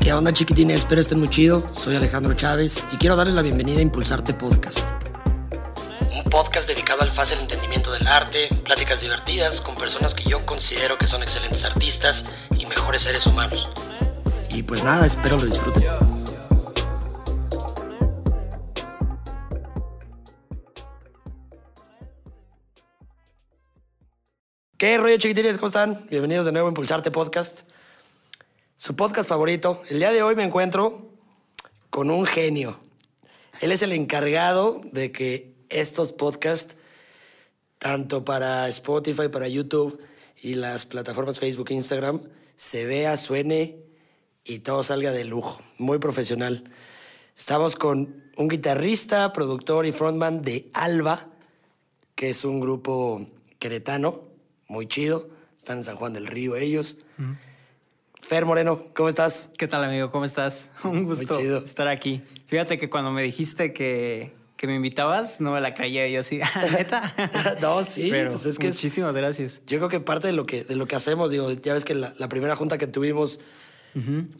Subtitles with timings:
[0.00, 0.76] ¿Qué onda chiquitines?
[0.76, 1.66] Espero estén muy chido.
[1.74, 4.90] Soy Alejandro Chávez y quiero darles la bienvenida a Impulsarte Podcast.
[6.12, 10.98] Un podcast dedicado al fácil entendimiento del arte, pláticas divertidas con personas que yo considero
[10.98, 13.68] que son excelentes artistas y mejores seres humanos.
[14.50, 15.82] Y pues nada, espero lo disfruten.
[24.84, 25.56] ¿Qué rollo chiquitines?
[25.56, 25.98] ¿Cómo están?
[26.10, 27.62] Bienvenidos de nuevo a Impulsarte Podcast
[28.76, 29.80] su podcast favorito.
[29.88, 31.10] El día de hoy me encuentro
[31.88, 32.78] con un genio.
[33.62, 36.76] Él es el encargado de que estos podcasts,
[37.78, 39.98] tanto para Spotify, para YouTube
[40.42, 42.20] y las plataformas Facebook e Instagram,
[42.54, 43.78] se vea, suene
[44.44, 45.62] y todo salga de lujo.
[45.78, 46.62] Muy profesional.
[47.38, 51.30] Estamos con un guitarrista, productor y frontman de Alba,
[52.14, 53.26] que es un grupo
[53.58, 54.33] queretano,
[54.68, 55.28] muy chido.
[55.56, 56.98] Están en San Juan del Río ellos.
[58.20, 59.50] Fer Moreno, ¿cómo estás?
[59.58, 60.10] ¿Qué tal, amigo?
[60.10, 60.70] ¿Cómo estás?
[60.84, 62.22] Un gusto estar aquí.
[62.46, 66.08] Fíjate que cuando me dijiste que, que me invitabas, no me la creía.
[66.08, 67.12] Yo así, ah, ¿neta?
[67.60, 68.08] no, sí.
[68.10, 69.62] Pero pues es que muchísimas gracias.
[69.66, 71.94] Yo creo que parte de lo que, de lo que hacemos, digo, ya ves que
[71.94, 73.40] la, la primera junta que tuvimos,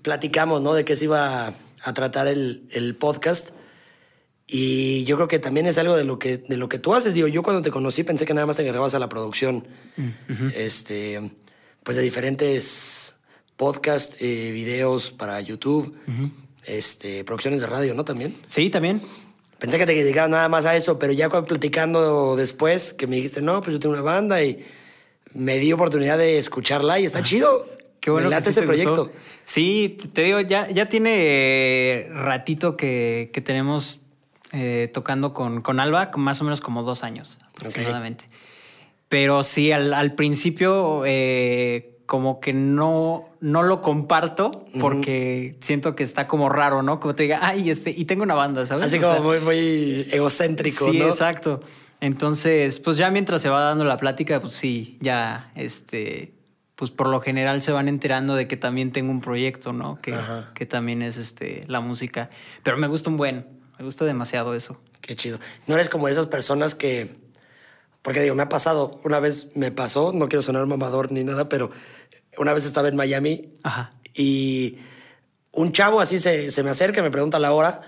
[0.02, 0.74] platicamos, ¿no?
[0.74, 3.50] De qué se iba a, tratar el, el, podcast.
[4.56, 7.12] Y yo creo que también es algo de lo que, de lo que tú haces.
[7.12, 9.66] Digo, yo cuando te conocí pensé que nada más te encargabas a la producción.
[10.55, 11.33] Este,
[11.83, 13.16] pues de diferentes
[13.56, 15.98] podcast, eh, videos para YouTube,
[16.66, 18.05] este, producciones de radio, ¿no?
[18.05, 18.36] También.
[18.46, 19.02] Sí, también.
[19.58, 23.42] Pensé que te dedicabas nada más a eso, pero ya platicando después, que me dijiste,
[23.42, 24.64] no, pues yo tengo una banda y
[25.33, 27.68] me di oportunidad de escucharla y está chido.
[27.98, 29.11] Qué bueno me ese proyecto.
[29.42, 34.03] Sí, te digo, ya, ya tiene eh, ratito que, que tenemos
[34.55, 38.28] eh, tocando con, con Alba, más o menos como dos años aproximadamente.
[39.08, 41.05] Pero sí, al, al principio
[42.06, 47.01] como que no, no lo comparto porque siento que está como raro, ¿no?
[47.01, 48.86] Como te diga, ay, este, y tengo una banda, ¿sabes?
[48.86, 51.61] Así como muy, muy egocéntrico, sí, exacto.
[52.01, 56.34] Entonces, pues ya mientras se va dando la plática, pues sí, ya, este,
[56.74, 59.96] pues por lo general se van enterando de que también tengo un proyecto, ¿no?
[59.96, 60.14] Que,
[60.52, 62.28] que también es este, la música.
[62.62, 63.46] Pero me gusta un buen,
[63.79, 64.80] me gusta demasiado eso.
[65.01, 65.39] Qué chido.
[65.67, 67.24] No eres como esas personas que
[68.05, 71.48] porque digo, me ha pasado, una vez me pasó, no quiero sonar mamador ni nada,
[71.48, 71.70] pero
[72.36, 73.55] una vez estaba en Miami
[74.13, 74.77] y
[75.52, 77.80] un chavo así se, se me acerca, me pregunta la hora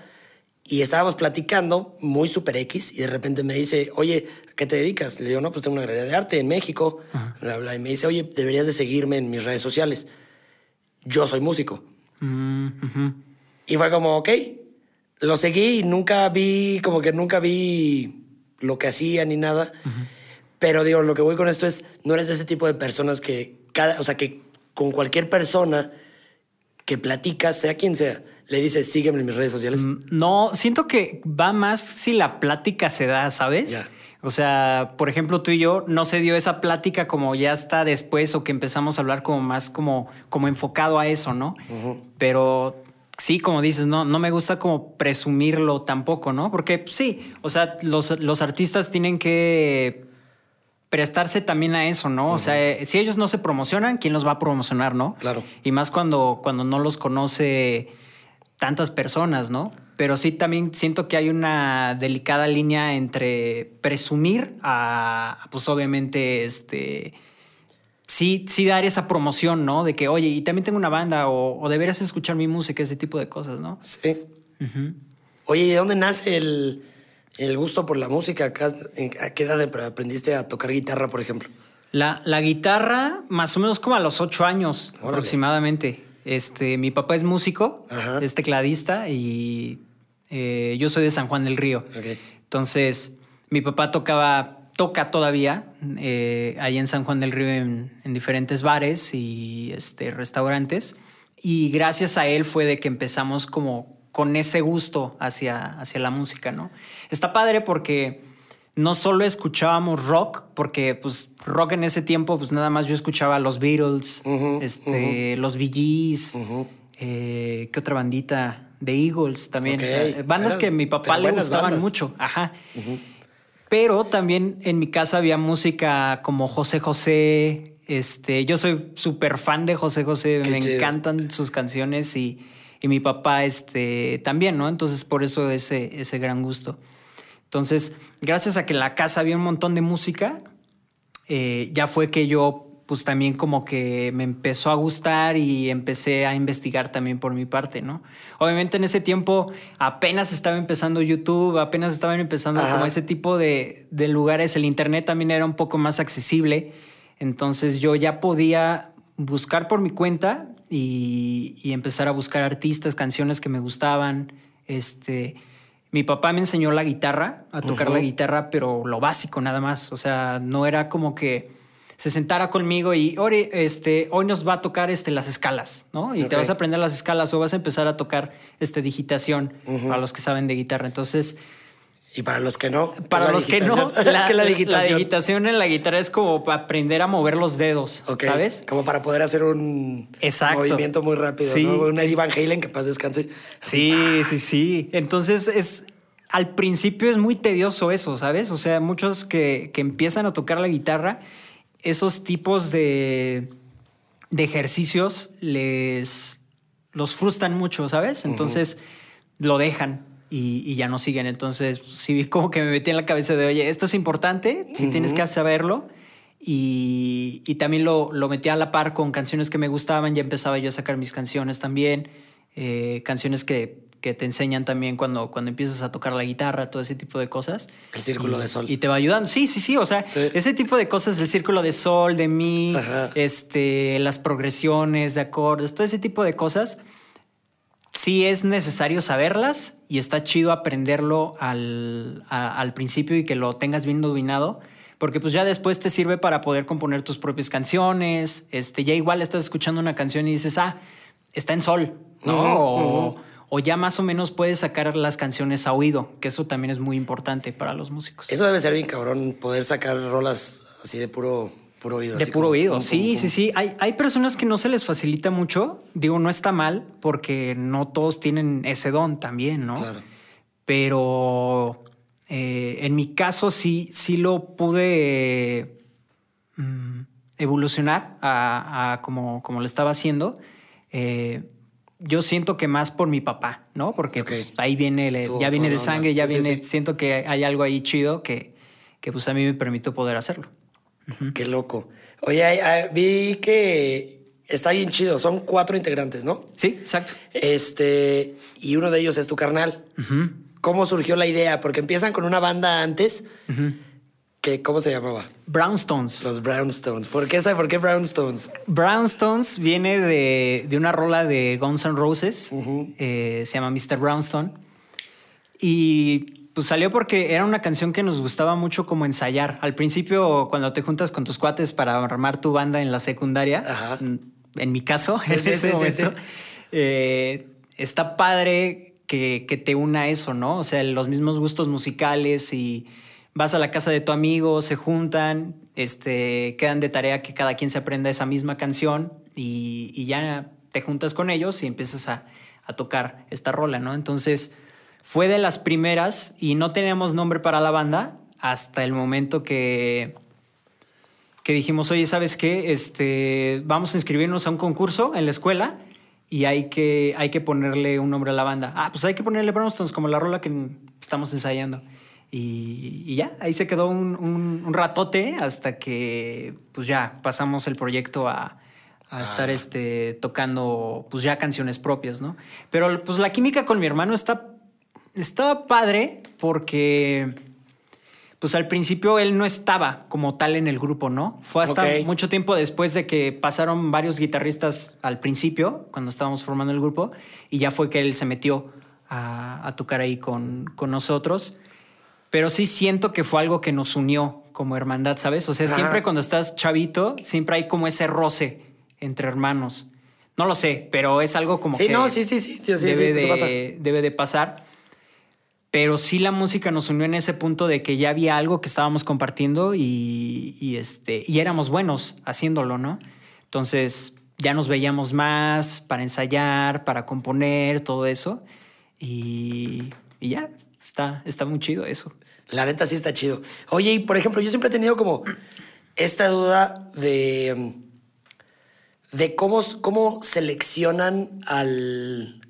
[0.63, 4.77] y estábamos platicando muy super X y de repente me dice, oye, ¿a qué te
[4.77, 5.19] dedicas?
[5.19, 7.01] Le digo, no, pues tengo una galería de arte en México.
[7.41, 10.07] Y me dice, oye, deberías de seguirme en mis redes sociales.
[11.05, 11.83] Yo soy músico.
[12.19, 12.69] Mm,
[13.67, 14.29] y fue como, ok,
[15.19, 18.23] lo seguí y nunca vi, como que nunca vi
[18.59, 19.71] lo que hacía ni nada.
[20.59, 23.21] Pero digo, lo que voy con esto es, no eres de ese tipo de personas
[23.21, 24.41] que cada, o sea, que
[24.73, 25.91] con cualquier persona
[26.85, 29.81] que platicas, sea quien sea, le dices, sígueme en mis redes sociales.
[29.81, 33.79] Mm, no, siento que va más si la plática se da, ¿sabes?
[34.21, 37.85] O sea, por ejemplo, tú y yo no se dio esa plática como ya está
[37.85, 41.55] después o que empezamos a hablar como más como, como enfocado a eso, ¿no?
[42.17, 42.81] Pero
[43.17, 46.51] sí, como dices, no, no me gusta como presumirlo tampoco, ¿no?
[46.51, 50.05] Porque pues, sí, o sea, los, artistas tienen que
[50.89, 52.31] prestarse también a eso, ¿no?
[52.31, 55.15] O sea, si ellos no se promocionan, ¿quién los va a promocionar, no?
[55.19, 55.43] Claro.
[55.63, 57.89] Y más cuando, cuando no los conoce
[58.57, 59.71] tantas personas, ¿no?
[59.97, 67.15] Pero sí también siento que hay una delicada línea entre presumir a, pues obviamente, este
[68.07, 69.83] sí, sí dar esa promoción, ¿no?
[69.83, 73.19] De que, oye, y también tengo una banda o, deberías escuchar mi música, ese tipo
[73.19, 73.77] de cosas, ¿no?
[73.81, 74.23] Sí.
[75.45, 76.81] Oye, ¿y de dónde nace el,
[77.55, 78.45] gusto por la música?
[78.45, 81.49] ¿A qué edad aprendiste a tocar guitarra, por ejemplo?
[81.91, 86.03] La, la guitarra, más o menos como a los ocho años aproximadamente.
[86.25, 87.85] Este, mi papá es músico,
[88.21, 89.79] es tecladista y
[90.29, 91.85] eh, yo soy de San Juan del Río.
[92.43, 93.15] Entonces,
[93.49, 95.65] mi papá tocaba toca todavía
[95.97, 100.95] eh, ahí en San Juan del Río en, diferentes bares y este, restaurantes.
[101.41, 106.11] Y gracias a él fue de que empezamos como con ese gusto hacia, hacia la
[106.11, 106.71] música, ¿no?
[107.09, 108.21] Está padre porque
[108.75, 113.39] no solo escuchábamos rock, porque pues rock en ese tiempo, pues nada más yo escuchaba
[113.39, 114.21] los Beatles,
[114.61, 116.33] este, los Bee Gees,
[116.99, 118.69] eh, ¿qué otra bandita?
[118.83, 119.79] The Eagles también.
[119.81, 122.13] Eh, bandas que a mi papá le gustaban mucho.
[122.19, 122.53] Ajá.
[123.69, 127.75] Pero también en mi casa había música como José José.
[127.87, 132.45] Este, yo soy súper fan de José José, me encantan sus canciones y,
[132.83, 134.69] mi papá este, también, ¿no?
[134.69, 136.77] Entonces por eso ese, ese gran gusto.
[137.43, 140.37] Entonces, gracias a que en la casa había un montón de música,
[141.27, 146.25] eh, ya fue que yo pues también como que me empezó a gustar y empecé
[146.25, 148.01] a investigar también por mi parte, ¿no?
[148.39, 153.87] Obviamente en ese tiempo apenas estaba empezando YouTube, apenas estaban empezando como ese tipo de,
[153.91, 156.71] de, lugares, el Internet también era un poco más accesible,
[157.19, 163.41] entonces yo ya podía buscar por mi cuenta y, y empezar a buscar artistas, canciones
[163.41, 164.31] que me gustaban,
[164.65, 165.35] este...
[165.89, 169.93] Mi papá me enseñó la guitarra, a tocar la guitarra, pero lo básico nada más.
[169.93, 171.56] O sea, no era como que
[171.97, 176.13] se sentara conmigo y hoy, este, hoy nos va a tocar este, las escalas, ¿no?
[176.13, 179.51] Y te vas a aprender las escalas o vas a empezar a tocar este, digitación
[179.87, 180.85] para los que saben de guitarra.
[180.85, 181.37] Entonces...
[182.13, 182.93] Y para los que no.
[183.09, 185.45] Para los que no, la, la, digitación?
[185.45, 188.63] en la guitarra es como para aprender a mover los dedos, ¿sabes?
[188.67, 190.07] Como para poder hacer un
[190.55, 191.63] movimiento muy rápido, sí.
[191.63, 191.81] ¿no?
[191.81, 193.29] Un Eddie Van Halen que paz descanse.
[193.61, 194.89] Sí, sí, sí.
[194.93, 195.85] Entonces es,
[196.29, 198.51] al principio es muy tedioso eso, ¿sabes?
[198.51, 201.19] O sea, muchos que, que empiezan a tocar la guitarra
[201.89, 203.49] esos tipos de,
[204.29, 206.41] de ejercicios les
[206.91, 208.25] los frustran mucho, ¿sabes?
[208.25, 208.79] Entonces
[209.37, 211.27] lo dejan y, ya no siguen.
[211.27, 214.89] Entonces, sí, como que me metí en la cabeza de, oye, esto es importante, si
[214.89, 215.87] tienes que saberlo.
[216.39, 220.21] Y, y también lo, lo, metí a la par con canciones que me gustaban, ya
[220.21, 222.09] empezaba yo a sacar mis canciones también,
[222.55, 226.81] eh, canciones que que te enseñan también cuando, cuando empiezas a tocar la guitarra, todo
[226.81, 227.67] ese tipo de cosas.
[227.93, 228.65] El círculo de sol.
[228.69, 229.27] Y te va ayudando.
[229.27, 229.75] Sí, sí, sí.
[229.75, 232.73] O sea, ese tipo de cosas, el círculo de sol, de mi,
[233.15, 236.77] este, las progresiones de acordes, todo ese tipo de cosas,
[237.91, 243.85] sí es necesario saberlas y está chido aprenderlo al, al principio y que lo tengas
[243.85, 244.61] bien dominado.
[244.99, 248.47] Porque pues ya después te sirve para poder componer tus propias canciones.
[248.51, 250.77] Este, ya igual estás escuchando una canción y dices, ah,
[251.33, 252.55] está en sol, ¿no?
[252.57, 253.26] o
[253.59, 256.97] ya más o menos puedes sacar las canciones a oído, que eso también es muy
[256.97, 258.29] importante para los músicos.
[258.29, 262.17] Eso debe ser bien cabrón, poder sacar rolas así de puro, puro oído.
[262.17, 263.51] De puro oído, sí, sí, sí.
[263.55, 267.87] Hay, hay personas que no se les facilita mucho, digo, no está mal, porque no
[267.87, 269.81] todos tienen ese don también, ¿no?
[269.81, 270.01] Claro.
[270.65, 271.79] Pero
[272.27, 275.77] eh, en mi caso sí, sí lo pude
[276.57, 277.01] mm,
[277.37, 280.37] evolucionar a, como, como lo estaba haciendo.
[280.91, 281.43] Eh,
[281.99, 283.93] yo siento que más por mi papá, ¿no?
[283.93, 287.81] Porque pues, ahí viene, ya viene de sangre, ya viene, siento que hay algo ahí
[287.81, 288.53] chido que,
[289.01, 290.47] que pues a mí me permitió poder hacerlo.
[291.33, 291.89] Qué loco.
[292.21, 294.17] Oye, vi que
[294.47, 296.41] está bien chido, son cuatro integrantes, ¿no?
[296.55, 297.13] Sí, exacto.
[297.33, 299.83] Este, y uno de ellos es tu carnal.
[300.61, 301.59] ¿Cómo surgió la idea?
[301.59, 303.25] Porque empiezan con una banda antes.
[304.63, 305.25] ¿Cómo se llamaba?
[305.45, 306.23] Brownstones.
[306.23, 307.07] Los Brownstones.
[307.07, 308.49] ¿Por qué, ¿Por qué Brownstones?
[308.65, 312.51] Brownstones viene de, una rola de Guns N' Roses.
[312.97, 313.97] Eh, se llama Mr.
[313.97, 314.51] Brownstone.
[315.59, 319.59] Y pues salió porque era una canción que nos gustaba mucho como ensayar.
[319.61, 323.63] Al principio, cuando te juntas con tus cuates para armar tu banda en la secundaria,
[323.99, 326.13] en mi caso, en ese momento,
[326.71, 330.57] eh, está padre que, que te una eso, ¿no?
[330.57, 332.87] O sea, los mismos gustos musicales y
[333.37, 337.53] vas a la casa de tu amigo, se juntan, este, quedan de tarea que cada
[337.53, 342.25] quien se aprenda esa misma canción y, ya te juntas con ellos y empiezas a,
[342.75, 343.93] tocar esta rola, ¿no?
[343.93, 344.53] Entonces
[345.01, 350.15] fue de las primeras y no teníamos nombre para la banda hasta el momento que,
[351.43, 352.73] que dijimos, oye, ¿sabes qué?
[352.73, 355.79] Este, vamos a inscribirnos a un concurso en la escuela
[356.29, 358.73] y hay que, hay que ponerle un nombre a la banda.
[358.75, 360.51] Ah, pues hay que ponerle Brownstones como la rola que
[360.99, 361.81] estamos ensayando.
[362.29, 368.59] Y, ya, ahí se quedó un, ratote hasta que pues ya pasamos el proyecto a,
[369.09, 372.35] a estar este, tocando pues ya canciones propias, ¿no?
[372.69, 374.47] Pero pues la química con mi hermano está,
[375.15, 377.33] está padre porque
[378.39, 381.39] pues al principio él no estaba como tal en el grupo, ¿no?
[381.41, 386.73] Fue hasta mucho tiempo después de que pasaron varios guitarristas al principio, cuando estábamos formando
[386.73, 387.11] el grupo,
[387.49, 388.67] y ya fue que él se metió
[389.09, 391.57] a, a tocar ahí con, con nosotros
[392.29, 395.47] pero sí siento que fue algo que nos unió como hermandad, ¿sabes?
[395.49, 398.61] O sea, siempre cuando estás chavito, siempre hay como ese roce
[398.99, 399.87] entre hermanos.
[400.35, 404.01] No lo sé, pero es algo como sí, no, sí, sí, sí, debe, de, debe
[404.01, 404.63] de pasar.
[405.71, 408.69] Pero sí la música nos unió en ese punto de que ya había algo que
[408.69, 412.99] estábamos compartiendo y, este, y éramos buenos haciéndolo, ¿no?
[413.43, 418.43] Entonces ya nos veíamos más para ensayar, para componer, todo eso.
[418.99, 420.49] Y, y ya,
[420.97, 422.11] está, está muy chido eso.
[422.49, 423.41] La neta sí está chido.
[423.69, 425.23] Oye, y por ejemplo, yo siempre he tenido como
[425.95, 427.73] esta duda de,
[429.11, 432.41] de cómo, cómo seleccionan al,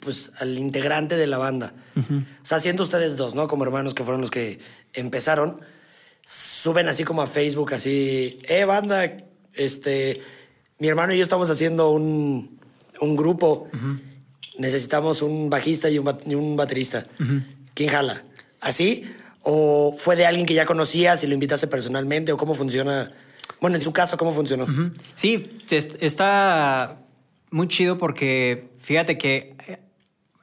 [0.00, 1.74] pues, al integrante de la banda.
[1.96, 3.48] O sea, siendo ustedes dos, ¿no?
[3.48, 4.60] Como hermanos que fueron los que
[4.92, 5.60] empezaron,
[6.24, 9.16] suben así como a Facebook, así, eh, banda,
[9.54, 10.22] este,
[10.78, 12.60] mi hermano y yo estamos haciendo un,
[13.00, 13.68] un grupo.
[14.58, 17.06] Necesitamos un bajista y un, baterista.
[17.74, 18.24] ¿Quién jala?
[18.60, 19.04] ¿Así?
[19.42, 22.32] ¿O fue de alguien que ya conocías y lo invitaste personalmente?
[22.32, 23.12] ¿O cómo funciona?
[23.60, 24.66] Bueno, en su caso, ¿cómo funcionó?
[25.14, 25.58] Sí,
[26.00, 26.98] está
[27.50, 29.78] muy chido porque fíjate que eh,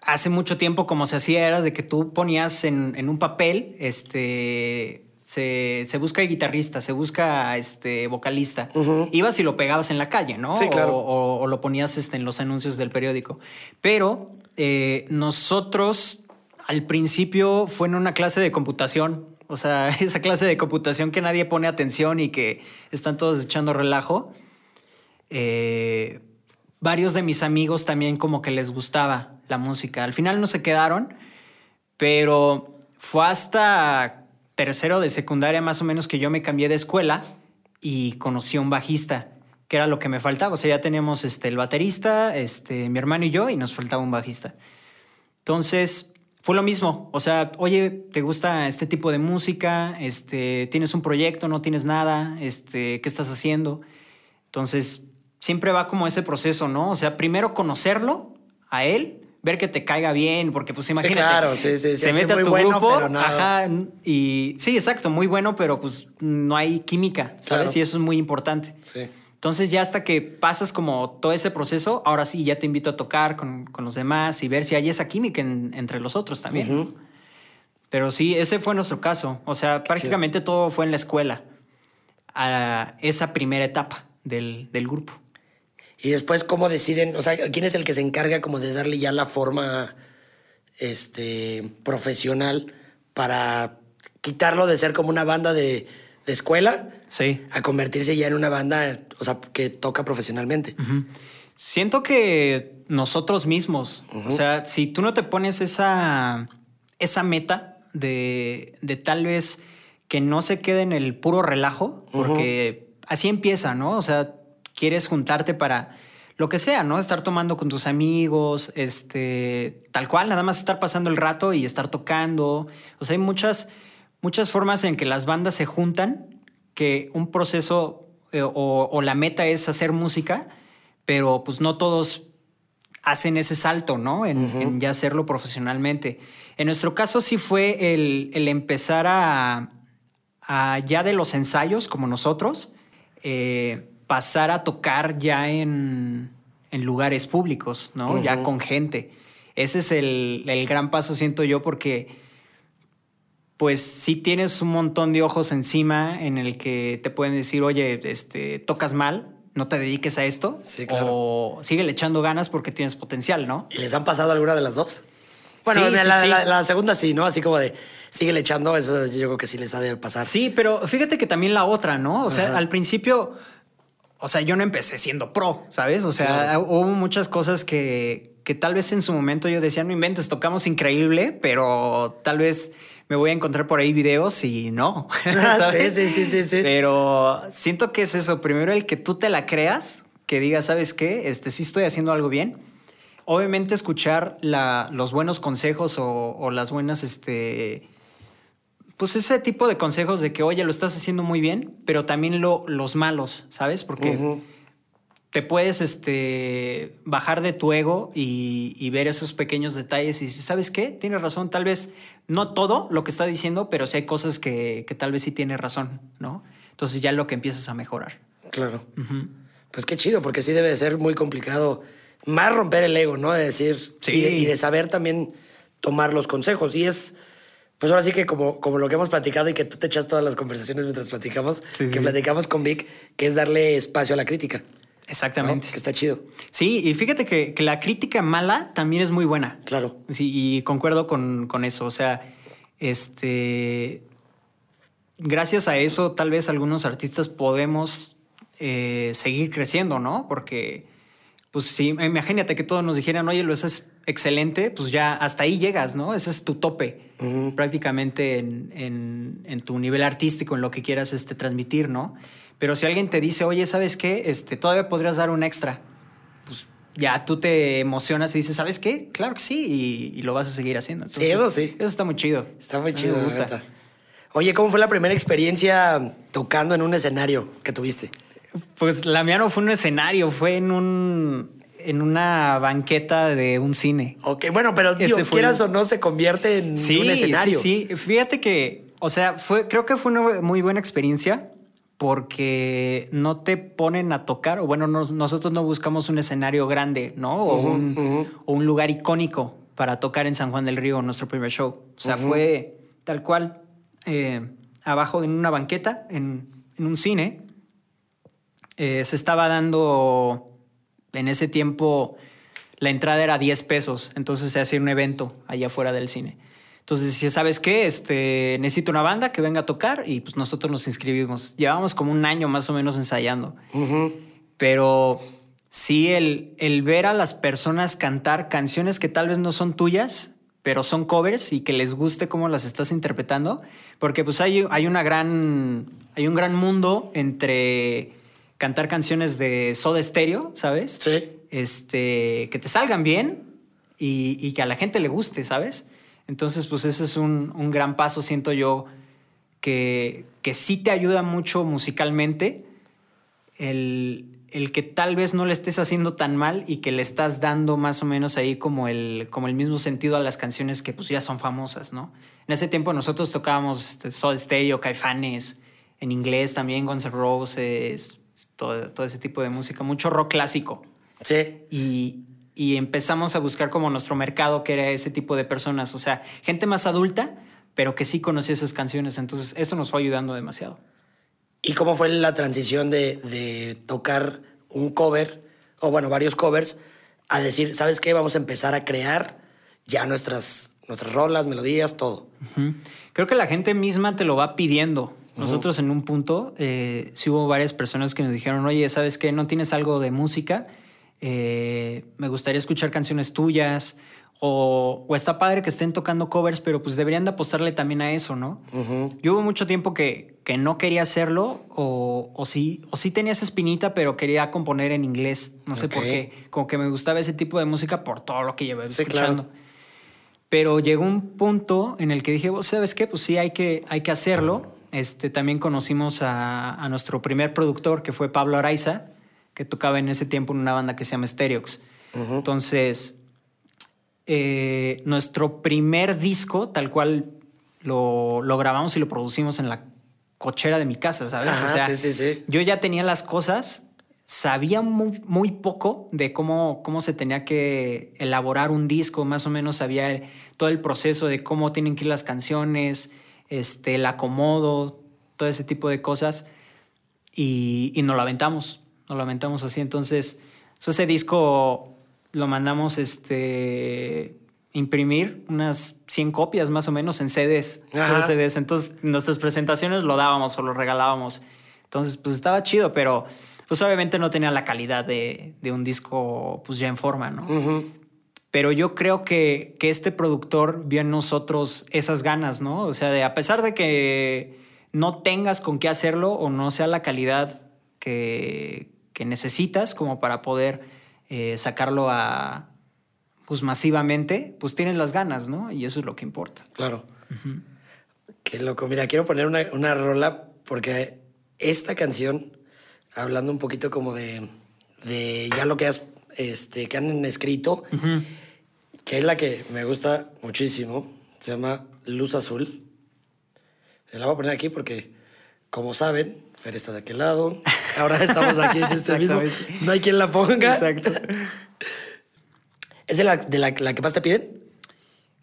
[0.02, 5.06] hace mucho tiempo como se hacía era de que tú ponías en, un papel, este,
[5.18, 8.70] se, busca guitarrista, se busca este vocalista.
[9.12, 10.58] Ibas y lo pegabas en la calle, ¿no?
[10.58, 10.98] Sí, claro.
[10.98, 13.40] O, lo ponías este, en los anuncios del periódico.
[13.82, 16.21] Pero eh, nosotros
[16.68, 19.28] al principio fue en una clase de computación.
[19.48, 23.74] O sea, esa clase de computación que nadie pone atención y que están todos echando
[23.74, 24.34] relajo.
[25.30, 26.20] Eh,
[26.80, 30.04] varios de mis amigos también como que les gustaba la música.
[30.04, 31.14] Al final no se quedaron,
[31.98, 34.24] pero fue hasta
[34.56, 37.24] tercero de secundaria más o menos que yo me cambié de escuela
[37.80, 39.30] y conocí a un bajista,
[39.68, 40.54] que era lo que me faltaba.
[40.54, 44.04] O sea, ya teníamos este, el baterista, este, mi hermano y yo, y nos faltaba
[44.04, 44.54] un bajista.
[45.40, 46.11] Entonces,
[46.42, 47.10] fue lo mismo.
[47.14, 49.96] O sea, oye, ¿te gusta este tipo de música?
[50.00, 51.48] Este, ¿Tienes un proyecto?
[51.48, 52.38] ¿No tienes nada?
[52.42, 53.82] Este, ¿Qué estás haciendo?
[54.46, 55.08] Entonces,
[55.40, 56.90] siempre va como ese proceso, ¿no?
[56.90, 58.34] O sea, primero conocerlo
[58.70, 61.20] a él, ver que te caiga bien, porque pues imagínate.
[61.20, 63.68] Sí, claro, sí, sí, se mete a tu grupo, ajá,
[64.04, 67.76] y sí, exacto, muy bueno, pero pues no hay química, ¿sabes?
[67.76, 68.76] Y eso es muy importante.
[68.82, 69.10] Sí.
[69.42, 72.96] Entonces ya hasta que pasas como todo ese proceso, ahora sí ya te invito a
[72.96, 76.94] tocar con, los demás y ver si hay esa química entre los otros también.
[77.90, 79.42] Pero sí, ese fue nuestro caso.
[79.46, 81.42] O sea, prácticamente todo fue en la escuela,
[82.36, 85.14] a esa primera etapa del, del grupo.
[85.98, 87.16] Y después, ¿cómo deciden?
[87.16, 89.96] O sea, ¿quién es el que se encarga como de darle ya la forma
[90.78, 92.72] este, profesional
[93.16, 93.80] para
[94.22, 95.88] quitarlo de ser como una banda de,
[96.26, 97.42] escuela sí.
[97.52, 100.76] a convertirse ya en una banda, o sea, que toca profesionalmente?
[101.56, 106.48] Siento que nosotros mismos, o sea, si tú no te pones esa,
[107.00, 109.62] esa meta de, de tal vez
[110.08, 113.98] que no se quede en el puro relajo, porque así empieza, ¿no?
[113.98, 114.36] O sea,
[114.76, 115.96] quieres juntarte para
[116.38, 116.98] lo que sea, ¿no?
[117.00, 121.64] Estar tomando con tus amigos, este, tal cual, nada más estar pasando el rato y
[121.66, 122.68] estar tocando.
[123.00, 123.70] O sea, hay muchas,
[124.22, 126.42] muchas formas en que las bandas se juntan,
[126.74, 128.02] que un proceso
[128.32, 130.48] eh, o, la meta es hacer música,
[131.06, 132.28] pero pues no todos
[133.04, 134.26] hacen ese salto, ¿no?
[134.26, 136.20] En, ya hacerlo profesionalmente.
[136.58, 139.70] En nuestro caso sí fue el, empezar a,
[140.86, 142.72] ya de los ensayos como nosotros,
[143.24, 146.32] eh, pasar a tocar ya en,
[146.72, 148.22] lugares públicos, ¿no?
[148.22, 149.12] Ya con gente.
[149.56, 152.16] Ese es el, gran paso, siento yo, porque
[153.62, 158.00] pues si tienes un montón de ojos encima en el que te pueden decir, oye,
[158.06, 160.60] este, tocas mal, no te dediques a esto.
[160.64, 161.10] Sí, claro.
[161.12, 163.70] O sigue echando ganas porque tienes potencial, ¿no?
[163.70, 165.02] ¿Les han pasado alguna de las dos?
[165.64, 167.24] Bueno, la, segunda sí, ¿no?
[167.24, 167.76] Así como de
[168.10, 170.26] sigue echando, eso yo creo que sí les ha de pasar.
[170.26, 172.26] Sí, pero fíjate que también la otra, ¿no?
[172.26, 173.36] O sea, al principio
[174.18, 176.04] o sea, yo no empecé siendo pro, ¿sabes?
[176.04, 179.94] O sea, hubo muchas cosas que, que tal vez en su momento yo decía, no
[179.94, 182.74] inventes, tocamos increíble, pero tal vez
[183.12, 185.10] me voy a encontrar por ahí videos y no.
[185.26, 185.96] ¿sabes?
[185.96, 188.40] Sí, sí, sí, sí, Pero siento que es eso.
[188.40, 191.28] Primero el que tú te la creas, que digas, ¿sabes qué?
[191.28, 192.56] Este sí estoy haciendo algo bien.
[193.26, 197.90] Obviamente escuchar la, los buenos consejos o, o las buenas, este,
[198.96, 202.40] pues ese tipo de consejos de que, oye, lo estás haciendo muy bien, pero también
[202.40, 203.84] lo, los malos, ¿sabes?
[203.84, 204.18] Porque
[205.32, 210.70] te puedes este, bajar de tu ego y, ver esos pequeños detalles y decir, ¿sabes
[210.72, 210.90] qué?
[210.90, 211.94] Tienes razón, tal vez
[212.28, 215.56] no todo lo que está diciendo, pero sí hay cosas que, tal vez sí tiene
[215.56, 216.44] razón, ¿no?
[216.72, 218.20] Entonces ya lo que empiezas a mejorar.
[218.52, 218.84] Claro.
[219.72, 221.82] Pues qué chido, porque sí debe de ser muy complicado
[222.26, 223.32] más romper el ego, ¿no?
[223.32, 224.12] De decir, sí.
[224.12, 225.34] y de saber también
[225.80, 226.76] tomar los consejos.
[226.76, 227.16] Y es
[227.78, 230.08] pues ahora sí que como, como lo que hemos platicado y que tú te echas
[230.08, 232.86] todas las conversaciones mientras platicamos, que platicamos con Vic,
[233.16, 234.62] que es darle espacio a la crítica.
[235.08, 235.68] Exactamente.
[235.70, 236.20] Que está chido.
[236.50, 239.60] Sí, y fíjate que, la crítica mala también es muy buena.
[239.66, 239.98] Claro.
[240.10, 241.86] Sí, y concuerdo con, eso.
[241.86, 242.34] O sea,
[242.80, 244.04] este.
[245.18, 248.16] Gracias a eso, tal vez algunos artistas podemos
[248.60, 250.26] eh, seguir creciendo, ¿no?
[250.28, 250.88] Porque
[251.52, 255.60] pues sí, imagínate que todos nos dijeran, oye, lo es excelente, pues ya hasta ahí
[255.60, 256.14] llegas, ¿no?
[256.14, 257.12] Ese es tu tope
[257.56, 262.14] prácticamente en, tu nivel artístico, en lo que quieras este, transmitir, ¿no?
[262.62, 264.26] Pero si alguien te dice, oye, ¿sabes qué?
[264.28, 265.82] Este, todavía podrías dar un extra,
[266.46, 269.10] pues ya tú te emocionas y dices, ¿sabes qué?
[269.12, 271.10] Claro que sí, y, lo vas a seguir haciendo.
[271.10, 271.74] sí, eso sí.
[271.80, 272.46] Eso está muy chido.
[272.60, 273.64] Está muy chido, me gusta.
[274.34, 278.12] Oye, ¿cómo fue la primera experiencia tocando en un escenario que tuviste?
[278.76, 283.74] Pues la mía no fue un escenario, fue en un en una banqueta de un
[283.74, 284.18] cine.
[284.22, 287.58] Ok, bueno, pero digo, quieras o no, se convierte en un escenario.
[287.58, 291.50] Sí, sí, fíjate que, o sea, fue, creo que fue una muy buena experiencia
[292.02, 297.44] porque no te ponen a tocar, o bueno, nosotros no buscamos un escenario grande, ¿no?
[297.44, 301.84] O, un, lugar icónico para tocar en San Juan del Río, nuestro primer show.
[301.96, 303.62] O sea, fue tal cual,
[304.08, 304.42] eh,
[304.84, 307.44] abajo en una banqueta, en, un cine.
[308.78, 310.58] Eh, se estaba dando,
[311.14, 312.18] en ese tiempo,
[312.80, 316.40] la entrada era 10 pesos, entonces se hacía un evento allá afuera del cine.
[316.82, 317.86] Entonces decía, ¿sabes qué?
[317.86, 321.56] Este, necesito una banda que venga a tocar y pues nosotros nos inscribimos.
[321.56, 323.56] Llevamos como un año más o menos ensayando.
[324.58, 325.20] Pero
[325.70, 330.32] sí, el, el ver a las personas cantar canciones que tal vez no son tuyas,
[330.64, 333.62] pero son covers y que les guste cómo las estás interpretando,
[333.98, 335.86] porque pues hay, hay una gran,
[336.16, 338.14] hay un gran mundo entre
[338.58, 341.00] cantar canciones de Soda Stereo, ¿sabes?
[341.02, 341.30] Sí.
[341.50, 343.44] Este, que te salgan bien
[343.98, 345.88] y, y que a la gente le guste, ¿sabes?
[346.28, 348.86] Entonces, pues ese es un, gran paso, siento yo,
[349.60, 352.66] que, que, sí te ayuda mucho musicalmente,
[353.58, 354.28] el,
[354.74, 358.02] que tal vez no le estés haciendo tan mal y que le estás dando más
[358.02, 361.22] o menos ahí como el, como el mismo sentido a las canciones que pues ya
[361.22, 362.12] son famosas, ¿no?
[362.48, 365.62] En ese tiempo nosotros tocábamos este, Soul Stereo, Caifanes,
[366.00, 368.22] en inglés también Guns N' Roses,
[368.56, 370.84] todo, todo ese tipo de música, mucho rock clásico.
[371.22, 371.66] Sí.
[371.70, 372.26] Y,
[372.56, 376.24] y empezamos a buscar como nuestro mercado, que era ese tipo de personas, o sea,
[376.42, 377.36] gente más adulta,
[377.76, 379.18] pero que sí conocía esas canciones.
[379.18, 380.78] Entonces, eso nos fue ayudando demasiado.
[381.62, 385.44] ¿Y cómo fue la transición de, tocar un cover,
[385.80, 386.80] o bueno, varios covers,
[387.30, 388.14] a decir, ¿sabes qué?
[388.14, 389.38] Vamos a empezar a crear
[389.86, 392.28] ya nuestras, nuestras rolas, melodías, todo.
[393.14, 395.16] Creo que la gente misma te lo va pidiendo.
[395.38, 399.32] Nosotros en un punto, eh, sí hubo varias personas que nos dijeron, oye, ¿sabes qué?
[399.32, 400.68] ¿No tienes algo de música?
[401.22, 403.98] Eh, me gustaría escuchar canciones tuyas,
[404.44, 408.36] o, está padre que estén tocando covers, pero pues deberían de apostarle también a eso,
[408.36, 408.60] ¿no?
[409.22, 413.34] Yo hubo mucho tiempo que, que no quería hacerlo, o, o, sí, o sí tenía
[413.34, 417.20] esa espinita, pero quería componer en inglés, no sé por qué, como que me gustaba
[417.20, 419.48] ese tipo de música por todo lo que llevé escuchando.
[420.50, 423.06] Pero llegó un punto en el que dije, ¿sabes qué?
[423.06, 424.74] Pues sí, hay que, hay que hacerlo.
[424.92, 429.12] Este, también conocimos a, a nuestro primer productor, que fue Pablo Araiza,
[429.54, 431.82] que tocaba en ese tiempo en una banda que se llama Stereox.
[432.14, 433.20] Entonces,
[434.26, 437.32] eh, nuestro primer disco, tal cual
[437.82, 439.86] lo, grabamos y lo producimos en la
[440.38, 441.54] cochera de mi casa, ¿sabes?
[441.64, 443.88] o sea, yo ya tenía las cosas,
[444.26, 449.50] sabía muy, muy, poco de cómo, cómo se tenía que elaborar un disco, más o
[449.50, 453.12] menos sabía todo el proceso de cómo tienen que ir las canciones,
[453.50, 455.00] este, el acomodo,
[455.38, 456.48] todo ese tipo de cosas,
[457.34, 458.81] y, y nos lo aventamos
[459.12, 459.82] lo lamentamos así.
[459.82, 460.42] Entonces,
[460.86, 461.90] ese disco
[462.32, 464.38] lo mandamos este
[464.74, 468.56] imprimir unas 100 copias más o menos en CDs, CDs.
[468.56, 471.42] Entonces, nuestras presentaciones lo dábamos o lo regalábamos.
[471.84, 473.26] Entonces, pues estaba chido, pero
[473.68, 477.46] pues obviamente no tenía la calidad de, un disco pues ya en forma, ¿no?
[478.50, 482.84] Pero yo creo que, que este productor vio en nosotros esas ganas, ¿no?
[482.84, 484.60] O sea, de a pesar de que
[484.94, 487.68] no tengas con qué hacerlo o no sea la calidad
[488.00, 488.91] que,
[489.22, 490.82] que necesitas como para poder
[491.30, 492.72] eh, sacarlo a,
[493.46, 495.72] pues masivamente, pues tienes las ganas, ¿no?
[495.72, 496.64] Y eso es lo que importa.
[496.74, 497.06] Claro.
[498.42, 498.88] Qué loco.
[498.88, 501.20] Mira, quiero poner una, una, rola porque
[501.60, 502.58] esta canción,
[503.14, 504.50] hablando un poquito como de,
[505.04, 506.02] de ya lo que, has,
[506.36, 507.84] este, que han escrito,
[509.06, 511.06] que es la que me gusta muchísimo,
[511.40, 512.88] se llama Luz Azul.
[514.10, 515.12] Se la voy a poner aquí porque,
[515.70, 517.62] como saben, Fer está de aquel lado.
[517.98, 519.42] Ahora estamos aquí en este mismo.
[519.82, 520.74] No hay quien la ponga.
[520.74, 521.12] Exacto.
[523.08, 524.62] ¿Es de la, de la, que más te piden?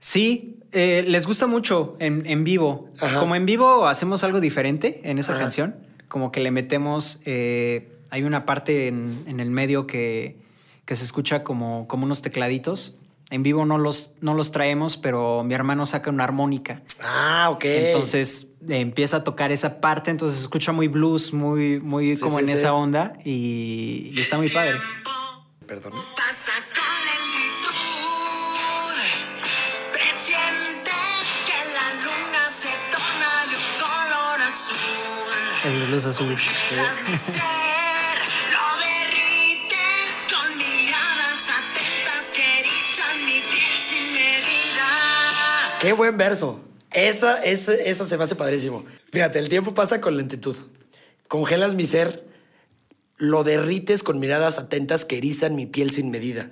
[0.00, 2.90] Sí, eh, les gusta mucho en, en vivo.
[3.18, 5.76] Como en vivo hacemos algo diferente en esa canción,
[6.08, 10.37] como que le metemos, eh, hay una parte en, en el medio que,
[10.87, 12.98] que, se escucha como, como unos tecladitos
[13.31, 16.83] en vivo no los, no los traemos, pero mi hermano saca una armónica.
[17.03, 17.64] Ah, ok.
[17.64, 22.49] Entonces empieza a tocar esa parte, entonces se escucha muy blues, muy, muy como en
[22.49, 24.79] esa onda y, está muy padre.
[25.67, 25.93] Perdón.
[35.64, 36.35] El luz azul.
[45.81, 46.61] Qué buen verso.
[46.93, 48.85] Esa, eso se me hace padrísimo.
[49.12, 50.57] Fíjate, el tiempo pasa con lentitud.
[51.29, 52.27] Congelas mi ser
[53.17, 56.51] lo derrites con miradas atentas que erizan mi piel sin medida.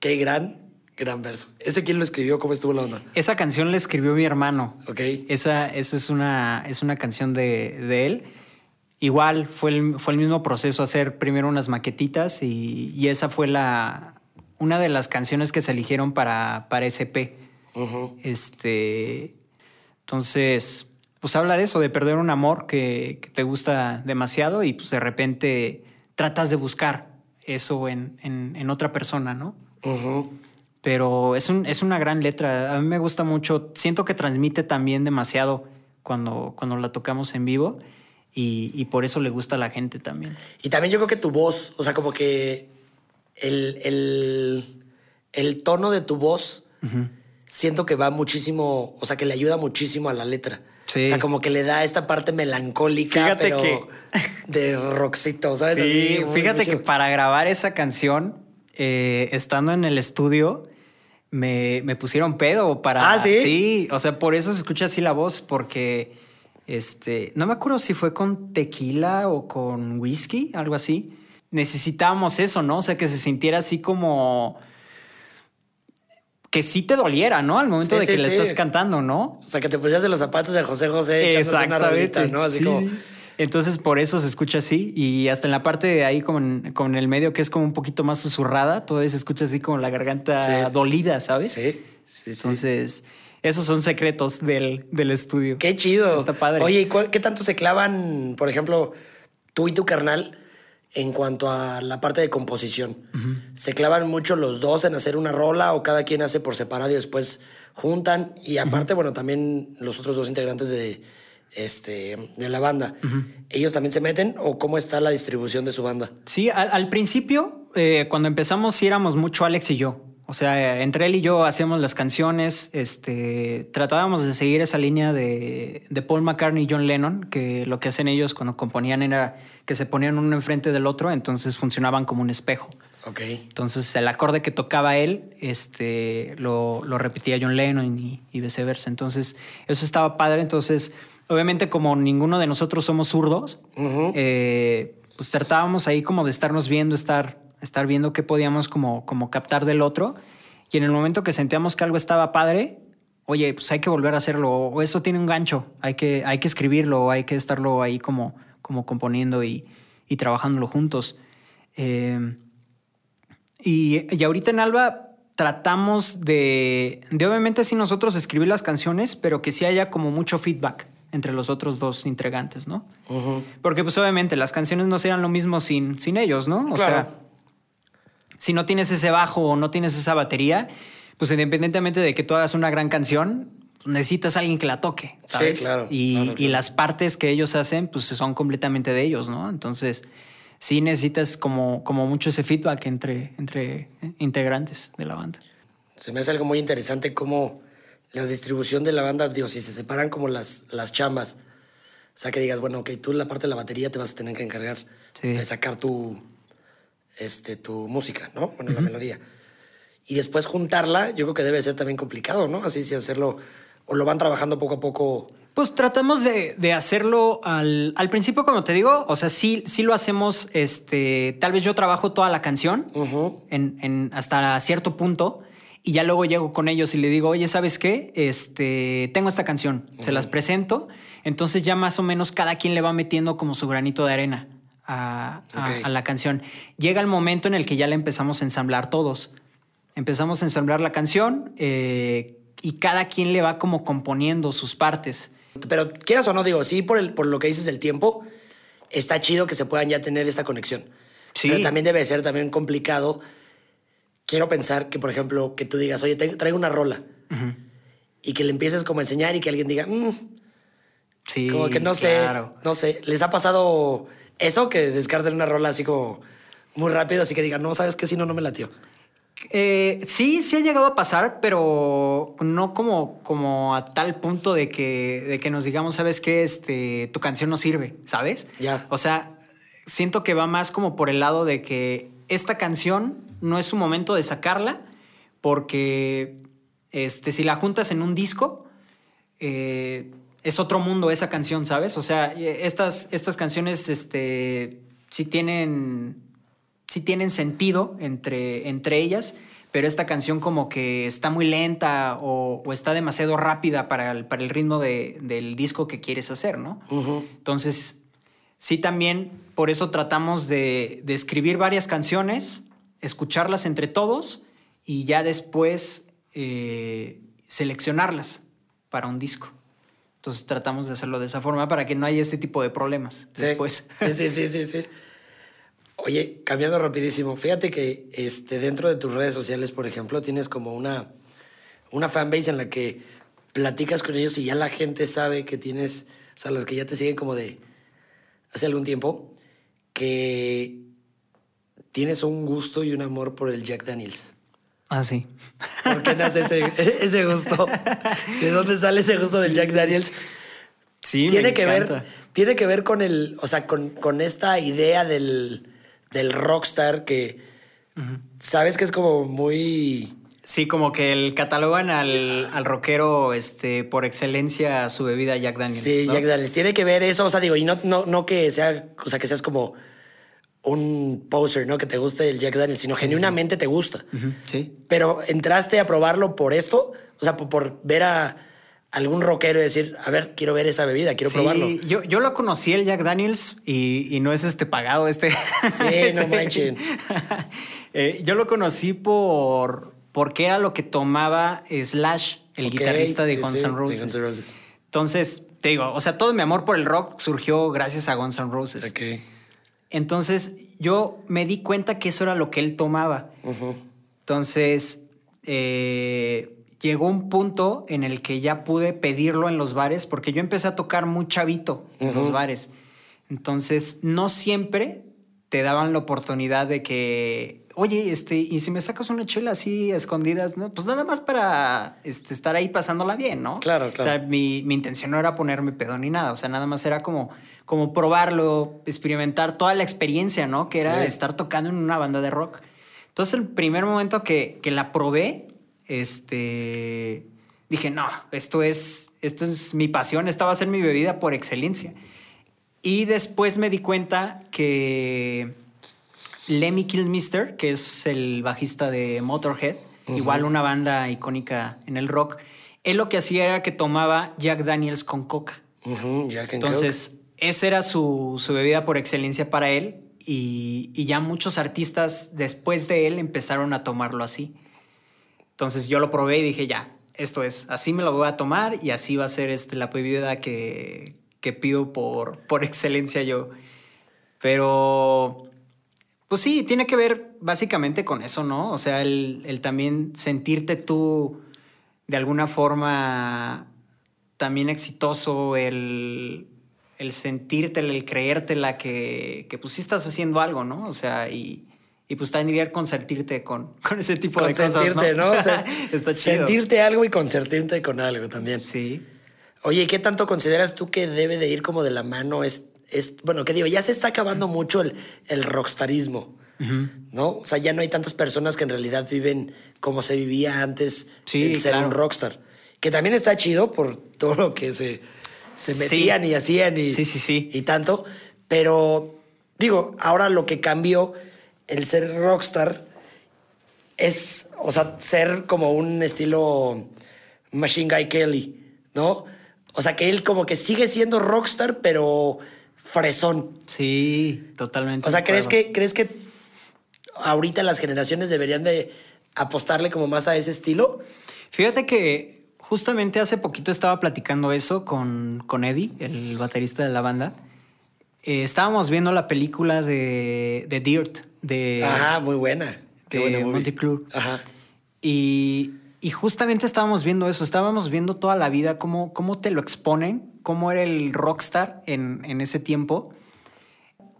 [0.00, 0.58] Qué gran,
[0.96, 1.48] gran verso.
[1.60, 2.38] ¿Ese quién lo escribió?
[2.38, 3.02] ¿Cómo estuvo la onda?
[3.14, 4.76] Esa canción la escribió mi hermano.
[4.86, 5.00] Ok.
[5.28, 8.24] Esa, esa es, una, es una canción de, de él.
[9.00, 13.48] Igual fue el, fue el mismo proceso, hacer primero unas maquetitas y, y esa fue
[13.48, 14.20] la,
[14.58, 17.41] una de las canciones que se eligieron para, para SP.
[18.22, 19.34] Este,
[20.00, 20.88] entonces,
[21.20, 25.00] pues habla de eso, de perder un amor que, te gusta demasiado y pues de
[25.00, 27.08] repente tratas de buscar
[27.44, 29.54] eso en, en, otra persona, ¿no?
[30.80, 34.62] Pero es, un, es una gran letra, a mí me gusta mucho, siento que transmite
[34.62, 35.64] también demasiado
[36.02, 37.78] cuando, cuando la tocamos en vivo
[38.34, 40.36] y, por eso le gusta a la gente también.
[40.62, 42.68] Y también yo creo que tu voz, o sea, como que
[43.36, 44.64] el,
[45.32, 46.64] el, tono de tu voz,
[47.52, 50.62] siento que va muchísimo, o sea, que le ayuda muchísimo a la letra.
[50.88, 53.88] O sea, como que le da esta parte melancólica, pero
[54.46, 55.76] de rockcito, ¿sabes?
[55.76, 58.38] Sí, fíjate que para grabar esa canción,
[58.74, 60.64] eh, estando en el estudio,
[61.30, 63.12] me, me, pusieron pedo para.
[63.12, 63.40] Ah, sí.
[63.42, 66.16] Sí, o sea, por eso se escucha así la voz, porque
[66.66, 71.12] este, no me acuerdo si fue con tequila o con whisky, algo así
[71.52, 72.78] necesitábamos eso, ¿no?
[72.78, 74.58] O sea, que se sintiera así como
[76.52, 77.58] que sí te doliera, ¿no?
[77.58, 79.40] Al momento de que le estás cantando, ¿no?
[79.42, 82.20] O sea, que te pusieras de los zapatos de José José Exactamente.
[82.20, 82.42] una ¿no?
[82.42, 82.90] Así como...
[83.38, 84.92] Entonces, por eso se escucha así.
[84.94, 87.72] Y hasta en la parte de ahí, con, con el medio, que es como un
[87.72, 91.52] poquito más susurrada, todavía se escucha así como la garganta dolida, ¿sabes?
[91.52, 93.04] Sí, sí, Entonces,
[93.40, 95.56] esos son secretos del, del, estudio.
[95.56, 96.20] Qué chido.
[96.20, 96.62] Está padre.
[96.62, 98.92] Oye, ¿y qué tanto se clavan, por ejemplo,
[99.54, 100.38] tú y tu carnal?
[100.94, 102.96] En cuanto a la parte de composición.
[103.54, 106.90] Se clavan mucho los dos en hacer una rola o cada quien hace por separado
[106.90, 107.40] y después
[107.74, 108.34] juntan.
[108.44, 111.02] Y aparte, bueno, también los otros dos integrantes de,
[111.52, 112.96] este, de la banda,
[113.48, 116.10] ¿ellos también se meten o cómo está la distribución de su banda?
[116.26, 120.11] Sí, al, principio, eh, cuando empezamos, sí éramos mucho Alex y yo.
[120.32, 125.12] O sea, entre él y yo hacíamos las canciones, este, tratábamos de seguir esa línea
[125.12, 129.36] de, de, Paul McCartney y John Lennon, que lo que hacen ellos cuando componían era
[129.66, 132.70] que se ponían uno enfrente del otro, entonces funcionaban como un espejo.
[133.04, 133.20] Ok.
[133.20, 138.88] Entonces el acorde que tocaba él, este, lo, lo repetía John Lennon y, viceversa.
[138.88, 140.40] Entonces eso estaba padre.
[140.40, 140.94] Entonces,
[141.28, 146.94] obviamente como ninguno de nosotros somos zurdos, eh, pues tratábamos ahí como de estarnos viendo,
[146.94, 150.14] estar estar viendo qué podíamos como, como captar del otro.
[150.70, 152.80] Y en el momento que sentíamos que algo estaba padre,
[153.24, 156.38] oye, pues hay que volver a hacerlo, o eso tiene un gancho, hay que, hay
[156.38, 159.64] que escribirlo, hay que estarlo ahí como, como componiendo y,
[160.08, 161.18] y trabajándolo juntos.
[161.76, 162.36] Eh,
[163.60, 169.40] y, y, ahorita en Alba tratamos de, de, obviamente sí nosotros escribir las canciones, pero
[169.40, 172.84] que sí haya como mucho feedback entre los otros dos integrantes, ¿no?
[173.60, 176.66] Porque pues obviamente las canciones no serían lo mismo sin, sin ellos, ¿no?
[176.72, 177.06] O sea,
[178.42, 180.66] si no tienes ese bajo o no tienes esa batería,
[181.16, 183.48] pues independientemente de que tú hagas una gran canción,
[183.84, 185.58] necesitas a alguien que la toque, ¿sabes?
[185.58, 185.86] Sí, claro.
[185.90, 189.48] Y, y las partes que ellos hacen, pues son completamente de ellos, ¿no?
[189.48, 190.02] Entonces,
[190.58, 195.38] sí necesitas como, como mucho ese feedback entre, entre integrantes de la banda.
[195.94, 197.62] Se me hace algo muy interesante cómo
[198.10, 201.36] la distribución de la banda, Dios, si se separan como las, las chambas.
[202.08, 204.14] O sea, que digas, bueno, ok, tú la parte de la batería te vas a
[204.16, 204.78] tener que encargar
[205.22, 206.20] de sacar tu,
[207.18, 208.48] este, tu música, ¿no?
[208.56, 209.18] Bueno, la melodía.
[210.06, 212.64] Y después juntarla, yo creo que debe ser también complicado, ¿no?
[212.64, 213.36] Así si hacerlo,
[213.86, 215.30] o lo van trabajando poco a poco.
[215.54, 219.92] Pues tratamos de, hacerlo al, al, principio, como te digo, o sea, sí, sí lo
[219.92, 222.86] hacemos, este, tal vez yo trabajo toda la canción
[223.50, 225.40] en, en, hasta cierto punto
[225.82, 228.12] y ya luego llego con ellos y le digo, oye, ¿sabes qué?
[228.16, 230.88] Este, tengo esta canción, se las presento,
[231.22, 234.48] entonces ya más o menos cada quien le va metiendo como su granito de arena
[234.86, 235.42] a,
[235.88, 236.42] la canción.
[236.76, 239.32] Llega el momento en el que ya le empezamos a ensamblar todos.
[239.94, 245.32] Empezamos a ensamblar la canción eh, y cada quien le va como componiendo sus partes.
[245.68, 248.24] Pero quieras o no, digo, sí, por, el, por lo que dices del tiempo,
[248.90, 250.84] está chido que se puedan ya tener esta conexión.
[251.34, 251.48] Sí.
[251.48, 253.20] Pero también debe ser también complicado.
[254.26, 257.02] Quiero pensar que, por ejemplo, que tú digas, oye, traigo una rola.
[258.22, 260.10] Y que le empieces como a enseñar y que alguien diga, mm,
[261.26, 262.18] sí, como que no sé,
[262.62, 263.00] no sé.
[263.06, 264.06] ¿Les ha pasado
[264.38, 266.20] eso que descarten una rola así como
[266.74, 268.70] muy rápido, así que digan, no, sabes que si no, no me latió.
[269.50, 274.68] Eh, sí, sí ha llegado a pasar, pero no como, como a tal punto de
[274.68, 278.48] que, de que nos digamos, sabes que este, tu canción no sirve, ¿sabes?
[278.60, 278.86] Ya.
[278.88, 279.30] O sea,
[279.86, 283.76] siento que va más como por el lado de que esta canción no es su
[283.76, 284.80] momento de sacarla,
[285.40, 286.36] porque
[286.92, 288.66] este, si la juntas en un disco,
[289.40, 291.96] eh, es otro mundo esa canción, ¿sabes?
[291.96, 296.22] O sea, estas, estas canciones este, sí tienen,
[296.88, 299.36] sí tienen sentido entre, entre ellas,
[299.70, 304.42] pero esta canción como que está muy lenta o, está demasiado rápida para el, para
[304.42, 306.80] el ritmo del disco que quieres hacer, ¿no?
[306.90, 308.02] Entonces,
[308.58, 312.64] sí también por eso tratamos de, escribir varias canciones,
[313.00, 314.42] escucharlas entre todos
[314.84, 318.44] y ya después eh, seleccionarlas
[318.90, 319.50] para un disco.
[320.22, 323.30] Entonces tratamos de hacerlo de esa forma para que no haya este tipo de problemas
[323.36, 323.88] después.
[323.98, 324.86] Sí, sí, sí, sí, sí.
[325.96, 330.74] Oye, cambiando rapidísimo, fíjate que este, dentro de tus redes sociales, por ejemplo, tienes como
[330.74, 331.10] una,
[331.90, 333.02] una fanbase en la que
[333.52, 336.06] platicas con ellos y ya la gente sabe que tienes,
[336.36, 337.58] o sea, los que ya te siguen como de
[338.52, 339.28] hace algún tiempo,
[339.92, 340.82] que
[341.90, 344.31] tienes un gusto y un amor por el Jack Daniels.
[344.94, 345.26] Ah, sí.
[345.84, 346.40] ¿Por qué nace
[347.00, 347.66] ese, gusto?
[348.42, 350.12] ¿De dónde sale ese gusto del Jack Daniels?
[351.00, 355.66] Sí, tiene que ver Tiene que ver con el, o sea, con, esta idea del,
[356.32, 357.40] rockstar que
[358.38, 360.12] sabes que es como muy...
[360.44, 365.84] Sí, como que el catalogan al, al, rockero este, por excelencia su bebida Jack Daniels.
[365.84, 366.52] Sí, Jack Daniels.
[366.52, 369.18] Tiene que ver eso, o sea, digo, y no, no, no que sea, o sea,
[369.18, 369.72] que seas como
[370.62, 371.78] un poser, ¿no?
[371.78, 374.04] Que te guste el Jack Daniels, sino genuinamente te gusta.
[374.46, 374.72] Sí.
[374.88, 378.36] Pero entraste a probarlo por esto, o sea, por, ver a
[378.92, 381.68] algún rockero y decir, a ver, quiero ver esa bebida, quiero probarlo.
[381.68, 385.30] Yo, yo lo conocí el Jack Daniels y, no es este pagado, este.
[385.30, 386.76] Sí, no manchen.
[387.94, 393.62] Eh, yo lo conocí por porque era lo que tomaba Slash, el guitarrista de Guns
[393.62, 394.18] N' Roses.
[394.18, 394.54] Roses.
[394.86, 398.38] Entonces, te digo, o sea, todo mi amor por el rock surgió gracias a Guns
[398.38, 398.90] N' Roses.
[398.90, 399.22] Okay.
[399.92, 403.30] Entonces yo me di cuenta que eso era lo que él tomaba.
[404.20, 405.06] Entonces
[405.44, 410.40] eh, llegó un punto en el que ya pude pedirlo en los bares porque yo
[410.40, 412.70] empecé a tocar muy chavito en los bares.
[413.28, 415.04] Entonces no siempre
[415.48, 419.90] te daban la oportunidad de que, oye, este, y si me sacas una chela así
[419.90, 420.70] escondidas, ¿no?
[420.70, 423.60] pues nada más para este, estar ahí pasándola bien, ¿no?
[423.60, 424.10] Claro, claro.
[424.10, 426.86] O sea, mi, mi intención no era ponerme pedo ni nada, o sea, nada más
[426.86, 427.28] era como
[427.64, 430.68] como probarlo, experimentar toda la experiencia, ¿no?
[430.68, 432.60] Que era estar tocando en una banda de rock.
[433.08, 435.48] Entonces, el primer momento que, que, la probé,
[435.86, 437.26] este,
[437.68, 441.34] dije, no, esto es, esto es mi pasión, esta va a ser mi bebida por
[441.34, 441.94] excelencia.
[442.82, 445.54] Y después me di cuenta que
[446.48, 449.76] Lemmy Kilmister, que es el bajista de Motorhead,
[450.08, 452.38] igual una banda icónica en el rock,
[452.82, 455.62] él lo que hacía era que tomaba Jack Daniels con coca.
[455.84, 463.08] Entonces, esa era su, bebida por excelencia para él y, ya muchos artistas después de
[463.08, 464.54] él empezaron a tomarlo así.
[465.50, 468.78] Entonces yo lo probé y dije, ya, esto es, así me lo voy a tomar
[468.80, 471.16] y así va a ser este, la bebida que,
[471.60, 473.50] pido por, por excelencia yo.
[474.40, 475.50] Pero,
[476.28, 478.70] pues sí, tiene que ver básicamente con eso, ¿no?
[478.70, 481.42] O sea, el, el también sentirte tú
[482.06, 483.66] de alguna forma
[484.36, 486.51] también exitoso, el,
[487.02, 490.86] el sentirte, el creértela que, que pues sí estás haciendo algo, ¿no?
[490.88, 491.68] O sea, y,
[492.08, 495.12] y pues también que consentirte con, con ese tipo de cosas, ¿no?
[495.14, 495.30] ¿no?
[495.32, 496.46] O sea, Está chido.
[496.46, 498.60] Sentirte algo y consentirte con algo también.
[498.60, 499.02] Sí.
[499.62, 502.42] Oye, ¿qué tanto consideras tú que debe de ir como de la mano?
[502.44, 503.66] Es, es bueno, ¿qué digo?
[503.66, 504.96] Ya se está acabando mucho el,
[505.28, 506.36] el rockstarismo,
[507.10, 507.38] ¿no?
[507.38, 511.08] O sea, ya no hay tantas personas que en realidad viven como se vivía antes
[511.24, 512.40] sí, ser un rockstar.
[512.80, 515.00] Que también está chido por todo lo que se
[515.54, 517.50] se metían y hacían y, sí, sí, sí.
[517.52, 518.04] y tanto.
[518.48, 519.18] Pero
[519.58, 521.14] digo, ahora lo que cambió
[521.68, 522.84] el ser rockstar
[523.96, 526.84] es, o sea, ser como un estilo
[527.52, 528.60] Machine Guy Kelly,
[528.94, 529.24] ¿no?
[529.74, 532.38] O sea, que él como que sigue siendo rockstar, pero
[532.76, 533.58] fresón.
[533.66, 535.08] Sí, totalmente.
[535.08, 536.10] O sea, ¿crees que, ¿crees que
[537.14, 538.92] ahorita las generaciones deberían de
[539.34, 540.98] apostarle como más a ese estilo?
[541.50, 547.00] Fíjate que Justamente hace poquito estaba platicando eso con, con Eddie, el baterista de la
[547.00, 547.32] banda.
[548.22, 551.84] Eh, estábamos viendo la película de, de Dirt, de.
[551.84, 552.80] Ajá, muy buena.
[553.08, 553.74] Qué de Monty
[554.14, 554.40] Ajá.
[555.02, 559.60] Y, y, justamente estábamos viendo eso, estábamos viendo toda la vida, cómo, cómo te lo
[559.60, 563.12] exponen, cómo era el rockstar en, en ese tiempo.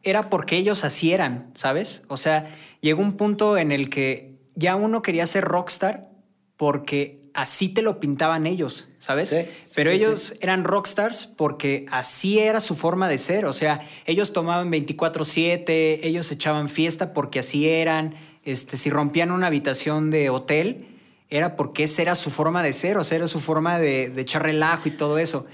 [0.02, 2.02] Era porque ellos así eran, ¿sabes?
[2.08, 6.10] O sea, llegó un punto en el que ya uno quería ser rockstar
[6.56, 9.36] porque así te lo pintaban ellos, ¿sabes?
[9.74, 13.46] Pero ellos eran rockstars porque así era su forma de ser.
[13.46, 18.14] O sea, ellos tomaban 24-7, ellos echaban fiesta porque así eran.
[18.44, 20.86] Este, si rompían una habitación de hotel,
[21.32, 24.42] era porque esa era su forma de ser, o sea, era su forma de, echar
[24.42, 25.46] relajo y todo eso.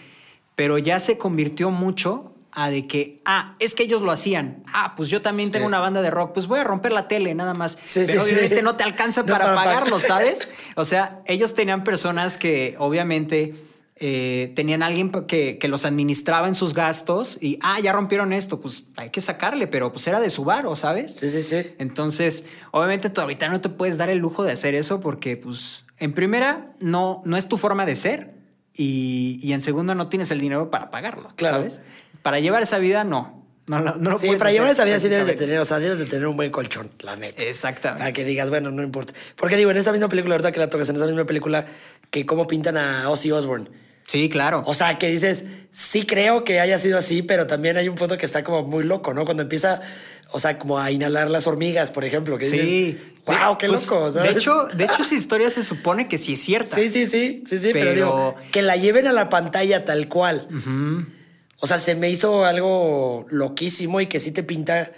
[0.57, 4.65] Pero ya se convirtió mucho a de que, ah, es que ellos lo hacían.
[4.67, 7.33] Ah, pues yo también tengo una banda de rock, pues voy a romper la tele
[7.33, 7.79] nada más.
[7.95, 10.49] Pero obviamente no te alcanza para pagarlo, ¿sabes?
[10.75, 13.55] O sea, ellos tenían personas que obviamente
[13.95, 18.85] eh, tenían alguien que, los administraba en sus gastos y, ah, ya rompieron esto, pues
[18.97, 21.15] hay que sacarle, pero pues era de su bar, ¿sabes?
[21.15, 21.75] Sí, sí, sí.
[21.79, 25.85] Entonces, obviamente tú ahorita no te puedes dar el lujo de hacer eso porque, pues,
[25.99, 28.35] en primera, no, no es tu forma de ser
[28.73, 31.59] y, y en segunda, no tienes el dinero para pagarlo, claro.
[31.59, 31.83] ¿sabes?
[32.23, 33.39] Para llevar esa vida, no.
[33.67, 35.99] No, no, no sí, para llevar esa vida sí debes de tener, o sea, debes
[35.99, 37.43] de tener un buen colchón, la neta.
[37.43, 38.01] Exactamente.
[38.01, 39.13] Para que digas, bueno, no importa.
[39.37, 41.67] Porque digo, en esa misma película, ahorita que la tocas, en esa misma película,
[42.11, 43.69] que cómo pintan a Ozzy Osbourne
[44.09, 44.63] Sí, claro.
[44.67, 48.17] O sea, que dices, sí creo que haya sido así, pero también hay un punto
[48.17, 49.27] que está como muy loco, ¿no?
[49.27, 49.83] Cuando empieza,
[50.31, 52.99] o sea, como a inhalar las hormigas, por ejemplo, que sí.
[53.27, 54.11] wow, qué pues, loco.
[54.11, 56.75] De hecho, de hecho, esa historia se supone que sí es cierta.
[56.75, 60.49] Sí, sí, sí, sí, sí, pero, digo, que la lleven a la pantalla tal cual.
[61.61, 64.91] O sea, se me hizo algo loquísimo y que sí te pinta,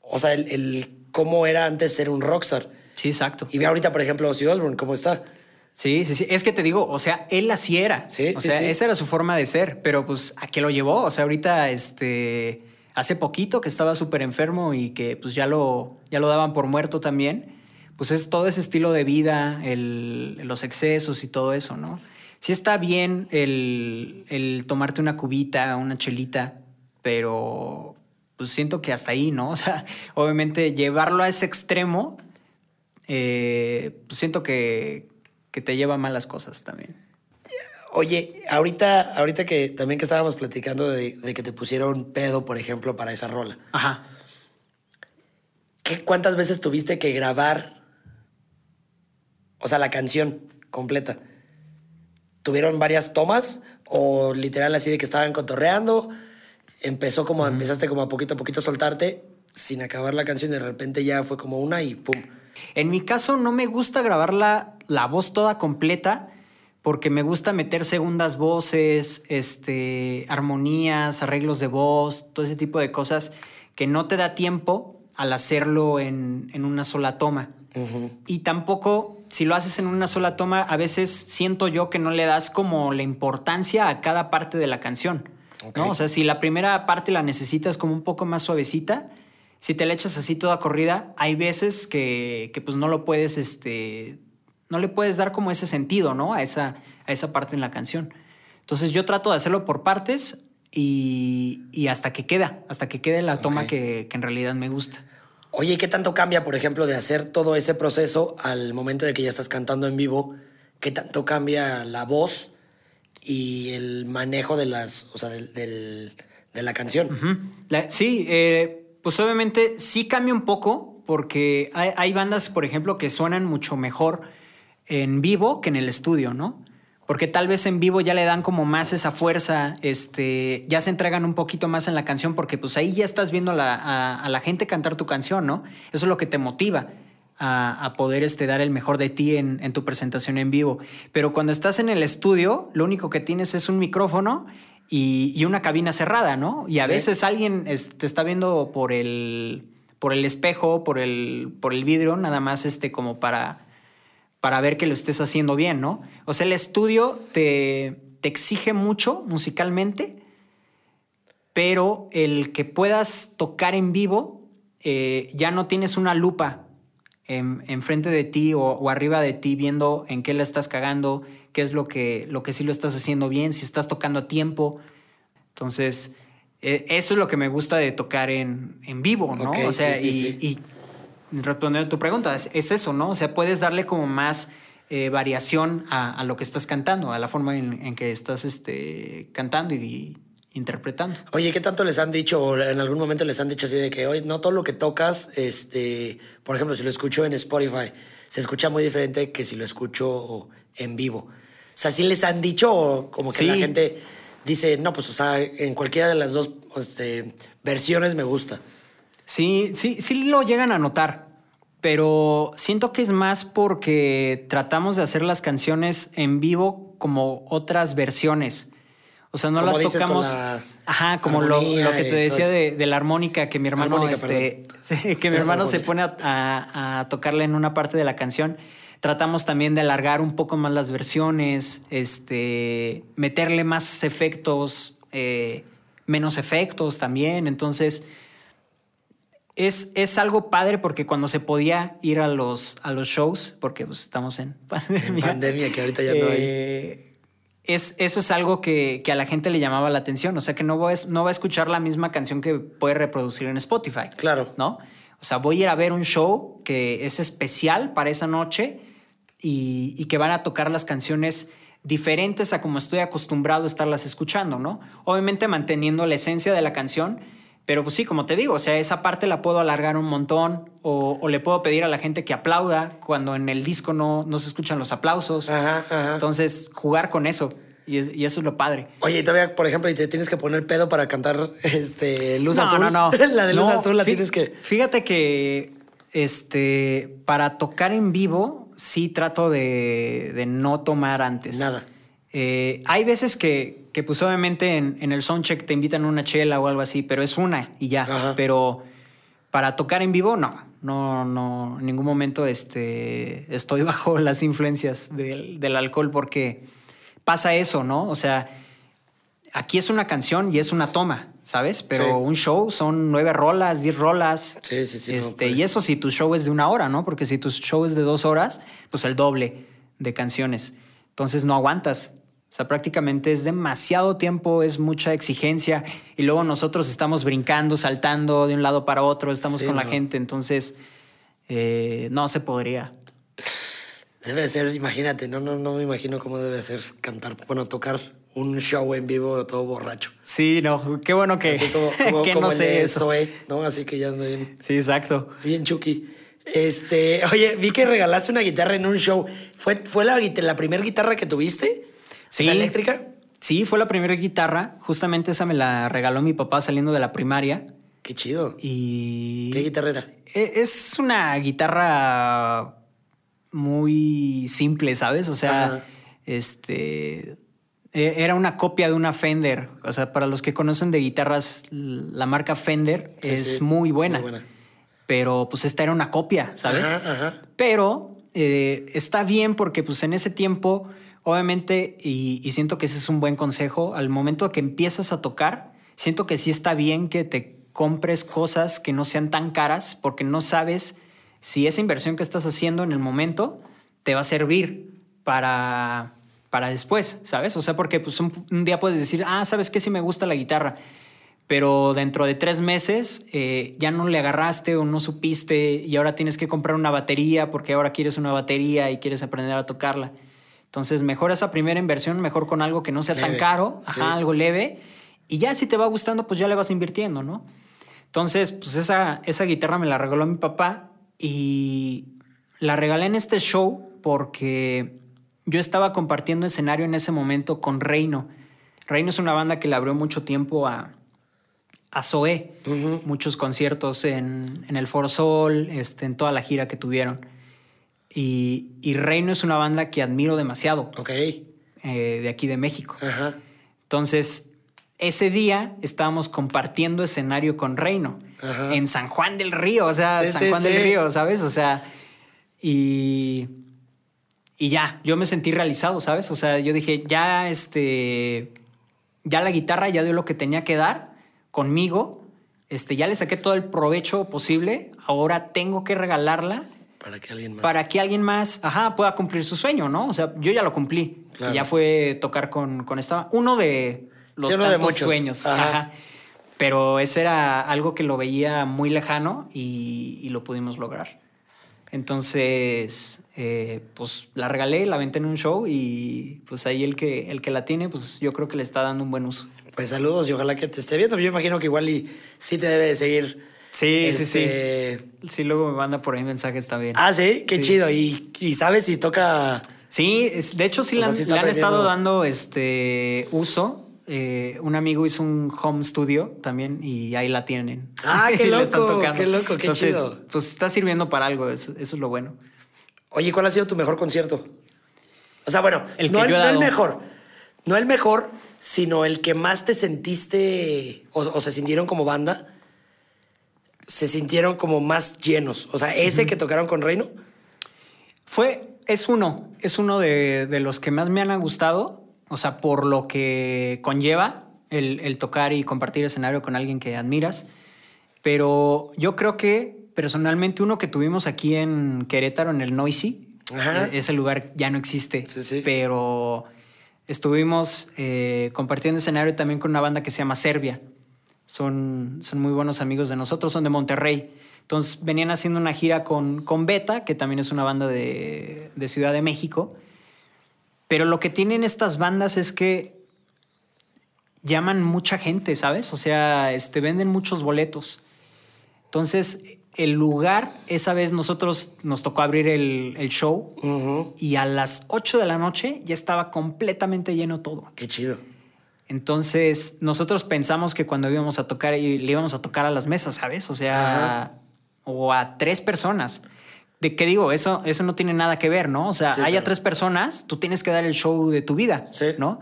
[0.00, 2.70] o sea, el, el cómo era antes ser un rockstar.
[2.94, 3.46] Sí, exacto.
[3.50, 5.22] Y ve ahorita, por ejemplo, Ozzy Osbourne, cómo está.
[5.72, 6.26] Sí, sí, sí.
[6.28, 8.08] Es que te digo, o sea, él así era.
[8.08, 9.80] Sí, o sea, esa era su forma de ser.
[9.82, 11.04] Pero pues, ¿a qué lo llevó?
[11.04, 16.00] O sea, ahorita, este, hace poquito que estaba súper enfermo y que pues ya lo,
[16.10, 17.54] ya lo daban por muerto también.
[17.96, 22.00] Pues es todo ese estilo de vida, el, los excesos y todo eso, ¿no?
[22.40, 26.60] Sí está bien el, el tomarte una cubita, una chelita,
[27.02, 27.96] pero
[28.36, 29.50] pues siento que hasta ahí, ¿no?
[29.50, 32.16] O sea, obviamente llevarlo a ese extremo,
[33.08, 35.08] eh, pues siento que,
[35.50, 36.96] que te lleva a malas cosas también.
[37.92, 42.96] Oye, ahorita, ahorita que también que estábamos platicando de, que te pusieron pedo, por ejemplo,
[42.96, 43.58] para esa rola.
[43.72, 44.06] Ajá.
[45.82, 47.82] ¿Qué, ¿Cuántas veces tuviste que grabar,
[49.58, 50.38] o sea, la canción
[50.70, 51.18] completa?
[52.48, 56.08] ¿Tuvieron varias tomas o literal así de que estaban cotorreando?
[56.80, 59.22] Empezó como, empezaste como a poquito a poquito a soltarte
[59.54, 62.16] sin acabar la canción y de repente ya fue como una y pum.
[62.74, 66.30] En mi caso no me gusta grabarla la voz toda completa
[66.80, 72.90] porque me gusta meter segundas voces, este, armonías, arreglos de voz, todo ese tipo de
[72.90, 73.34] cosas
[73.74, 77.50] que no te da tiempo al hacerlo en, una sola toma.
[78.26, 82.10] Y tampoco, si lo haces en una sola toma, a veces siento yo que no
[82.10, 85.28] le das como la importancia a cada parte de la canción.
[85.74, 85.90] ¿no?
[85.90, 89.10] O sea, si la primera parte la necesitas como un poco más suavecita,
[89.60, 93.38] si te la echas así toda corrida, hay veces que, que pues no lo puedes
[93.38, 94.18] este,
[94.68, 96.34] no le puedes dar como ese sentido, ¿no?
[96.34, 98.12] A esa, a esa parte en la canción.
[98.60, 103.40] Entonces yo trato de hacerlo por partes y, hasta que queda, hasta que quede la
[103.40, 105.04] toma que, en realidad me gusta.
[105.50, 109.22] Oye, ¿qué tanto cambia, por ejemplo, de hacer todo ese proceso al momento de que
[109.22, 110.36] ya estás cantando en vivo?
[110.80, 112.50] ¿Qué tanto cambia la voz
[113.20, 116.12] y el manejo de las, o sea, de
[116.52, 117.60] la canción?
[117.88, 123.46] sí, eh, pues obviamente sí cambia un poco porque hay, bandas, por ejemplo, que suenan
[123.46, 124.20] mucho mejor
[124.84, 126.62] en vivo que en el estudio, ¿no?
[127.08, 130.90] Porque tal vez en vivo ya le dan como más esa fuerza, este, ya se
[130.90, 134.40] entregan un poquito más en la canción porque pues ahí ya estás viendo a la,
[134.44, 135.64] gente cantar tu canción, ¿no?
[135.90, 136.88] Eso es lo que te motiva
[137.38, 140.80] a, poder este, dar el mejor de ti en, tu presentación en vivo.
[141.10, 144.44] Pero cuando estás en el estudio, lo único que tienes es un micrófono
[144.90, 146.66] y, una cabina cerrada, ¿no?
[146.68, 149.64] Y a veces alguien te está viendo por el,
[149.98, 153.66] por el espejo, por el, por el vidrio, nada más este, como para
[154.40, 156.00] para ver que lo estés haciendo bien, ¿no?
[156.24, 160.22] O sea, el estudio te, te exige mucho musicalmente,
[161.52, 164.48] pero el que puedas tocar en vivo,
[164.80, 166.64] eh, ya no tienes una lupa
[167.26, 171.22] enfrente de ti o, arriba de ti viendo en qué la estás cagando,
[171.52, 174.28] qué es lo que, lo que sí lo estás haciendo bien, si estás tocando a
[174.28, 174.80] tiempo.
[175.50, 176.14] Entonces,
[176.62, 179.50] eh, eso es lo que me gusta de tocar en, en vivo, ¿no?
[179.50, 180.58] o sea, y
[181.32, 183.10] respondiendo a tu pregunta, es, eso, ¿no?
[183.10, 184.50] O sea, puedes darle como más
[184.90, 189.74] eh, variación a, lo que estás cantando, a la forma en, que estás este, cantando
[189.74, 190.16] y,
[190.54, 191.20] interpretando.
[191.32, 193.90] Oye, ¿qué tanto les han dicho o en algún momento les han dicho así de
[193.90, 197.92] que hoy no todo lo que tocas, este, por ejemplo, si lo escucho en Spotify,
[198.28, 201.18] se escucha muy diferente que si lo escucho en vivo?
[201.18, 204.02] O sea, ¿sí les han dicho o como que la gente
[204.44, 208.60] dice, no, pues, o sea, en cualquiera de las dos este, versiones me gusta?
[209.28, 211.28] Sí, sí, sí lo llegan a notar,
[211.82, 217.94] pero siento que es más porque tratamos de hacer las canciones en vivo como otras
[217.94, 218.70] versiones.
[219.30, 220.34] O sea, no las tocamos.
[220.86, 224.66] Ajá, como lo, que te decía de, la armónica, que mi hermano, este,
[225.20, 228.56] que mi hermano se pone a, tocarle en una parte de la canción.
[229.00, 235.66] Tratamos también de alargar un poco más las versiones, este, meterle más efectos, eh,
[236.06, 237.46] menos efectos también.
[237.46, 238.06] Entonces,
[239.58, 243.84] es, es, algo padre porque cuando se podía ir a los, a los shows, porque
[243.84, 245.26] pues, estamos en pandemia.
[245.26, 246.36] pandemia, que ahorita ya no hay.
[246.38, 247.16] Eh,
[247.64, 250.36] es, eso es algo que, a la gente le llamaba la atención.
[250.38, 252.94] O sea, que no va, a, no va a escuchar la misma canción que puede
[252.94, 254.10] reproducir en Spotify.
[254.16, 254.54] Claro.
[254.56, 254.78] ¿No?
[255.20, 258.80] O sea, voy a ir a ver un show que es especial para esa noche
[259.40, 261.50] y, y que van a tocar las canciones
[261.82, 264.78] diferentes a como estoy acostumbrado a estarlas escuchando, ¿no?
[265.04, 267.20] Obviamente manteniendo la esencia de la canción,
[267.68, 270.70] pero pues sí, como te digo, o sea, esa parte la puedo alargar un montón
[270.80, 274.38] o, le puedo pedir a la gente que aplauda cuando en el disco no, no
[274.38, 275.50] se escuchan los aplausos.
[276.14, 277.52] Entonces, jugar con eso.
[277.86, 278.88] Y, eso es lo padre.
[279.00, 282.56] Oye, y todavía, por ejemplo, y te tienes que poner pedo para cantar este, Luz
[282.56, 282.80] Azul.
[282.80, 284.46] No, no, la de Luz Azul la tienes que...
[284.62, 285.74] Fíjate que
[286.14, 291.58] este, para tocar en vivo, sí trato de, no tomar antes.
[291.58, 291.84] Nada.
[292.32, 296.24] Eh, hay veces que, que pues obviamente en, en, el soundcheck te invitan a una
[296.24, 298.34] chela o algo así, pero es una y ya.
[298.36, 298.82] Pero
[299.50, 300.66] para tocar en vivo, no.
[300.80, 306.64] No, no, en ningún momento este, estoy bajo las influencias del, del alcohol porque
[307.24, 308.08] pasa eso, ¿no?
[308.08, 308.48] O sea,
[309.52, 311.28] aquí es una canción y es una toma.
[311.48, 311.82] ¿sabes?
[311.82, 314.58] Pero un show son nueve rolas, diez rolas.
[314.60, 315.14] Sí, sí, sí.
[315.14, 317.06] Este, y eso si tu show es de una hora, ¿no?
[317.06, 318.60] Porque si tu show es de dos horas,
[318.90, 319.64] pues el doble
[319.98, 320.74] de canciones.
[321.08, 322.17] Entonces no aguantas.
[322.50, 325.84] O sea, prácticamente es demasiado tiempo, es mucha exigencia.
[326.16, 330.16] Y luego nosotros estamos brincando, saltando de un lado para otro, estamos con la gente.
[330.16, 330.76] Entonces,
[331.48, 332.92] eh, no se podría.
[334.24, 338.00] Debe ser, imagínate, no, no, no me imagino cómo debe ser cantar, bueno, tocar
[338.34, 340.10] un show en vivo todo borracho.
[340.22, 343.10] Sí, no, qué bueno que, Así como, que no sé eso.
[343.48, 343.62] ¿no?
[343.62, 344.56] Así que ya ando bien.
[344.60, 345.30] Sí, exacto.
[345.44, 346.14] Bien chucky.
[346.44, 349.26] Este, oye, vi que regalaste una guitarra en un show.
[349.54, 351.87] ¿Fue, fue la, la primera guitarra que tuviste?
[352.28, 352.48] Sí.
[352.48, 353.08] eléctrica?
[353.40, 354.76] Sí, fue la primera guitarra.
[354.80, 357.66] Justamente esa me la regaló mi papá saliendo de la primaria.
[358.02, 358.56] Qué chido.
[358.60, 359.50] Y.
[359.52, 360.06] ¿Qué guitarra era?
[360.34, 362.76] E, es una guitarra
[363.52, 365.28] muy simple, ¿sabes?
[365.28, 365.84] O sea,
[366.26, 367.38] este
[367.92, 369.70] eh, era una copia de una Fender.
[369.82, 374.22] O sea, para los que conocen de guitarras, la marca Fender es muy, buena,
[375.06, 376.86] Pero pues esta era una copia, ¿sabes?
[377.56, 380.88] Pero eh, está bien porque pues en ese tiempo,
[381.30, 385.74] obviamente, y, siento que ese es un buen consejo, al momento que empiezas a tocar,
[385.94, 390.24] siento que sí está bien que te compres cosas que no sean tan caras porque
[390.24, 390.96] no sabes
[391.40, 393.60] si esa inversión que estás haciendo en el momento
[394.04, 396.14] te va a servir para
[396.48, 397.58] para después, ¿sabes?
[397.58, 399.80] O sea, porque pues un, día puedes decir, ah, ¿sabes qué?
[399.80, 400.76] Sí me gusta la guitarra,
[401.46, 406.14] pero dentro de tres meses eh, ya no le agarraste o no supiste y ahora
[406.14, 410.12] tienes que comprar una batería porque ahora quieres una batería y quieres aprender a tocarla.
[410.68, 414.82] Entonces, mejor esa primera inversión, mejor con algo que no sea tan caro, algo leve,
[415.26, 417.42] y ya si te va gustando, pues ya le vas invirtiendo, ¿no?
[418.04, 422.06] Entonces, pues esa, esa guitarra me la regaló mi papá y
[422.60, 424.98] la regalé en este show porque
[425.44, 428.28] yo estaba compartiendo escenario en ese momento con Reino.
[428.86, 430.92] Reino es una banda que le abrió mucho tiempo a,
[431.90, 432.52] a Zoé,
[433.04, 437.26] muchos conciertos en, el For Sol, este, en toda la gira que tuvieron.
[438.20, 440.90] Y, Reino es una banda que admiro demasiado.
[440.96, 441.10] Ok.
[441.10, 441.44] Eh,
[441.84, 442.96] de aquí de México.
[443.84, 444.50] Entonces,
[444.98, 448.18] ese día estábamos compartiendo escenario con Reino
[448.72, 451.42] en San Juan del Río, o sea, San Juan del Río, ¿sabes?
[451.42, 451.84] O sea,
[452.60, 453.48] y
[454.60, 456.32] y ya, yo me sentí realizado, ¿sabes?
[456.32, 458.50] O sea, yo dije, ya este,
[459.22, 461.12] ya la guitarra ya dio lo que tenía que dar
[461.52, 462.26] conmigo,
[462.68, 466.64] este, ya le saqué todo el provecho posible, ahora tengo que regalarla.
[467.08, 467.62] Para que alguien más.
[467.62, 470.08] Para que alguien más, ajá, pueda cumplir su sueño, ¿no?
[470.08, 471.24] O sea, yo ya lo cumplí.
[471.54, 475.46] ya fue tocar con, con esta, uno de los tantos sueños.
[475.46, 475.92] Ajá.
[476.58, 481.20] Pero ese era algo que lo veía muy lejano y, y lo pudimos lograr.
[481.90, 487.30] Entonces, eh, pues la regalé, la aventé en un show y pues ahí el que,
[487.30, 489.48] el que la tiene, pues yo creo que le está dando un buen uso.
[489.74, 491.18] Pues saludos y ojalá que te esté viendo.
[491.18, 493.47] Yo imagino que igual y sí te debe de seguir.
[493.72, 494.38] Sí, sí, sí.
[494.40, 496.94] Este, sí, luego me manda por ahí mensajes también.
[496.96, 497.90] Ah, sí, qué chido.
[497.90, 499.62] ¿Y, ¿Y, sabes si toca?
[499.88, 503.84] Sí, de hecho sí, le han, estado dando este uso.
[504.10, 507.90] Eh, un amigo hizo un home studio también y ahí la tienen.
[508.04, 510.18] Ah, qué loco, qué loco, qué chido.
[510.30, 512.34] Pues está sirviendo para algo, eso es lo bueno.
[513.10, 514.44] Oye, ¿cuál ha sido tu mejor concierto?
[515.46, 517.00] O sea, bueno, el no, el, mejor,
[517.64, 522.54] no el mejor, sino el que más te sentiste o, se sintieron como banda,
[523.88, 525.68] se sintieron como más llenos.
[525.72, 527.10] O sea, ese que tocaron con Reino.
[528.24, 532.84] Fue, es uno, es uno de, los que más me han gustado, o sea, por
[532.84, 537.46] lo que conlleva, el, tocar y compartir escenario con alguien que admiras.
[538.20, 543.96] Pero yo creo que personalmente uno que tuvimos aquí en Querétaro, en el Noisy, e-,
[543.96, 545.24] ese lugar ya no existe.
[545.64, 546.44] Pero
[547.06, 550.78] estuvimos eh, compartiendo escenario también con una banda que se llama Serbia.
[551.48, 554.30] Son, son muy buenos amigos de nosotros, son de Monterrey.
[554.60, 558.88] Entonces venían haciendo una gira con, con Beta, que también es una banda de, de
[558.88, 559.74] Ciudad de México.
[560.88, 562.98] Pero lo que tienen estas bandas es que
[564.42, 565.92] llaman mucha gente, ¿sabes?
[565.94, 568.02] O sea, este, venden muchos boletos.
[568.84, 573.54] Entonces, el lugar, esa vez nosotros nos tocó abrir el, show
[574.18, 577.70] y a las 8 de la noche ya estaba completamente lleno todo.
[577.74, 578.18] Qué chido.
[578.88, 583.16] Entonces, nosotros pensamos que cuando íbamos a tocar, le íbamos a tocar a las mesas,
[583.16, 583.50] ¿sabes?
[583.50, 584.32] O sea,
[584.84, 586.22] o a tres personas.
[586.80, 587.32] ¿De qué digo?
[587.32, 588.88] Eso, eso no tiene nada que ver, ¿no?
[588.88, 591.86] O sea, haya tres personas, tú tienes que dar el show de tu vida,
[592.18, 592.40] ¿no?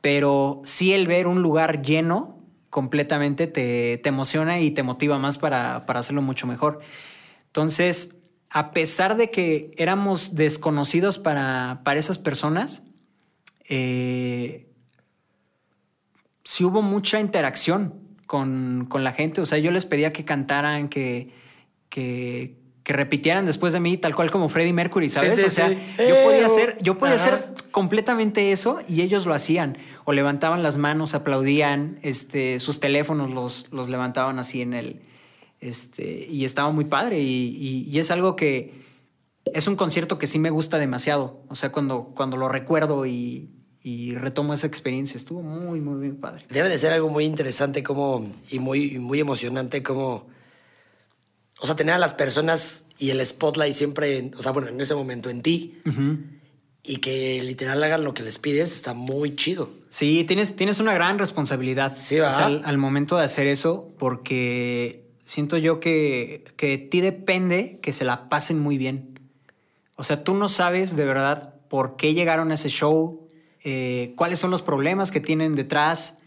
[0.00, 2.36] Pero sí el ver un lugar lleno
[2.70, 6.80] completamente te, emociona y te motiva más para, hacerlo mucho mejor.
[7.46, 8.18] Entonces,
[8.50, 12.82] a pesar de que éramos desconocidos para, para esas personas,
[13.68, 14.65] eh,
[16.46, 17.94] sí hubo mucha interacción
[18.26, 19.40] con, la gente.
[19.40, 21.32] O sea, yo les pedía que cantaran, que,
[21.90, 25.42] que, repitieran después de mí, tal cual como Freddie Mercury, ¿sabes?
[25.42, 30.12] o sea, yo podía hacer, yo podía hacer completamente eso y ellos lo hacían o
[30.12, 35.02] levantaban las manos, aplaudían, este, sus teléfonos los, los levantaban así en el...
[35.60, 38.84] Este, y estaba muy padre y, y, es algo que
[39.46, 41.40] es un concierto que sí me gusta demasiado.
[41.48, 43.55] O sea, cuando, cuando lo recuerdo y,
[43.86, 46.44] y retomo esa experiencia, estuvo muy, muy, muy padre.
[46.48, 50.26] Debe de ser algo muy interesante como, y muy, muy emocionante como...
[51.60, 54.96] O sea, tener a las personas y el spotlight siempre, o sea, bueno, en ese
[54.96, 55.80] momento en ti
[56.82, 59.70] y que literal hagan lo que les pides, está muy chido.
[59.88, 65.78] Sí, tienes, tienes una gran responsabilidad sí, al, momento de hacer eso, porque siento yo
[65.78, 69.20] que, que ti depende que se la pasen muy bien.
[69.94, 73.25] O sea, tú no sabes de verdad por qué llegaron a ese show,
[73.68, 76.20] eh, cuáles son los problemas que tienen detrás,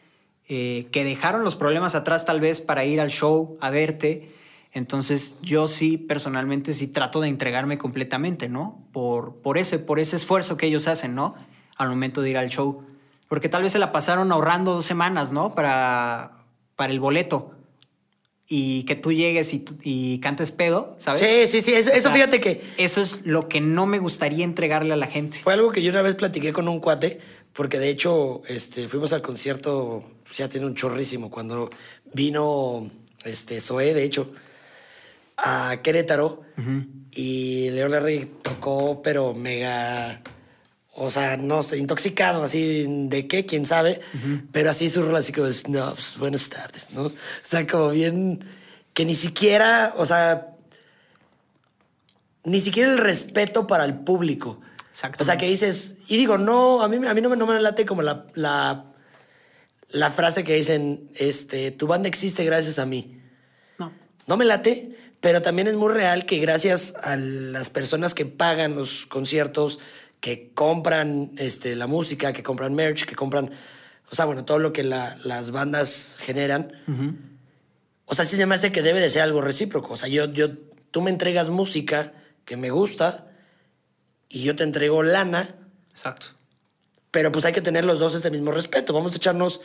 [0.50, 4.36] eh, que dejaron los problemas atrás tal vez para ir al show a verte.
[4.74, 8.84] Entonces yo sí personalmente sí trato de entregarme completamente, ¿no?
[8.92, 11.34] Por, por, ese, por ese esfuerzo que ellos hacen, ¿no?
[11.78, 12.84] Al momento de ir al show.
[13.30, 15.56] Porque tal vez se la pasaron ahorrando dos semanas, ¿no?
[15.56, 16.44] Para,
[16.76, 17.54] para el boleto.
[18.52, 21.20] Y que tú llegues y, y cantes pedo, ¿sabes?
[21.20, 21.74] Sí, sí, sí.
[21.74, 22.64] Eso, fíjate que...
[22.78, 25.38] Eso es lo que no me gustaría entregarle a la gente.
[25.38, 27.20] Fue algo que yo una vez platiqué con un cuate,
[27.54, 31.70] porque de hecho este, fuimos al concierto, ya tiene un chorrísimo, cuando
[32.12, 32.90] vino
[33.24, 34.34] este, Zoé, de hecho
[35.44, 36.42] a Querétaro
[37.12, 40.22] y León Larry tocó, pero mega.
[41.02, 44.02] O sea, no sé, intoxicado, así de qué, quién sabe,
[44.52, 47.04] pero así su rol así como, no, pues, buenas tardes, ¿no?
[47.04, 48.44] O sea, como bien,
[48.94, 50.48] que ni siquiera, o sea,
[52.44, 54.60] ni siquiera el respeto para el público.
[55.18, 57.58] O sea, que dices, y digo, no, a mí, a mí no, me, no me
[57.62, 58.84] late como la, la,
[59.92, 63.22] la frase que dicen, este, tu banda existe gracias a mí.
[63.78, 63.94] No.
[64.28, 68.76] No me late, pero también es muy real que gracias a las personas que pagan
[68.76, 69.80] los conciertos,
[70.20, 73.52] que compran este, la música, que compran merch, que compran,
[74.12, 76.74] o sea, bueno, todo lo que las bandas generan,
[78.06, 79.94] o sea, sí se me hace que debe de ser algo recíproco.
[79.94, 80.50] O sea, yo, yo,
[80.92, 82.14] tú me entregas música
[82.44, 83.28] que me gusta
[84.28, 85.56] y yo te entrego lana.
[85.92, 86.28] Exacto.
[87.12, 88.94] Pero pues hay que tener los dos este mismo respeto.
[88.94, 89.62] Vamos a echarnos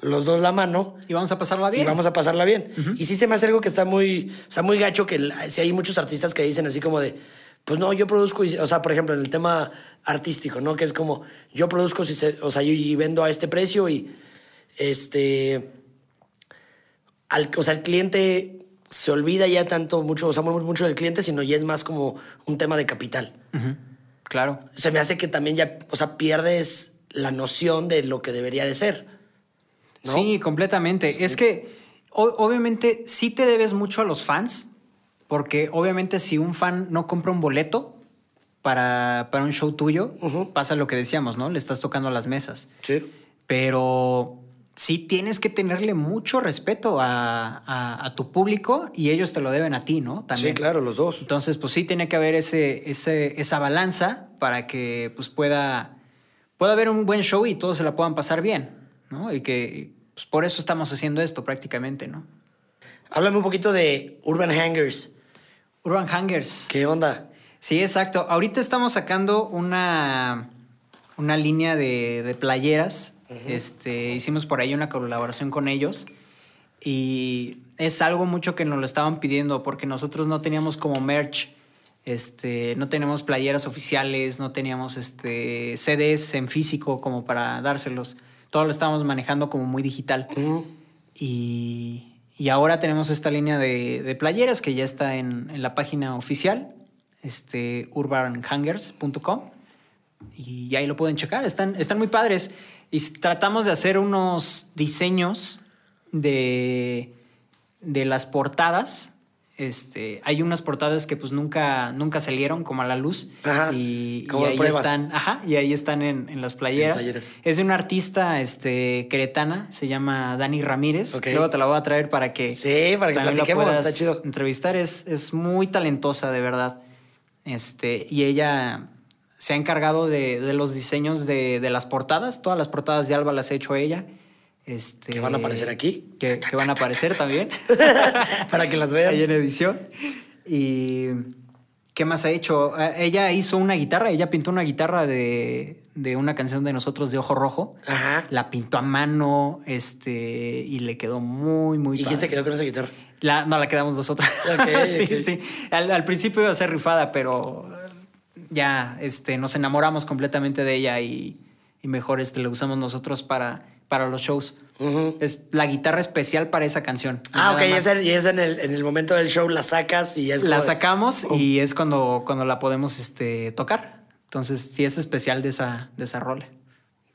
[0.00, 0.96] los dos la mano.
[1.08, 1.84] Y vamos a pasarla bien.
[1.84, 2.72] Y vamos a pasarla bien.
[2.96, 5.60] Y sí se me hace algo que está muy, o sea, muy gacho que si
[5.60, 7.18] hay muchos artistas que dicen así como de,
[7.64, 9.70] pues no, yo produzco, y, o sea, por ejemplo, en el tema
[10.04, 10.76] artístico, ¿no?
[10.76, 12.12] Que es como, yo produzco, si
[12.42, 14.14] o sea, yo y vendo a este precio y,
[14.76, 15.70] este,
[17.28, 21.22] al, o sea, el cliente se olvida ya tanto mucho, o sea, mucho del cliente,
[21.22, 23.32] sino ya es más como un tema de capital.
[24.22, 24.60] Claro.
[24.74, 28.64] Se me hace que también ya, o sea, pierdes la noción de lo que debería
[28.64, 29.06] de ser.
[30.02, 31.24] Sí, completamente.
[31.24, 31.76] Es que
[32.10, 34.68] obviamente sí te debes mucho a los fans,
[35.28, 37.96] porque obviamente si un fan no compra un boleto
[38.62, 40.12] para, para un show tuyo,
[40.52, 41.50] pasa lo que decíamos, ¿no?
[41.50, 42.68] Le estás tocando a las mesas.
[42.82, 43.04] Sí.
[43.46, 44.38] Pero
[44.76, 49.84] sí tienes que tenerle mucho respeto a, tu público y ellos te lo deben a
[49.84, 50.24] ti, ¿no?
[50.24, 50.54] También.
[50.54, 51.20] Sí, claro, los dos.
[51.20, 55.96] Entonces, pues sí tiene que haber ese, ese, esa balanza para que pues pueda,
[56.56, 58.70] pueda haber un buen show y todos se la puedan pasar bien,
[59.10, 59.32] ¿no?
[59.32, 62.24] Y que pues por eso estamos haciendo esto prácticamente, ¿no?
[63.10, 65.13] Háblame un poquito de Urban Hangers.
[65.84, 66.66] Urban Hangers.
[66.70, 67.28] ¿Qué onda?
[67.60, 68.26] Sí, exacto.
[68.28, 70.48] Ahorita estamos sacando una,
[71.18, 73.14] una línea de, playeras
[73.46, 76.06] Este, hicimos por ahí una colaboración con ellos
[76.80, 81.54] y es algo mucho que nos lo estaban pidiendo porque nosotros no teníamos como merch,
[82.04, 88.16] este, no teníamos playeras oficiales, no teníamos este, CDs en físico como para dárselos.
[88.50, 90.28] Todo lo estábamos manejando como muy digital.
[91.14, 92.13] y,
[92.48, 96.74] ahora tenemos esta línea de, playeras que ya está en, en la página oficial,
[97.22, 99.50] este, urbanhangers.com.
[100.36, 102.52] Y ahí lo pueden checar, están, están muy padres.
[102.90, 105.60] Y tratamos de hacer unos diseños
[106.12, 107.12] de,
[107.80, 109.13] de las portadas.
[109.56, 113.30] Este, hay unas portadas que pues nunca, nunca salieron como a la luz.
[113.72, 117.04] y, ahí están, ajá, y ahí están en, las playeras.
[117.44, 121.14] Es de una artista este, queretana, se llama Dani Ramírez.
[121.24, 124.22] Luego te la voy a traer para que, sí, para que platiquemos, está chido.
[124.24, 124.74] entrevistar.
[124.74, 126.82] Es, es muy talentosa, de verdad.
[127.44, 128.88] Este, y ella
[129.44, 132.42] se ha encargado de, los diseños de, las portadas.
[132.42, 134.06] Todas las portadas de Alba las ha hecho ella.
[134.66, 136.14] Este, que van a aparecer aquí.
[136.18, 137.50] Que, van a aparecer también.
[138.50, 139.14] Para que las vean.
[139.14, 139.80] Ahí en edición.
[140.46, 141.08] Y.
[141.94, 142.76] ¿Qué más ha hecho?
[142.78, 145.80] Eh, ella hizo una guitarra, ella pintó una guitarra de,
[146.16, 147.76] una canción de nosotros de Ojo Rojo.
[147.86, 148.26] Ajá.
[148.30, 152.52] La pintó a mano, este, y le quedó muy, muy ¿Y quién se quedó con
[152.52, 152.88] esa guitarra?
[153.20, 154.28] La, no, la quedamos nosotros.
[154.86, 155.38] sí, sí.
[155.70, 157.70] Al, al, principio iba a ser rifada, pero
[158.50, 161.40] ya este, nos enamoramos completamente de ella y,
[161.82, 164.56] mejor este, la usamos nosotros para, para los shows.
[165.20, 167.20] Es la guitarra especial para esa canción.
[167.32, 167.62] Ah, ok,
[168.02, 171.74] y es, en, el, momento del show la sacas y es La sacamos y es
[171.74, 174.04] cuando, cuando la podemos este, tocar.
[174.24, 176.48] Entonces, sí es especial de esa, de esa rola.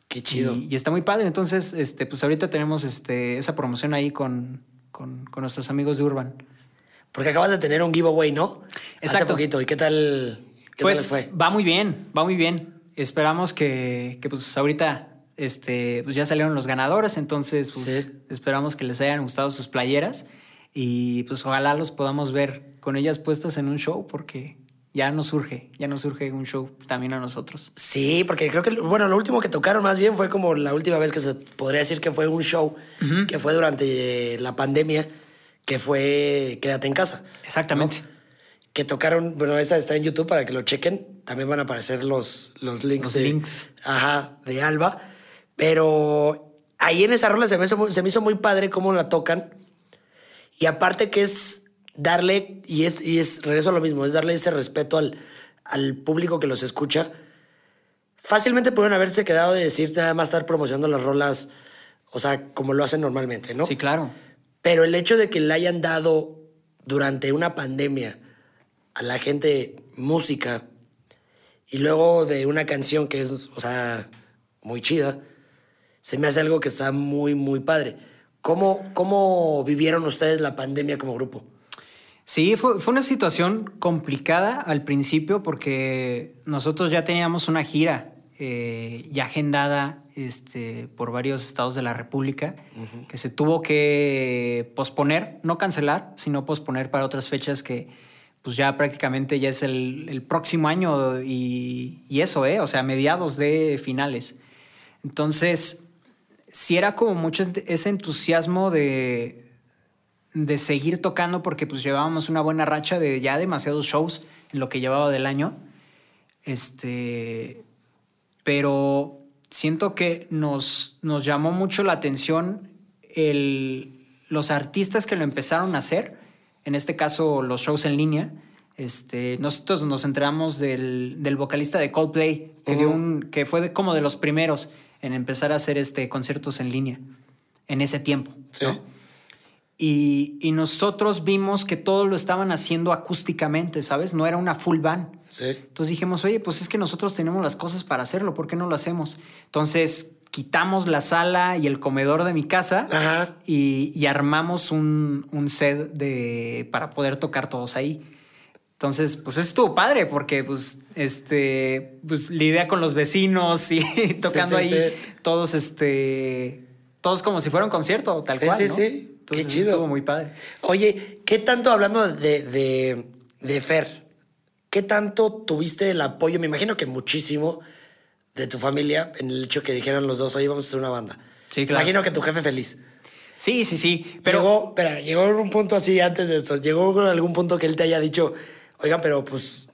[0.08, 0.56] Qué chido.
[0.56, 1.28] Y, está muy padre.
[1.28, 6.44] Entonces, este, pues ahorita tenemos este, esa promoción ahí con, con, nuestros amigos de Urban.
[7.12, 8.64] Porque acabas de tener un giveaway, ¿no?
[9.02, 9.26] Exacto.
[9.26, 9.62] Hace poquito.
[9.62, 10.46] ¿Y qué tal?
[10.80, 12.82] pues va muy bien, va muy bien.
[12.96, 15.08] Esperamos que, pues ahorita
[15.40, 20.28] este, pues ya salieron los ganadores, entonces pues, esperamos que les hayan gustado sus playeras
[20.74, 24.58] y pues ojalá los podamos ver con ellas puestas en un show porque
[24.94, 27.72] ya nos surge, ya nos surge un show también a nosotros.
[27.76, 30.98] Sí, porque creo que, bueno, lo último que tocaron más bien fue como la última
[30.98, 32.76] vez que se podría decir que fue un show,
[33.28, 35.08] que fue durante la pandemia,
[35.64, 37.24] que fue Quédate en casa.
[37.46, 38.02] Exactamente
[38.74, 41.24] que tocaron, bueno, esa está en YouTube para que lo chequen.
[41.26, 43.08] También van a aparecer los, los links.
[43.08, 43.74] Los de, links.
[43.84, 45.02] Ajá, de Alba.
[45.60, 49.10] Pero ahí en esa rola se me, hizo, se me hizo muy padre cómo la
[49.10, 49.54] tocan.
[50.58, 54.34] Y aparte que es darle, y es, y es, regreso a lo mismo, es darle
[54.34, 55.20] ese respeto al,
[55.66, 57.12] al público que los escucha.
[58.16, 61.50] Fácilmente pueden haberse quedado de decir nada más estar promocionando las rolas,
[62.10, 63.66] o sea, como lo hacen normalmente, ¿no?
[63.66, 64.12] Sí, claro.
[64.62, 66.40] Pero el hecho de que le hayan dado
[66.86, 68.18] durante una pandemia
[68.94, 70.64] a la gente música
[71.68, 74.10] y luego de una canción que es, o sea,
[74.62, 75.20] muy chida,
[76.10, 77.96] se me hace algo que está muy, muy padre.
[78.42, 81.44] ¿Cómo, cómo vivieron ustedes la pandemia como grupo?
[82.26, 89.08] Sí, fue, fue, una situación complicada al principio porque nosotros ya teníamos una gira eh,
[89.12, 92.56] ya agendada este, por varios estados de la República
[93.08, 97.88] que se tuvo que posponer, no cancelar, sino posponer para otras fechas que,
[98.42, 102.62] pues ya prácticamente ya es el, próximo año y, eso, ¿eh?
[102.62, 104.40] O sea, mediados de finales.
[105.04, 105.89] Entonces,
[106.52, 109.52] sí era como mucho ese entusiasmo de,
[110.34, 114.70] de seguir tocando porque pues llevábamos una buena racha de ya demasiados shows en lo
[114.70, 115.58] que llevaba del año.
[116.44, 117.64] Este,
[118.44, 119.20] pero
[119.50, 122.70] siento que nos, nos llamó mucho la atención
[123.16, 126.18] el, los artistas que lo empezaron a hacer
[126.66, 128.32] en este caso los shows en línea.
[128.78, 133.94] Este, nosotros nos enteramos del, del vocalista de Coldplay, que, dio un, que fue como
[133.94, 134.70] de los primeros
[135.02, 137.00] en empezar a hacer este, conciertos en línea
[137.68, 138.32] en ese tiempo.
[139.78, 144.14] Y, y, nosotros vimos que todo lo estaban haciendo acústicamente, ¿sabes?
[144.14, 145.08] No era una full band.
[145.40, 148.68] Entonces dijimos, oye, pues es que nosotros tenemos las cosas para hacerlo, ¿por qué no
[148.68, 149.20] lo hacemos?
[149.46, 152.88] Entonces quitamos la sala y el comedor de mi casa
[153.46, 158.04] Y, armamos un, set de, para poder tocar todos ahí.
[158.80, 163.82] Entonces, pues eso estuvo padre porque, pues, este, pues la idea con los vecinos y
[164.22, 164.74] tocando ahí
[165.22, 166.66] todos, este,
[167.02, 168.58] todos como si fuera un concierto, tal cual.
[168.58, 169.72] Sí, sí, Entonces, Qué chido.
[169.72, 170.32] Estuvo muy padre.
[170.62, 173.06] Oye, ¿qué tanto hablando de, de,
[173.42, 174.06] de Fer?
[174.70, 176.40] ¿Qué tanto tuviste el apoyo?
[176.40, 177.60] Me imagino que muchísimo
[178.34, 180.88] de tu familia en el hecho que dijeron los dos, oye, vamos a hacer una
[180.88, 181.20] banda.
[181.50, 181.82] Sí, claro.
[181.82, 182.78] Imagino que tu jefe feliz.
[183.36, 184.20] Sí, sí, sí.
[184.24, 184.40] Pero.
[184.40, 186.56] Llegó, espera, llegó un punto así antes de eso.
[186.56, 188.36] Llegó algún punto que él te haya dicho,
[188.80, 189.70] oigan, pero pues,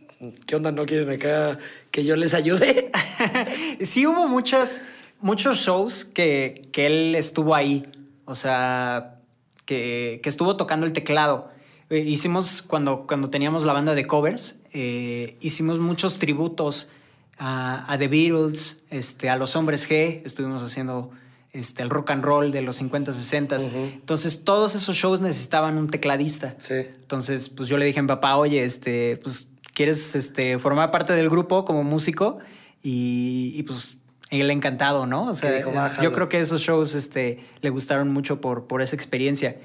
[0.45, 0.71] ¿qué onda?
[0.71, 1.59] ¿No quieren acá
[1.91, 2.91] que yo les ayude?
[3.81, 4.81] sí, hubo muchas
[5.19, 7.85] muchos shows que, que él estuvo ahí.
[8.25, 9.19] O sea,
[9.65, 11.49] que, que estuvo tocando el teclado.
[11.89, 16.89] Eh, hicimos, cuando, cuando teníamos la banda de covers, eh, hicimos muchos tributos
[17.37, 21.11] a, a, The Beatles, este, a los hombres G, estuvimos haciendo
[21.55, 23.57] este, el rock and roll de los 50, 60.
[23.57, 26.55] Entonces, todos esos shows necesitaban un tecladista.
[26.69, 31.13] Entonces, pues yo le dije a mi papá, oye, este, pues, ¿quieres este, formar parte
[31.13, 32.39] del grupo como músico?
[32.83, 33.97] Y, y pues
[34.29, 35.29] él encantado, ¿no?
[35.29, 39.55] O sea, yo creo que esos shows este, le gustaron mucho por, por esa experiencia.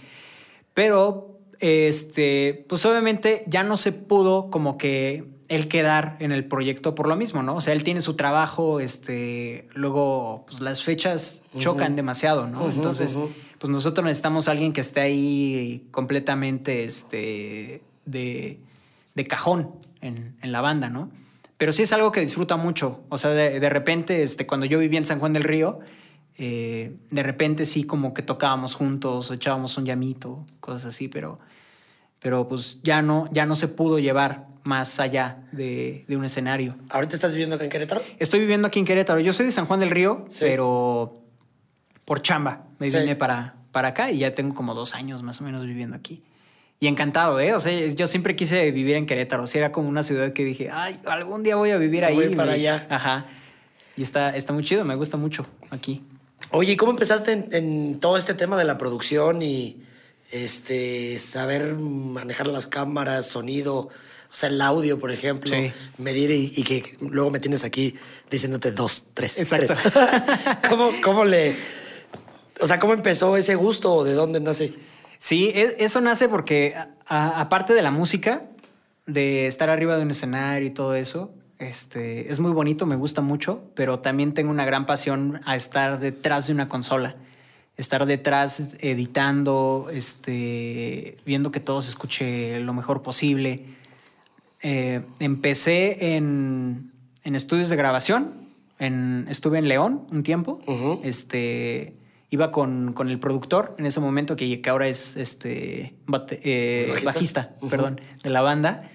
[0.75, 6.95] Pero, este, pues obviamente ya no se pudo como que él quedar en el proyecto
[6.95, 7.57] por lo mismo, ¿no?
[7.57, 12.71] O sea, él tiene su trabajo, este, luego pues, las fechas chocan demasiado, ¿no?
[12.71, 13.19] Entonces,
[13.59, 18.61] pues nosotros necesitamos a alguien que esté ahí completamente, este, de,
[19.17, 21.11] de cajón en, en la banda, ¿no?
[21.59, 23.03] Pero sí es algo que disfruta mucho.
[23.09, 25.81] O sea, de, repente, este, cuando yo vivía en San Juan del Río,
[26.39, 31.41] eh, de repente sí como que tocábamos juntos, echábamos un llamito, cosas así, pero,
[32.21, 36.77] pero pues ya no, ya no se pudo llevar más allá de, un escenario.
[36.91, 38.03] ¿Ahorita estás viviendo aquí en Querétaro?
[38.19, 39.21] Estoy viviendo aquí en Querétaro.
[39.21, 41.23] Yo soy de San Juan del Río, pero
[42.05, 45.45] por chamba me vine para, para acá y ya tengo como dos años más o
[45.45, 46.23] menos viviendo aquí.
[46.83, 47.55] Y encantado, ¿eh?
[47.55, 49.45] O sea, yo siempre quise vivir en Querétaro.
[49.45, 52.15] O sea, era como una ciudad que dije, ay, algún día voy a vivir ahí.
[52.15, 52.87] Voy para allá.
[52.89, 53.27] Ajá.
[53.99, 56.03] Y está, está muy chido, me gusta mucho aquí.
[56.53, 59.83] Oye, ¿y cómo empezaste en, todo este tema de la producción y
[60.31, 63.91] este saber manejar las cámaras, sonido,
[64.33, 65.57] o sea, el audio, por ejemplo,
[65.99, 67.97] medir y, que luego me tienes aquí
[68.31, 69.39] diciéndote dos, tres.
[69.39, 69.75] Exacto.
[70.69, 71.57] ¿Cómo, ¿Cómo le.
[72.61, 74.75] O sea, ¿cómo empezó ese gusto o de dónde nace?
[75.19, 76.75] Sí, e, eso nace porque
[77.07, 78.43] aparte de la música,
[79.07, 83.21] de estar arriba de un escenario y todo eso, este, es muy bonito, me gusta
[83.21, 87.17] mucho, pero también tengo una gran pasión a estar detrás de una consola,
[87.77, 93.65] estar detrás editando, este, viendo que todo se escuche lo mejor posible.
[94.63, 96.93] Eh, empecé en,
[97.25, 98.49] estudios de grabación,
[98.79, 100.61] en, estuve en León un tiempo,
[101.03, 101.95] este,
[102.31, 105.95] iba con, el productor en ese momento, que, que ahora es este
[106.31, 108.91] eh, bajista, perdón, de la banda.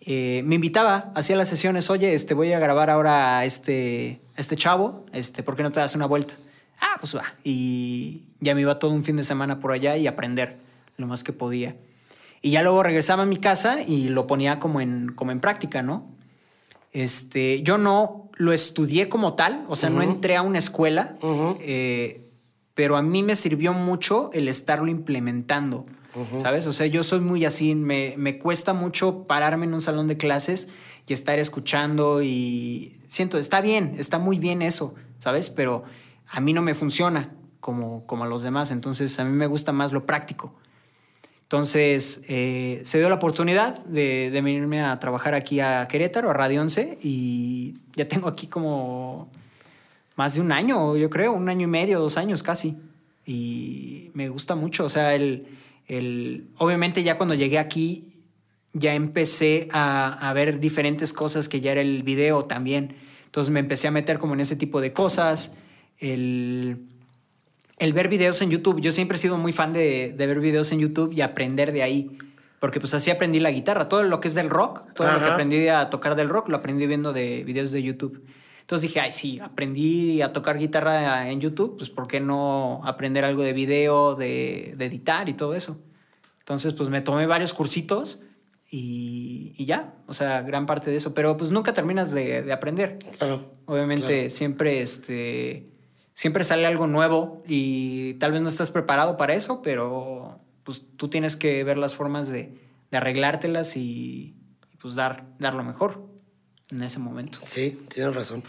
[0.00, 4.54] Eh, me invitaba, hacía las sesiones, oye, este, voy a grabar ahora a este, este
[4.54, 6.34] chavo, este, ¿por qué no te das una vuelta?
[6.80, 7.34] Ah, pues va.
[7.44, 10.56] Y ya me iba todo un fin de semana por allá y aprender
[10.96, 11.76] lo más que podía.
[12.42, 15.82] Y ya luego regresaba a mi casa y lo ponía como en, como en práctica,
[15.82, 16.06] ¿no?
[16.92, 21.16] Este, yo no lo estudié como tal, o sea, no entré a una escuela
[22.76, 25.86] pero a mí me sirvió mucho el estarlo implementando,
[26.42, 26.66] ¿sabes?
[26.66, 30.18] O sea, yo soy muy así, me, me, cuesta mucho pararme en un salón de
[30.18, 30.68] clases
[31.08, 35.48] y estar escuchando y siento, está bien, está muy bien eso, ¿sabes?
[35.48, 35.84] Pero
[36.28, 39.72] a mí no me funciona como, como a los demás, entonces a mí me gusta
[39.72, 40.54] más lo práctico.
[41.42, 46.32] Entonces, eh, se dio la oportunidad de, de, venirme a trabajar aquí a Querétaro, a
[46.32, 49.30] Radio 11, y ya tengo aquí como
[50.16, 52.76] más de un año, yo creo, un año y medio, dos años casi.
[53.26, 55.46] Y me gusta mucho, o sea, el,
[55.86, 58.12] el obviamente ya cuando llegué aquí
[58.72, 62.96] ya empecé a, a, ver diferentes cosas que ya era el video también.
[63.24, 65.56] Entonces me empecé a meter como en ese tipo de cosas.
[65.98, 66.86] El,
[67.78, 68.80] el ver videos en YouTube.
[68.80, 71.82] Yo siempre he sido muy fan de, de, ver videos en YouTube y aprender de
[71.82, 72.18] ahí.
[72.58, 73.88] Porque pues así aprendí la guitarra.
[73.88, 76.56] Todo lo que es del rock, todo lo que aprendí a tocar del rock, lo
[76.56, 78.24] aprendí viendo de videos de YouTube.
[78.66, 83.24] Entonces dije, ay, sí, aprendí a tocar guitarra en YouTube, pues ¿por qué no aprender
[83.24, 85.80] algo de video, de, editar y todo eso?
[86.40, 88.24] Entonces, pues me tomé varios cursitos
[88.68, 92.98] y, ya, o sea, gran parte de eso, pero pues nunca terminas de, aprender.
[93.18, 93.40] Claro.
[93.66, 95.68] Obviamente siempre, este,
[96.16, 101.08] siempre sale algo nuevo y tal vez no estás preparado para eso, pero pues tú
[101.08, 102.58] tienes que ver las formas de,
[102.90, 104.34] arreglártelas y,
[104.72, 106.08] y, pues dar, dar lo mejor
[106.70, 107.38] en ese momento.
[107.42, 108.42] Sí, tienes razón.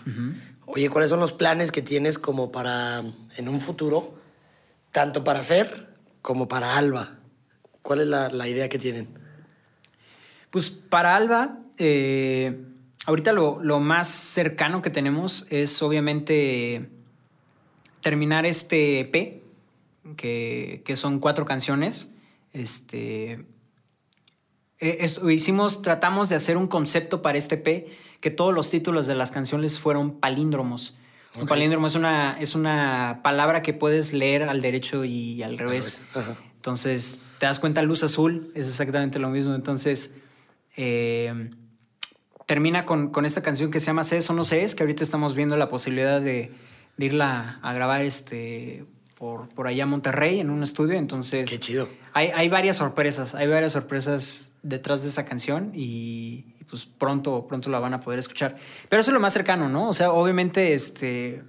[0.65, 3.03] Oye, ¿cuáles son los planes que tienes como para
[3.36, 4.18] en un futuro,
[4.93, 5.89] tanto para Fer
[6.22, 7.20] como para Alba?
[7.82, 9.09] ¿Cuál es la, idea que tienen?
[10.49, 12.63] Pues para Alba, eh,
[13.05, 16.97] ahorita lo, más cercano que tenemos es obviamente
[18.02, 19.43] terminar este EP,
[20.16, 22.14] que, que son cuatro canciones.
[22.54, 23.45] Este,
[24.80, 27.88] eh, hicimos, tratamos de hacer un concepto para este EP
[28.22, 30.95] que todos los títulos de las canciones fueron palíndromos.
[31.39, 36.02] Un palíndromo es una, es una palabra que puedes leer al derecho y al revés.
[36.56, 39.54] Entonces, te das cuenta, luz azul es exactamente lo mismo.
[39.54, 40.16] Entonces,
[40.78, 41.52] eh,
[42.48, 45.58] termina con, esta canción que se llama Sé o no sé, que ahorita estamos viendo
[45.58, 46.52] la posibilidad de,
[46.98, 48.86] irla a grabar este
[49.18, 50.98] por, por allá a Monterrey en un estudio.
[50.98, 51.50] Entonces.
[51.50, 51.89] Qué chido.
[52.14, 57.70] Hay, hay varias sorpresas, hay varias sorpresas detrás de esa canción y, pues pronto, pronto
[57.70, 58.58] la van a poder escuchar.
[58.89, 59.89] Pero eso es lo más cercano, ¿no?
[59.89, 61.43] O sea, obviamente, este.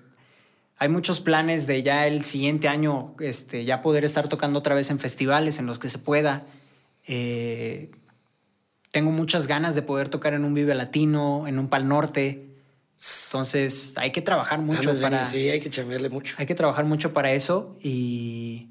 [0.80, 4.90] Hay muchos planes de ya el siguiente año, este, ya poder estar tocando otra vez
[4.90, 6.44] en festivales en los que se pueda.
[7.08, 7.90] Eh,
[8.92, 12.47] tengo muchas ganas de poder tocar en un Vive Latino, en un Pal Norte.
[12.98, 15.24] Entonces hay que trabajar mucho para.
[15.24, 16.34] Sí, hay que chambearle mucho.
[16.38, 18.68] Hay que trabajar mucho para eso y.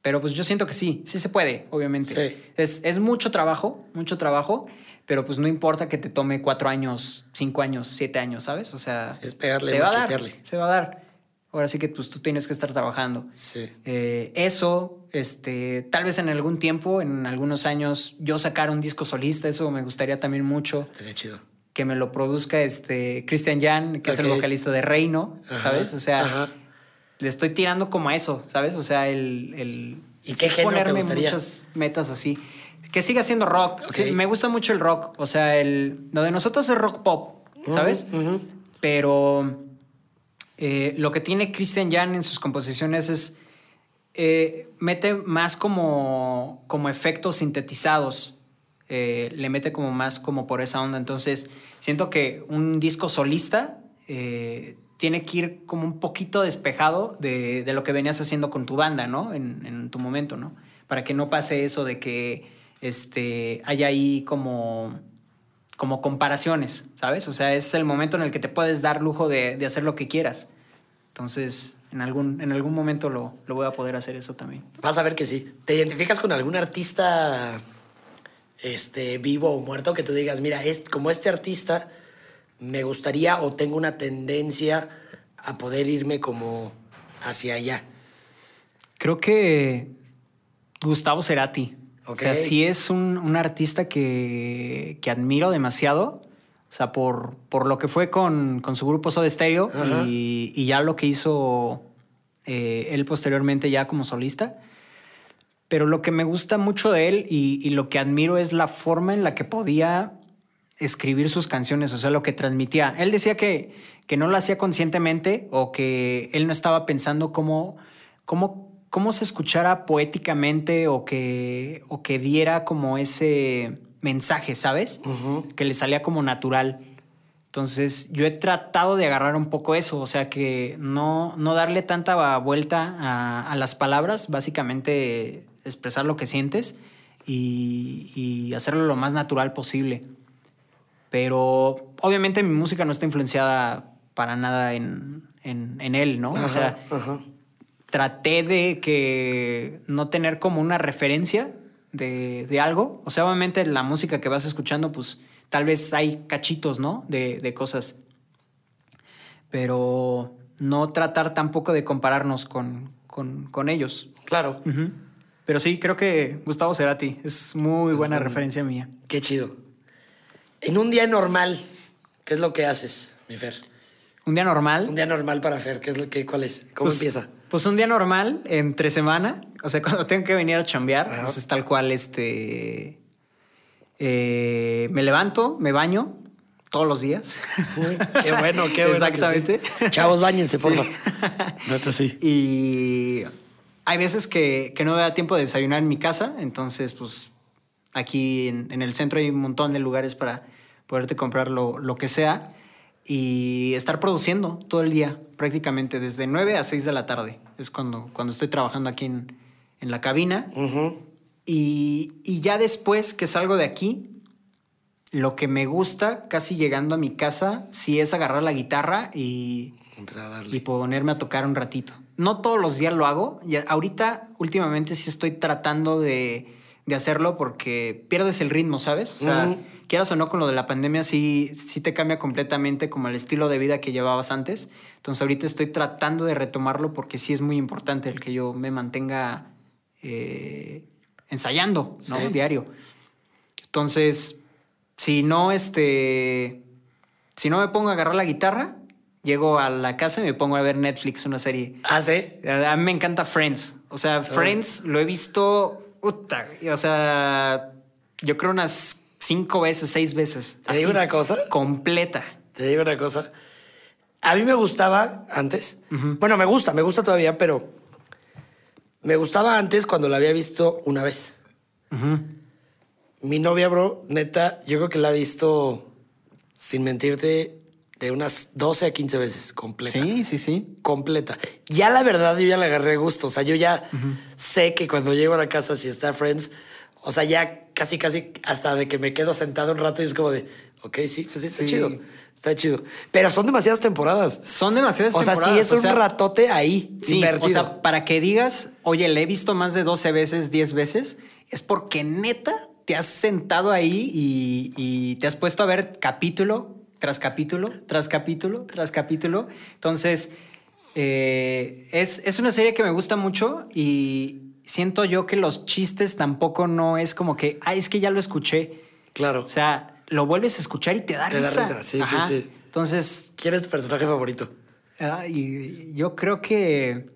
[0.00, 2.30] Pero pues yo siento que sí, sí se puede, obviamente.
[2.30, 2.36] Sí.
[2.56, 4.66] Es, es mucho trabajo, mucho trabajo,
[5.06, 8.74] pero pues no importa que te tome cuatro años, cinco años, siete años, ¿sabes?
[8.74, 10.22] O sea, es pegarle, se va a dar.
[10.42, 11.04] Se va a dar.
[11.52, 13.26] Ahora sí que pues tú tienes que estar trabajando.
[13.32, 13.70] Sí.
[13.84, 19.04] Eh, eso, este, tal vez en algún tiempo, en algunos años, yo sacar un disco
[19.04, 20.80] solista, eso me gustaría también mucho.
[20.82, 25.38] Estaría chido que me lo produzca este Christian Jan, que es el vocalista de Reino,
[25.44, 25.92] ¿sabes?
[25.92, 26.48] O sea,
[27.18, 28.76] le estoy tirando como a eso, ¿sabes?
[28.76, 32.38] O sea, el, el ¿Y qué ponerme muchas metas así.
[32.92, 33.82] Que siga siendo rock.
[34.12, 35.14] me gusta mucho el rock.
[35.18, 38.06] O sea, el, lo de nosotros es rock pop, ¿sabes?
[38.78, 39.58] Pero
[40.56, 43.36] eh, lo que tiene Christian Jan en sus composiciones es.
[44.16, 48.34] Eh, mete más como, como efectos sintetizados.
[48.88, 50.98] Eh, le mete como más como por esa onda.
[50.98, 53.78] Entonces, siento que un disco solista
[54.08, 58.76] eh, tiene que ir como un poquito despejado de, lo que venías haciendo con tu
[58.76, 59.32] banda, ¿no?
[59.32, 60.54] En, tu momento, ¿no?
[60.86, 62.46] Para que no pase eso de que
[62.82, 64.98] este, haya ahí como,
[65.76, 67.26] como comparaciones, ¿sabes?
[67.28, 69.94] O sea, es el momento en el que te puedes dar lujo de, hacer lo
[69.94, 70.50] que quieras.
[71.08, 74.62] Entonces, en algún, en algún momento lo, lo voy a poder hacer eso también.
[74.82, 75.54] Vas a ver que sí.
[75.64, 77.60] ¿Te identificas con algún artista
[78.64, 81.90] este, vivo o muerto que tú digas, mira, es, como este artista
[82.58, 84.88] me gustaría o tengo una tendencia
[85.36, 86.72] a poder irme como
[87.22, 87.82] hacia allá?
[88.98, 89.88] Creo que
[90.80, 91.76] Gustavo Cerati.
[92.06, 96.22] O sea, sí es un, artista que, admiro demasiado.
[96.70, 99.70] O sea, por, por lo que fue con, su grupo Soda Stereo
[100.06, 101.82] y, ya lo que hizo
[102.46, 104.58] eh, él posteriormente ya como solista
[105.68, 109.14] pero lo que me gusta mucho de él y, lo que admiro es la forma
[109.14, 110.12] en la que podía
[110.78, 112.94] escribir sus canciones, o sea, lo que transmitía.
[112.98, 113.74] Él decía que,
[114.06, 117.76] que no lo hacía conscientemente o que él no estaba pensando cómo,
[118.24, 125.00] cómo, cómo se escuchara poéticamente o que, o que diera como ese mensaje, ¿sabes?
[125.56, 126.80] Que le salía como natural.
[127.46, 131.82] Entonces, yo he tratado de agarrar un poco eso, o sea, que no, no darle
[131.82, 136.78] tanta vuelta a, a las palabras, básicamente expresar lo que sientes
[137.26, 140.04] y, hacerlo lo más natural posible.
[141.10, 146.32] Pero obviamente mi música no está influenciada para nada en, él, ¿no?
[146.32, 146.78] o sea,
[147.90, 151.52] traté de que no tener como una referencia
[151.92, 153.02] de, algo.
[153.04, 157.04] O sea, obviamente la música que vas escuchando, pues tal vez hay cachitos, ¿no?
[157.08, 158.00] De, cosas.
[159.50, 162.90] Pero no tratar tampoco de compararnos con,
[163.68, 164.08] ellos.
[164.24, 164.60] Claro.
[165.44, 168.88] Pero sí, creo que Gustavo Cerati es muy buena referencia mía.
[169.08, 169.54] Qué chido.
[170.60, 171.60] En un día normal,
[172.24, 173.54] ¿qué es lo que haces, mi Fer?
[174.24, 174.88] ¿Un día normal?
[174.88, 176.68] Un día normal para Fer, ¿qué es lo que, cuál es?
[176.74, 177.28] ¿Cómo pues, empieza?
[177.50, 181.36] Pues un día normal, entre semana, o sea, cuando tengo que venir a chambear, pues
[181.36, 182.98] es tal cual, este...
[183.98, 186.16] Eh, me levanto, me baño,
[186.70, 187.38] todos los días.
[188.22, 189.06] qué bueno, qué bueno.
[189.06, 189.60] Exactamente.
[189.90, 191.92] Chavos, bañense, por favor.
[191.92, 192.18] sí.
[192.20, 193.24] Y
[193.84, 197.30] hay veces que, no me da tiempo de desayunar en mi casa, entonces pues
[197.92, 200.46] aquí en, el centro hay un montón de lugares para
[200.86, 202.54] poderte comprar lo, que sea
[203.04, 207.38] y estar produciendo todo el día, prácticamente desde 9 a 6 de la tarde.
[207.58, 209.36] Es cuando, cuando estoy trabajando aquí en,
[209.80, 210.50] la cabina.
[211.44, 214.22] y, y, ya después que salgo de aquí,
[215.12, 219.74] lo que me gusta, casi llegando a mi casa, sí es agarrar la guitarra y,
[220.50, 221.92] y ponerme a tocar un ratito.
[222.16, 223.40] No todos los días lo hago.
[223.46, 226.52] Y ahorita, últimamente, sí estoy tratando de,
[226.94, 229.10] hacerlo porque pierdes el ritmo, ¿sabes?
[229.22, 229.56] O sea,
[229.88, 233.14] quieras o no, con lo de la pandemia sí, sí te cambia completamente como el
[233.14, 234.70] estilo de vida que llevabas antes.
[234.96, 238.70] Entonces ahorita estoy tratando de retomarlo porque sí es muy importante el que yo me
[238.70, 239.46] mantenga
[240.02, 240.84] eh,
[241.28, 242.30] ensayando, ¿no?
[242.30, 242.66] Diario.
[243.64, 244.40] Entonces,
[244.96, 246.62] si no, este,
[247.36, 248.76] si no me pongo a agarrar la guitarra,
[249.24, 251.80] llego a la casa y me pongo a ver Netflix, una serie.
[251.82, 252.24] Ah, sí.
[252.46, 253.80] A mí me encanta Friends.
[253.88, 255.82] O sea, Friends lo he visto.
[256.02, 257.72] o sea,
[258.20, 260.60] yo creo unas cinco veces, seis veces.
[260.66, 261.36] ¿Te digo una cosa?
[261.48, 262.22] Completa.
[262.52, 263.32] Te digo una cosa.
[264.20, 265.80] A mí me gustaba antes.
[265.90, 267.68] Bueno, me gusta, me gusta todavía, pero
[269.02, 271.34] me gustaba antes cuando la había visto una vez.
[273.20, 275.82] Mi novia, bro, neta, yo creo que la ha visto,
[276.54, 277.63] sin mentirte,
[278.04, 279.98] de unas 12 a 15 veces completa.
[279.98, 280.76] Sí, sí, sí.
[280.82, 281.38] Completa.
[281.68, 283.28] Ya la verdad, yo ya le agarré gusto.
[283.28, 283.88] O sea, yo ya
[284.36, 286.52] sé que cuando llego a la casa, si está Friends,
[287.02, 290.14] o sea, ya casi, casi hasta de que me quedo sentado un rato y es
[290.14, 290.46] como de,
[290.82, 291.90] ok, sí, pues sí, está chido.
[292.34, 292.82] Está chido.
[293.10, 294.40] Pero son demasiadas temporadas.
[294.44, 295.38] Son demasiadas temporadas.
[295.38, 297.46] O sea, sí es un ratote ahí sí, invertido.
[297.46, 301.18] O sea, para que digas, oye, le he visto más de 12 veces, 10 veces,
[301.48, 302.52] es porque neta
[302.84, 304.10] te has sentado ahí
[304.76, 309.46] y, te has puesto a ver capítulo tras capítulo, tras capítulo, tras capítulo.
[309.74, 310.32] Entonces,
[310.94, 316.16] eh, es, es una serie que me gusta mucho y siento yo que los chistes
[316.16, 318.84] tampoco no es como que, ay, es que ya lo escuché.
[319.12, 319.44] Claro.
[319.44, 321.60] O sea, lo vuelves a escuchar y te da te risa.
[321.60, 321.84] Da risa.
[321.84, 322.50] Sí, sí, sí.
[322.64, 323.34] Entonces.
[323.36, 324.48] ¿Quién es tu personaje favorito?
[325.92, 327.10] yo creo que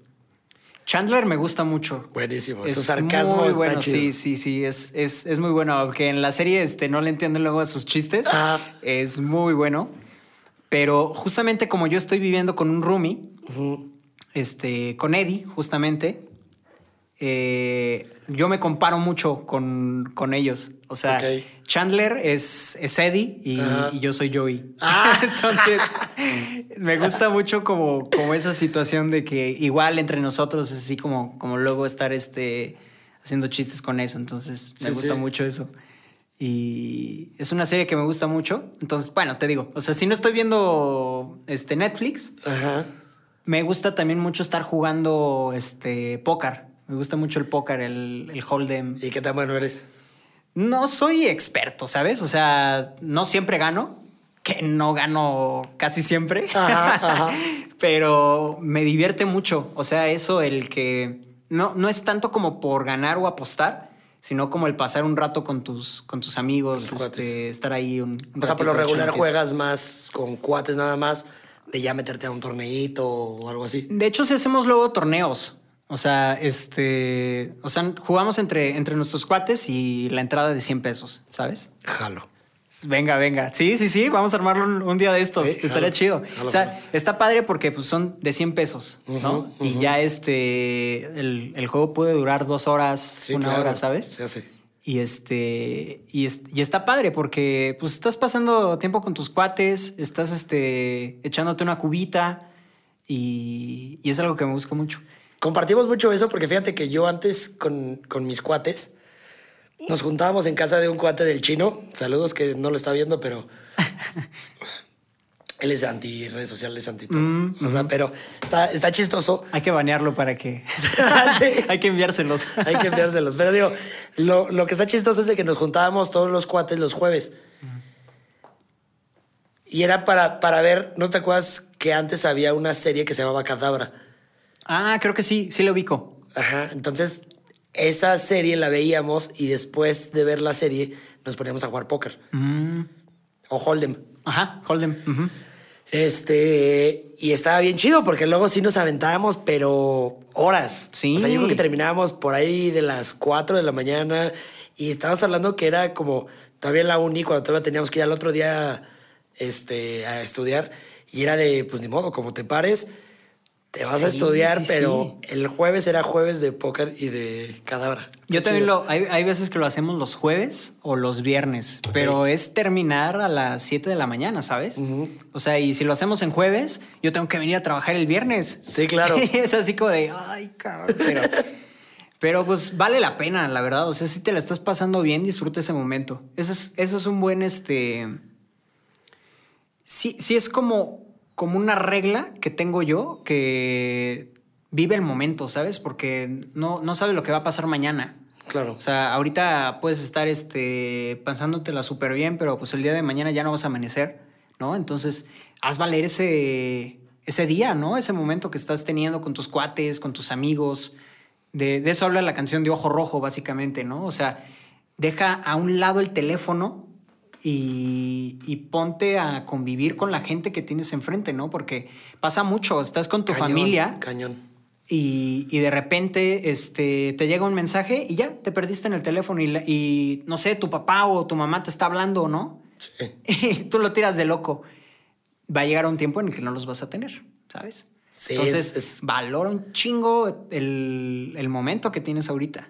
[0.89, 2.09] Chandler me gusta mucho.
[2.15, 2.67] Buenísimo.
[2.67, 3.83] Su sarcasmo muy bueno.
[3.83, 4.65] Sí, sí, sí.
[4.65, 5.75] Es, es, muy bueno.
[5.75, 8.27] Aunque en la serie este, no le entiendo luego a sus chistes.
[8.81, 9.91] Es muy bueno.
[10.71, 13.21] Pero justamente como yo estoy viviendo con un roomie,
[14.33, 16.27] este, con Eddie, justamente,
[17.21, 20.71] eh, yo me comparo mucho con, ellos.
[20.89, 21.21] O sea,
[21.65, 23.61] Chandler es, es Eddie y,
[24.01, 24.75] yo soy Joey.
[24.81, 25.21] Ah.
[25.23, 25.83] Entonces,
[26.79, 31.39] me gusta mucho como, como esa situación de que igual entre nosotros es así como,
[31.39, 32.77] como luego estar este,
[33.23, 34.19] haciendo chistes con eso.
[34.19, 35.69] Entonces, me gusta mucho eso.
[36.39, 38.71] Y es una serie que me gusta mucho.
[38.81, 42.35] Entonces, bueno, te digo, o sea, si no estoy viendo este Netflix,
[43.45, 46.67] me gusta también mucho estar jugando este póker.
[46.87, 48.97] Me gusta mucho el póker, el, el hold'em.
[49.03, 49.85] ¿Y qué tan bueno eres?
[50.55, 52.23] No soy experto, ¿sabes?
[52.23, 54.08] O sea, no siempre gano,
[54.49, 56.47] que no gano casi siempre,
[57.79, 59.71] pero me divierte mucho.
[59.75, 61.21] O sea, eso, el que
[61.51, 63.91] no, no es tanto como por ganar o apostar,
[64.21, 68.19] sino como el pasar un rato con tus, con tus amigos, este, estar ahí un,
[68.41, 71.27] O sea, por lo regular juegas más con cuates nada más
[71.67, 73.87] de ya meterte a un torneito o algo así.
[73.91, 75.57] De hecho, si hacemos luego torneos.
[75.91, 77.55] O sea, este.
[77.63, 81.73] O sea, jugamos entre, entre nuestros cuates y la entrada de 100 pesos, ¿sabes?
[81.85, 82.29] Jalo.
[82.87, 83.53] Venga, venga.
[83.53, 85.47] Sí, sí, sí, vamos a armarlo un, día de estos.
[85.47, 86.23] Estaría chido.
[86.45, 89.51] o sea, está padre porque pues, son de 100 pesos, ¿no?
[89.61, 91.05] Y ya este.
[91.19, 94.07] El, juego puede durar dos horas, una hora, ¿sabes?
[94.07, 94.49] Se hace.
[94.85, 96.05] Y este.
[96.13, 101.63] Y, y, está padre porque pues estás pasando tiempo con tus cuates, estás este, echándote
[101.65, 102.51] una cubita
[103.07, 105.01] y, y es algo que me gusta mucho.
[105.41, 108.95] Compartimos mucho eso porque fíjate que yo antes con, mis cuates
[109.87, 111.81] nos juntábamos en casa de un cuate del chino.
[111.95, 113.49] Saludos que no lo está viendo, pero
[115.61, 117.21] él es anti redes sociales, anti todo.
[117.21, 118.13] Mm, o sea, pero
[118.43, 119.45] está, chistoso.
[119.53, 120.65] Hay que banearlo para que.
[121.69, 122.47] Hay que enviárselos.
[122.67, 123.37] Hay que enviárselos.
[123.37, 123.73] Pero digo,
[124.17, 127.33] lo, lo, que está chistoso es de que nos juntábamos todos los cuates los jueves.
[129.71, 133.21] Y era para, para ver, ¿no te acuerdas que antes había una serie que se
[133.21, 133.93] llamaba Cadabra?
[134.65, 136.23] Ah, creo que sí, sí lo ubico.
[136.35, 137.25] Ajá, entonces
[137.75, 142.19] esa serie la veíamos y después de ver la serie nos poníamos a jugar póker.
[142.33, 142.83] Mm.
[143.49, 143.97] O Hold'em.
[144.25, 145.31] Ajá, Hold'em.
[145.91, 150.91] Este, y estaba bien chido porque luego sí nos aventábamos, pero horas.
[150.93, 151.17] Sí.
[151.17, 154.33] O sea, yo creo que terminábamos por ahí de las 4 de la mañana
[154.77, 156.27] y estábamos hablando que era como
[156.61, 158.83] todavía la uni, cuando todavía teníamos que ir al otro día
[159.37, 160.71] este, a estudiar
[161.11, 162.89] y era de, pues ni modo, como te pares
[163.71, 168.09] te vas a estudiar, pero el jueves era jueves de póker y de cadabra.
[168.29, 172.55] Yo también lo, hay, veces que lo hacemos los jueves o los viernes, pero es
[172.55, 174.77] terminar a las 7 de la mañana, ¿sabes?
[175.33, 178.07] O sea, y si lo hacemos en jueves, yo tengo que venir a trabajar el
[178.07, 178.61] viernes.
[178.65, 179.17] Sí, claro.
[179.33, 181.23] es así como de, ay, cabrón, pero...
[182.21, 183.89] Pero pues vale la pena, la verdad.
[183.89, 186.21] O sea, si te la estás pasando bien, disfruta ese momento.
[186.37, 188.09] Eso es, eso es un buen, este...
[189.85, 191.08] Sí, sí es como
[191.39, 194.35] como una regla que tengo yo que
[194.73, 195.79] vive el momento, ¿sabes?
[195.79, 198.17] Porque no, no sabe lo que va a pasar mañana.
[198.49, 198.73] Claro.
[198.73, 203.31] O sea, ahorita puedes estar este, pasándotela súper bien, pero pues el día de mañana
[203.31, 204.19] ya no vas a amanecer,
[204.59, 204.75] ¿no?
[204.75, 205.29] Entonces,
[205.63, 207.97] haz valer ese, ese día, ¿no?
[207.97, 210.97] Ese momento que estás teniendo con tus cuates, con tus amigos.
[211.53, 214.05] De, de eso habla la canción de Ojo Rojo, básicamente, ¿no?
[214.05, 214.45] O sea,
[214.97, 216.88] deja a un lado el teléfono
[217.51, 221.51] y, ponte a convivir con la gente que tienes enfrente, ¿no?
[221.51, 221.89] Porque
[222.21, 223.99] pasa mucho, estás con tu familia.
[224.01, 224.37] Cañón.
[224.87, 229.41] Y, de repente este, te llega un mensaje y ya te perdiste en el teléfono
[229.41, 232.63] y, no sé, tu papá o tu mamá te está hablando, ¿no?
[232.79, 233.07] Sí.
[233.47, 234.63] Y tú lo tiras de loco.
[235.55, 237.87] va a llegar un tiempo en el que no los vas a tener, ¿sabes?
[238.11, 242.69] Sí, Entonces, valora un chingo el, momento que tienes ahorita.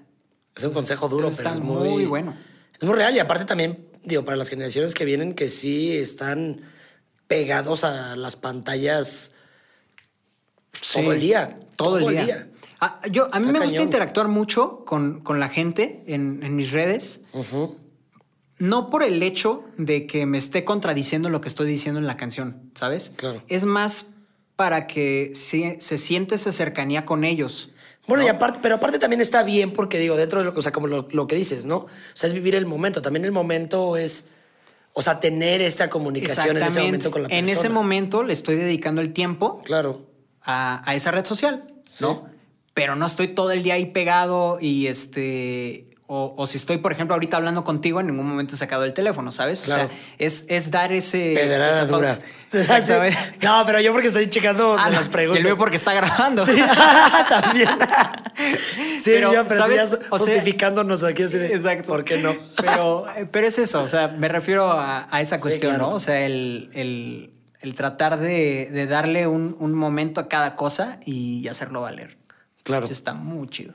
[0.54, 2.36] Es un consejo duro, pero es muy, muy bueno.
[2.78, 6.62] Es muy real y aparte también, digo, para las generaciones que vienen que sí están
[7.26, 9.32] pegados a las pantallas
[10.92, 11.61] todo el día.
[11.76, 12.49] Todo, el día.
[12.80, 17.24] Ah, yo, a mí me gusta interactuar mucho con, la gente en, mis redes.
[18.59, 22.16] No por el hecho de que me esté contradiciendo lo que estoy diciendo en la
[22.16, 23.12] canción, ¿sabes?
[23.14, 23.42] Claro.
[23.46, 24.11] Es más
[24.57, 27.70] para que se, se siente esa cercanía con ellos.
[28.09, 30.72] Bueno, y aparte, pero aparte también está bien porque digo, dentro de lo, o sea,
[30.72, 31.76] como lo, que dices, ¿no?
[31.76, 33.02] O sea, es vivir el momento.
[33.02, 34.28] También el momento es,
[34.94, 37.48] o sea, tener esta comunicación en ese momento con la persona.
[37.48, 39.62] En ese momento le estoy dedicando el tiempo.
[39.64, 40.06] Claro.
[40.42, 41.64] A, a esa red social,
[42.00, 42.26] ¿no?
[42.72, 47.14] Pero no estoy todo el día ahí pegado y este o, si estoy, por ejemplo,
[47.14, 49.61] ahorita hablando contigo, en ningún momento he sacado el teléfono, ¿sabes?
[49.64, 51.34] O sea, es, es dar ese.
[51.34, 52.18] Pedrada dura.
[53.42, 55.36] no, pero yo porque estoy checando ah, las preguntas.
[55.36, 56.46] Y el mío porque está grabando.
[56.46, 56.62] Sí,
[57.28, 57.68] también.
[59.02, 59.98] sí, pero, yo, pero ¿sabes?
[60.09, 61.48] justificándonos aquí así de.
[61.54, 61.88] Exacto.
[61.88, 62.34] ¿Por qué no?
[62.56, 65.90] pero, pero es eso, o sea, me refiero a, esa cuestión, ¿no?
[65.90, 66.70] O sea, el,
[67.61, 72.16] el, tratar de, de darle un, un, momento a cada cosa y hacerlo valer.
[72.62, 72.86] Claro.
[72.86, 73.74] Eso está muy chido.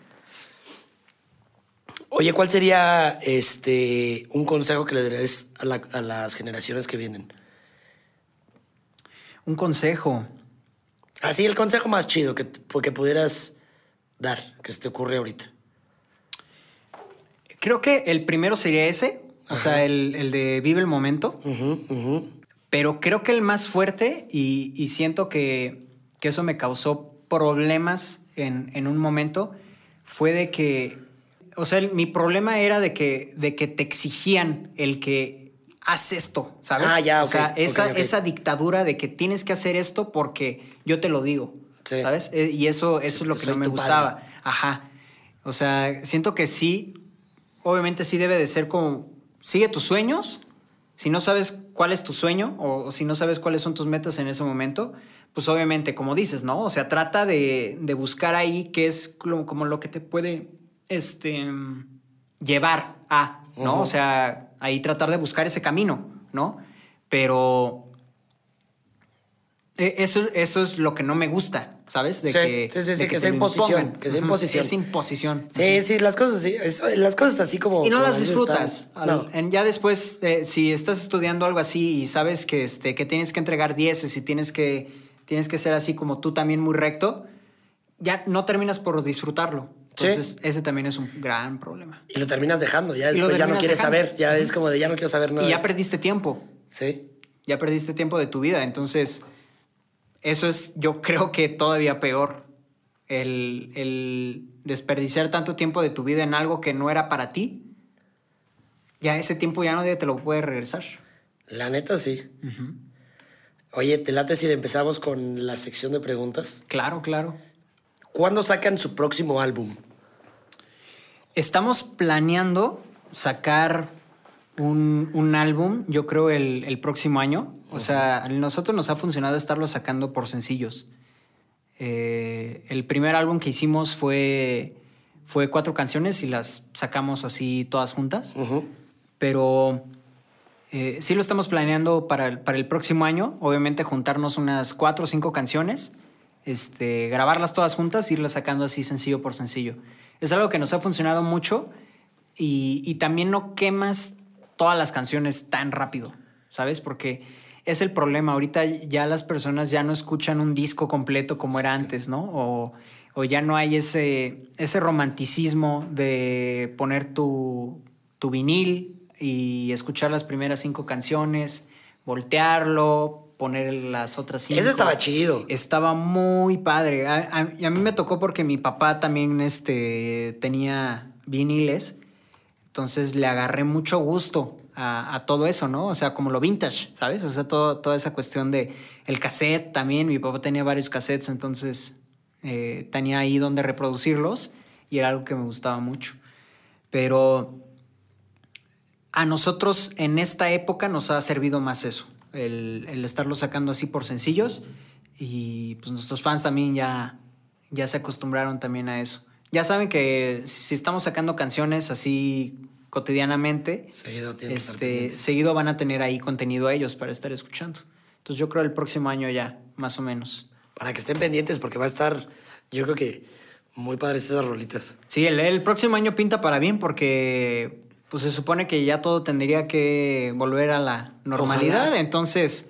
[2.16, 7.34] Oye, ¿cuál sería este un consejo que le darías a, las generaciones que vienen?
[9.45, 10.24] Un consejo.
[11.22, 13.57] Así, el consejo más chido que, que pudieras
[14.20, 15.51] dar, que se te ocurre ahorita.
[17.59, 21.41] Creo que el primero sería ese, o sea, el, de vive el momento.
[22.70, 25.88] Pero creo que el más fuerte, y, siento que,
[26.22, 29.51] eso me causó problemas en, en un momento,
[30.05, 31.03] fue de que
[31.55, 35.53] o sea, mi problema era de que, de que te exigían el que
[35.85, 36.87] haz esto, ¿sabes?
[36.89, 40.99] Ah, ya, O sea, esa, esa dictadura de que tienes que hacer esto porque yo
[40.99, 42.29] te lo digo, ¿sabes?
[42.33, 44.23] Eh, y eso, eso es lo que no me gustaba.
[44.43, 44.89] Ajá.
[45.43, 46.93] O sea, siento que sí,
[47.63, 49.09] obviamente sí debe de ser como,
[49.41, 50.41] sigue tus sueños.
[50.95, 54.19] Si no sabes cuál es tu sueño o, si no sabes cuáles son tus metas
[54.19, 54.93] en ese momento,
[55.33, 56.61] pues obviamente, como dices, ¿no?
[56.61, 60.49] O sea, trata de, de buscar ahí qué es como lo que te puede
[60.95, 61.45] este,
[62.43, 63.81] llevar a, ¿no?
[63.81, 66.57] O sea, ahí tratar de buscar ese camino, ¿no?
[67.09, 67.83] Pero
[69.77, 72.21] e, eso, eso es lo que no me gusta, ¿sabes?
[72.21, 73.93] De que, sí, sí, sí, que, sea imposición.
[73.93, 74.63] Que sea imposición.
[74.63, 75.49] Es imposición.
[75.51, 76.55] Sí, sí, las cosas así,
[76.97, 77.85] las cosas así como...
[77.85, 78.91] Y no las disfrutas.
[79.49, 83.39] ya después, eh, si estás estudiando algo así y sabes que, este, que tienes que
[83.39, 84.91] entregar dieces y tienes que,
[85.25, 87.25] tienes que ser así como tú también muy recto,
[87.97, 89.69] ya no terminas por disfrutarlo.
[89.97, 92.03] Entonces, ese también es un gran problema.
[92.07, 94.87] Y lo terminas dejando, ya después ya no quieres saber, ya es como de ya
[94.87, 95.47] no quiero saber nada.
[95.47, 96.43] Y ya perdiste tiempo.
[96.67, 97.11] Sí.
[97.45, 99.23] Ya perdiste tiempo de tu vida, entonces
[100.23, 102.43] eso es, yo creo que todavía peor.
[103.07, 107.63] El, desperdiciar tanto tiempo de tu vida en algo que no era para ti,
[109.01, 110.83] ya ese tiempo ya no te lo puede regresar.
[111.47, 112.23] La neta sí.
[113.73, 116.63] Oye, ¿te late si empezamos con la sección de preguntas?
[116.67, 117.35] Claro, claro.
[118.14, 119.76] ¿Cuándo sacan su próximo álbum?
[121.34, 122.80] Estamos planeando
[123.11, 123.90] sacar
[124.60, 127.52] un, álbum, yo creo, el, próximo año.
[127.72, 130.85] O sea, a nosotros nos ha funcionado estarlo sacando por sencillos.
[131.80, 134.76] Eh, el primer álbum que hicimos fue,
[135.26, 138.35] fue cuatro canciones y las sacamos así todas juntas.
[139.18, 139.85] Pero
[140.72, 143.38] eh, sí lo estamos planeando para para el próximo año.
[143.40, 145.94] Obviamente juntarnos unas cuatro o cinco canciones
[146.45, 149.76] este, grabarlas todas juntas irlas sacando así sencillo por sencillo.
[150.20, 151.70] Es algo que nos ha funcionado mucho
[152.38, 154.18] y, también no quemas
[154.56, 156.14] todas las canciones tan rápido,
[156.49, 156.82] ¿sabes?
[156.82, 157.24] Porque
[157.65, 158.34] es el problema.
[158.34, 162.30] Ahorita ya las personas ya no escuchan un disco completo como era antes, ¿no?
[162.34, 162.74] O,
[163.26, 167.84] ya no hay ese, ese romanticismo de poner tu,
[168.18, 171.70] tu vinil y escuchar las primeras cinco canciones,
[172.06, 174.61] voltearlo, poner las otras cinco.
[174.61, 175.44] Eso estaba chido.
[175.49, 177.06] Estaba muy padre.
[177.60, 181.98] y a mí me tocó porque mi papá también este, tenía viniles.
[182.68, 185.88] Entonces le agarré mucho gusto a, todo eso, ¿no?
[185.88, 187.22] O sea, como lo vintage, ¿sabes?
[187.26, 188.74] O sea, toda esa cuestión de
[189.07, 190.07] el cassette también.
[190.07, 191.98] Mi papá tenía varios cassettes, entonces
[192.44, 194.52] eh, tenía ahí donde reproducirlos
[194.90, 196.14] y era algo que me gustaba mucho.
[196.90, 197.60] Pero
[199.11, 204.03] a nosotros en esta época nos ha servido más eso el, estarlo sacando así por
[204.03, 204.65] sencillos.
[205.18, 207.19] Y pues nuestros fans también ya,
[207.69, 209.26] ya se acostumbraron también a eso.
[209.51, 216.01] Ya saben que si estamos sacando canciones así cotidianamente, seguido, este, seguido van a tener
[216.01, 217.80] ahí contenido a ellos para estar escuchando.
[218.18, 220.49] Entonces yo creo el próximo año ya, más o menos.
[220.73, 222.27] Para que estén pendientes, porque va a estar,
[222.72, 223.26] yo creo que
[223.76, 224.97] muy padres esas rolitas.
[225.07, 227.84] Sí, el, próximo año pinta para bien porque
[228.14, 231.95] pues se supone que ya todo tendría que volver a la normalidad.
[231.95, 232.69] Entonces,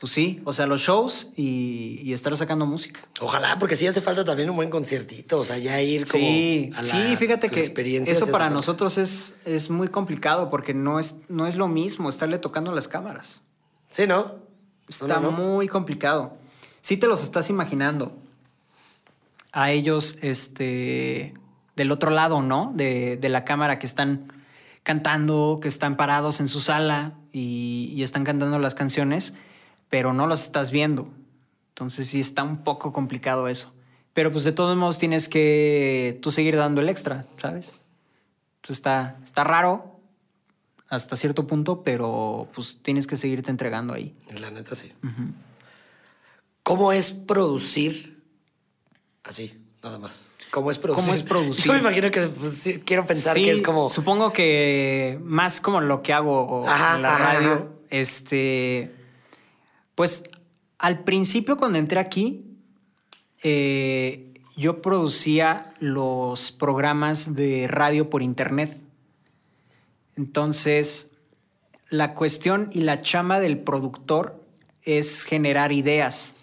[0.00, 2.98] pues sí, o sea, los shows y, estar sacando música.
[3.20, 6.72] Ojalá, porque sí hace falta también un buen conciertito, o sea, ya ir como sí,
[6.74, 7.60] a la, sí, fíjate que
[8.04, 12.40] eso para nosotros es, es muy complicado porque no es, no es lo mismo estarle
[12.40, 13.42] tocando las cámaras.
[13.90, 14.40] Sí, ¿no?
[14.88, 16.32] Está muy complicado.
[16.80, 18.10] Sí te los estás imaginando
[19.52, 21.32] a ellos, este,
[21.76, 22.72] del otro lado, ¿no?
[22.74, 24.32] De, de la cámara que están
[24.88, 29.34] cantando, que están parados en su sala y, y están cantando las canciones
[29.88, 31.10] pero no los estás viendo.
[31.70, 33.72] Entonces sí está un poco complicado eso.
[34.12, 37.74] Pero pues de todos modos tienes que tú seguir dando el extra, ¿sabes?
[38.56, 40.00] Entonces está, está raro
[40.88, 44.16] hasta cierto punto, pero pues tienes que seguirte entregando ahí.
[44.40, 44.92] La neta sí.
[46.62, 48.22] ¿Cómo es producir
[49.22, 50.28] así, nada más?
[50.50, 51.04] ¿Cómo es producir?
[51.04, 51.66] ¿Cómo es producir?
[51.66, 53.88] Yo me imagino que pues, quiero pensar que es como.
[53.88, 57.78] Supongo que más como lo que hago en la radio.
[57.90, 58.94] Este
[59.98, 60.30] pues
[60.78, 62.56] al principio cuando entré aquí,
[63.42, 68.76] eh, yo producía los programas de radio por internet.
[70.16, 71.14] Entonces,
[71.90, 74.38] la cuestión y la chama del productor
[74.84, 76.36] es generar ideas.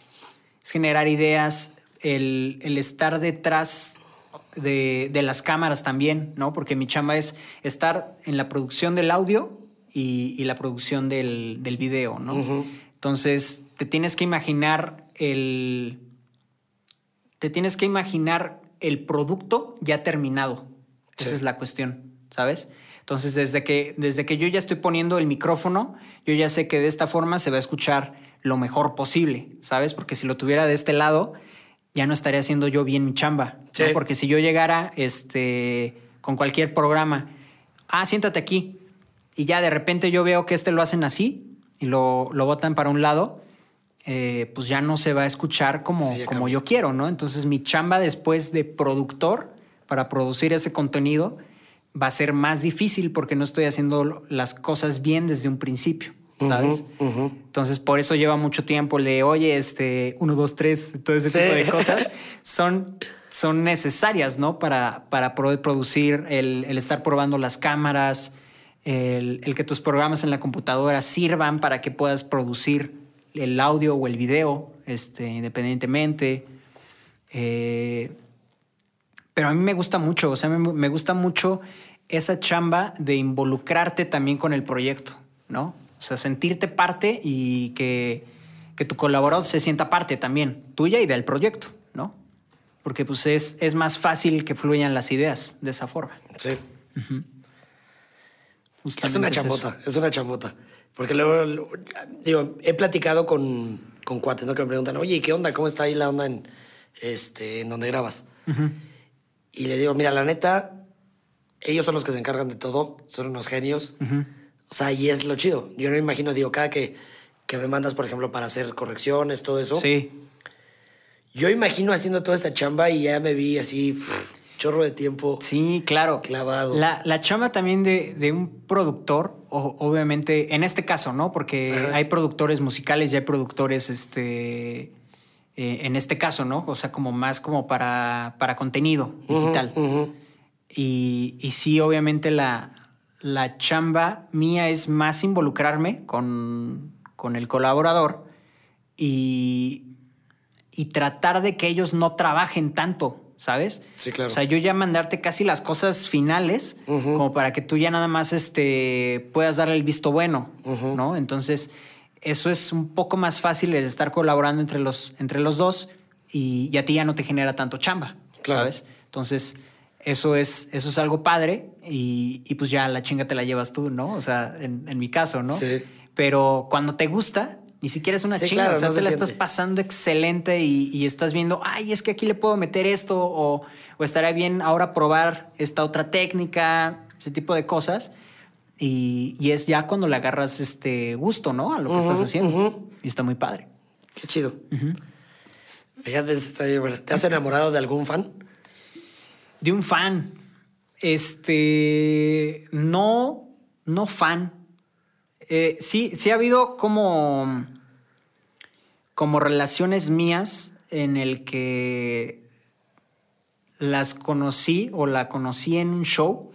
[0.62, 1.75] Es generar ideas,
[2.06, 3.98] el, estar detrás
[4.56, 6.54] de, las cámaras también, ¿no?
[6.54, 9.58] Porque mi chama es estar en la producción del audio
[9.92, 12.66] y, la producción del, del video, ¿no?
[12.94, 16.00] Entonces, te tienes que imaginar el.
[17.40, 20.66] Te tienes que imaginar el producto ya terminado.
[21.18, 22.70] Esa es la cuestión, ¿sabes?
[23.00, 25.96] Entonces, desde que, desde que yo ya estoy poniendo el micrófono,
[26.26, 29.94] yo ya sé que de esta forma se va a escuchar lo mejor posible, ¿sabes?
[29.94, 31.34] Porque si lo tuviera de este lado,
[31.96, 33.58] ya no estaría haciendo yo bien mi chamba.
[33.94, 37.30] Porque si yo llegara este, con cualquier programa,
[37.88, 38.78] ah, siéntate aquí,
[39.36, 42.76] y ya de repente yo veo que este lo hacen así, y lo, lo botan
[42.76, 43.42] para un lado,
[44.06, 47.08] eh, pues ya no se va a escuchar como, como yo quiero, ¿no?
[47.08, 49.52] Entonces mi chamba después de productor
[49.88, 51.38] para producir ese contenido
[52.00, 56.14] va a ser más difícil porque no estoy haciendo las cosas bien desde un principio.
[56.40, 56.84] ¿Sabes?
[57.00, 59.00] Entonces, por eso lleva mucho tiempo.
[59.00, 62.98] Le oye, este, uno, dos, tres, todo ese tipo de cosas son,
[63.30, 64.60] son necesarias, ¿no?
[64.60, 68.34] Para, para poder producir, el, el estar probando las cámaras,
[68.86, 72.94] el, que tus programas en la computadora sirvan para que puedas producir
[73.34, 76.46] el audio o el video este, independientemente.
[77.32, 78.12] Eh,
[79.34, 81.60] pero a mí me gusta mucho, o sea, me, gusta mucho
[82.08, 85.18] esa chamba de involucrarte también con el proyecto,
[85.50, 85.74] ¿no?
[86.06, 88.24] O sea, sentirte parte y que,
[88.88, 92.14] tu colaborador se sienta parte también, tuya y del proyecto, ¿no?
[92.84, 96.12] Porque pues es, es más fácil que fluyan las ideas de esa forma.
[96.38, 96.52] Sí.
[99.02, 100.54] Es una chambota, es, una chambota.
[100.94, 101.68] Porque luego,
[102.24, 104.54] digo, he platicado con, con cuates, ¿no?
[104.54, 105.54] Que me preguntan, oye, ¿qué onda?
[105.54, 106.48] ¿Cómo está ahí la onda en,
[107.02, 108.26] este, en donde grabas?
[109.52, 110.86] Y le digo, mira, la neta,
[111.62, 113.96] ellos son los que se encargan de todo, son unos genios.
[114.70, 115.70] O sea, y es lo chido.
[115.78, 116.96] Yo no imagino, digo, cada que,
[117.46, 119.80] que me mandas, por ejemplo, para hacer correcciones, todo eso.
[119.80, 120.12] Sí.
[121.34, 123.98] Yo imagino haciendo toda esta chamba y ya me vi así
[124.58, 125.38] chorro de tiempo.
[125.42, 126.22] Sí, claro.
[126.22, 126.76] Clavado.
[126.76, 131.32] La, la chamba también de, un productor, obviamente, en este caso, ¿no?
[131.32, 134.92] Porque hay productores musicales y hay productores, este,
[135.56, 136.64] eh, en este caso, ¿no?
[136.68, 139.72] O sea, como más como para, para contenido digital.
[140.70, 142.75] y, y, sí, obviamente la,
[143.26, 148.24] la chamba mía es más involucrarme con, con el colaborador
[148.96, 149.98] y,
[150.72, 153.22] y tratar de que ellos no trabajen tanto.
[153.36, 153.82] ¿sabes?
[153.96, 154.28] Sí, claro.
[154.28, 158.08] O sea, yo ya mandarte casi las cosas finales, como para que tú ya nada
[158.08, 160.50] más este, puedas darle el visto bueno,
[160.96, 161.16] ¿no?
[161.16, 161.72] Entonces,
[162.22, 165.90] eso es un poco más fácil el estar colaborando entre los, entre los dos
[166.32, 168.62] y, a ti ya no te genera tanto chamba, claro.
[168.62, 168.86] ¿sabes?
[169.06, 169.58] Entonces,
[170.06, 173.90] eso es, eso es algo padre y, pues ya la chinga te la llevas tú,
[173.90, 174.14] ¿no?
[174.14, 175.58] O sea, en, en mi caso, ¿no?
[175.58, 175.84] Sí.
[176.14, 179.82] Pero cuando te gusta, ni siquiera es una chinga, o sea, te la estás pasando
[179.82, 183.64] excelente y, estás viendo, ay, es que aquí le puedo meter esto o,
[183.98, 188.14] o estaría bien ahora probar esta otra técnica, ese tipo de cosas.
[188.78, 191.74] Y, es ya cuando le agarras este gusto, ¿no?
[191.74, 192.90] A lo que estás haciendo.
[193.02, 193.68] Y está muy padre.
[194.14, 194.54] Qué chido.
[196.04, 198.45] Fíjate, ¿te has enamorado de algún fan?
[199.66, 200.32] De un fan.
[201.02, 203.50] Este, no,
[203.86, 204.54] no fan.
[205.40, 207.66] Eh, sí, sí ha habido como
[209.16, 212.44] como relaciones mías en el que
[213.80, 216.52] las conocí o la conocí en un show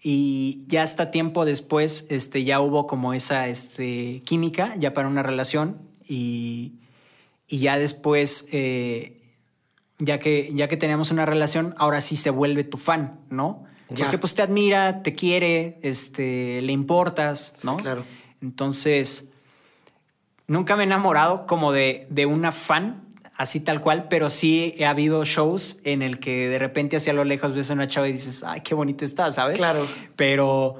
[0.00, 5.22] y ya hasta tiempo después este, ya hubo como esa este, química ya para una
[5.22, 5.76] relación
[6.08, 6.72] y,
[7.48, 9.17] ya después, eh,
[9.98, 13.64] ya, que, ya que teníamos una relación, ahora sí se vuelve tu fan, ¿no?
[13.88, 17.78] Porque pues te admira, te quiere, este, le importas, ¿no?
[17.78, 18.04] claro.
[18.42, 19.30] Entonces,
[20.46, 24.90] nunca me he enamorado como de, de una fan, así tal cual, pero sí ha
[24.90, 28.12] habido shows en el que de repente hacia lo lejos ves a una chava y
[28.12, 29.58] dices, ay, qué bonita está, ¿sabes?
[29.58, 29.86] Claro.
[30.16, 30.76] Pero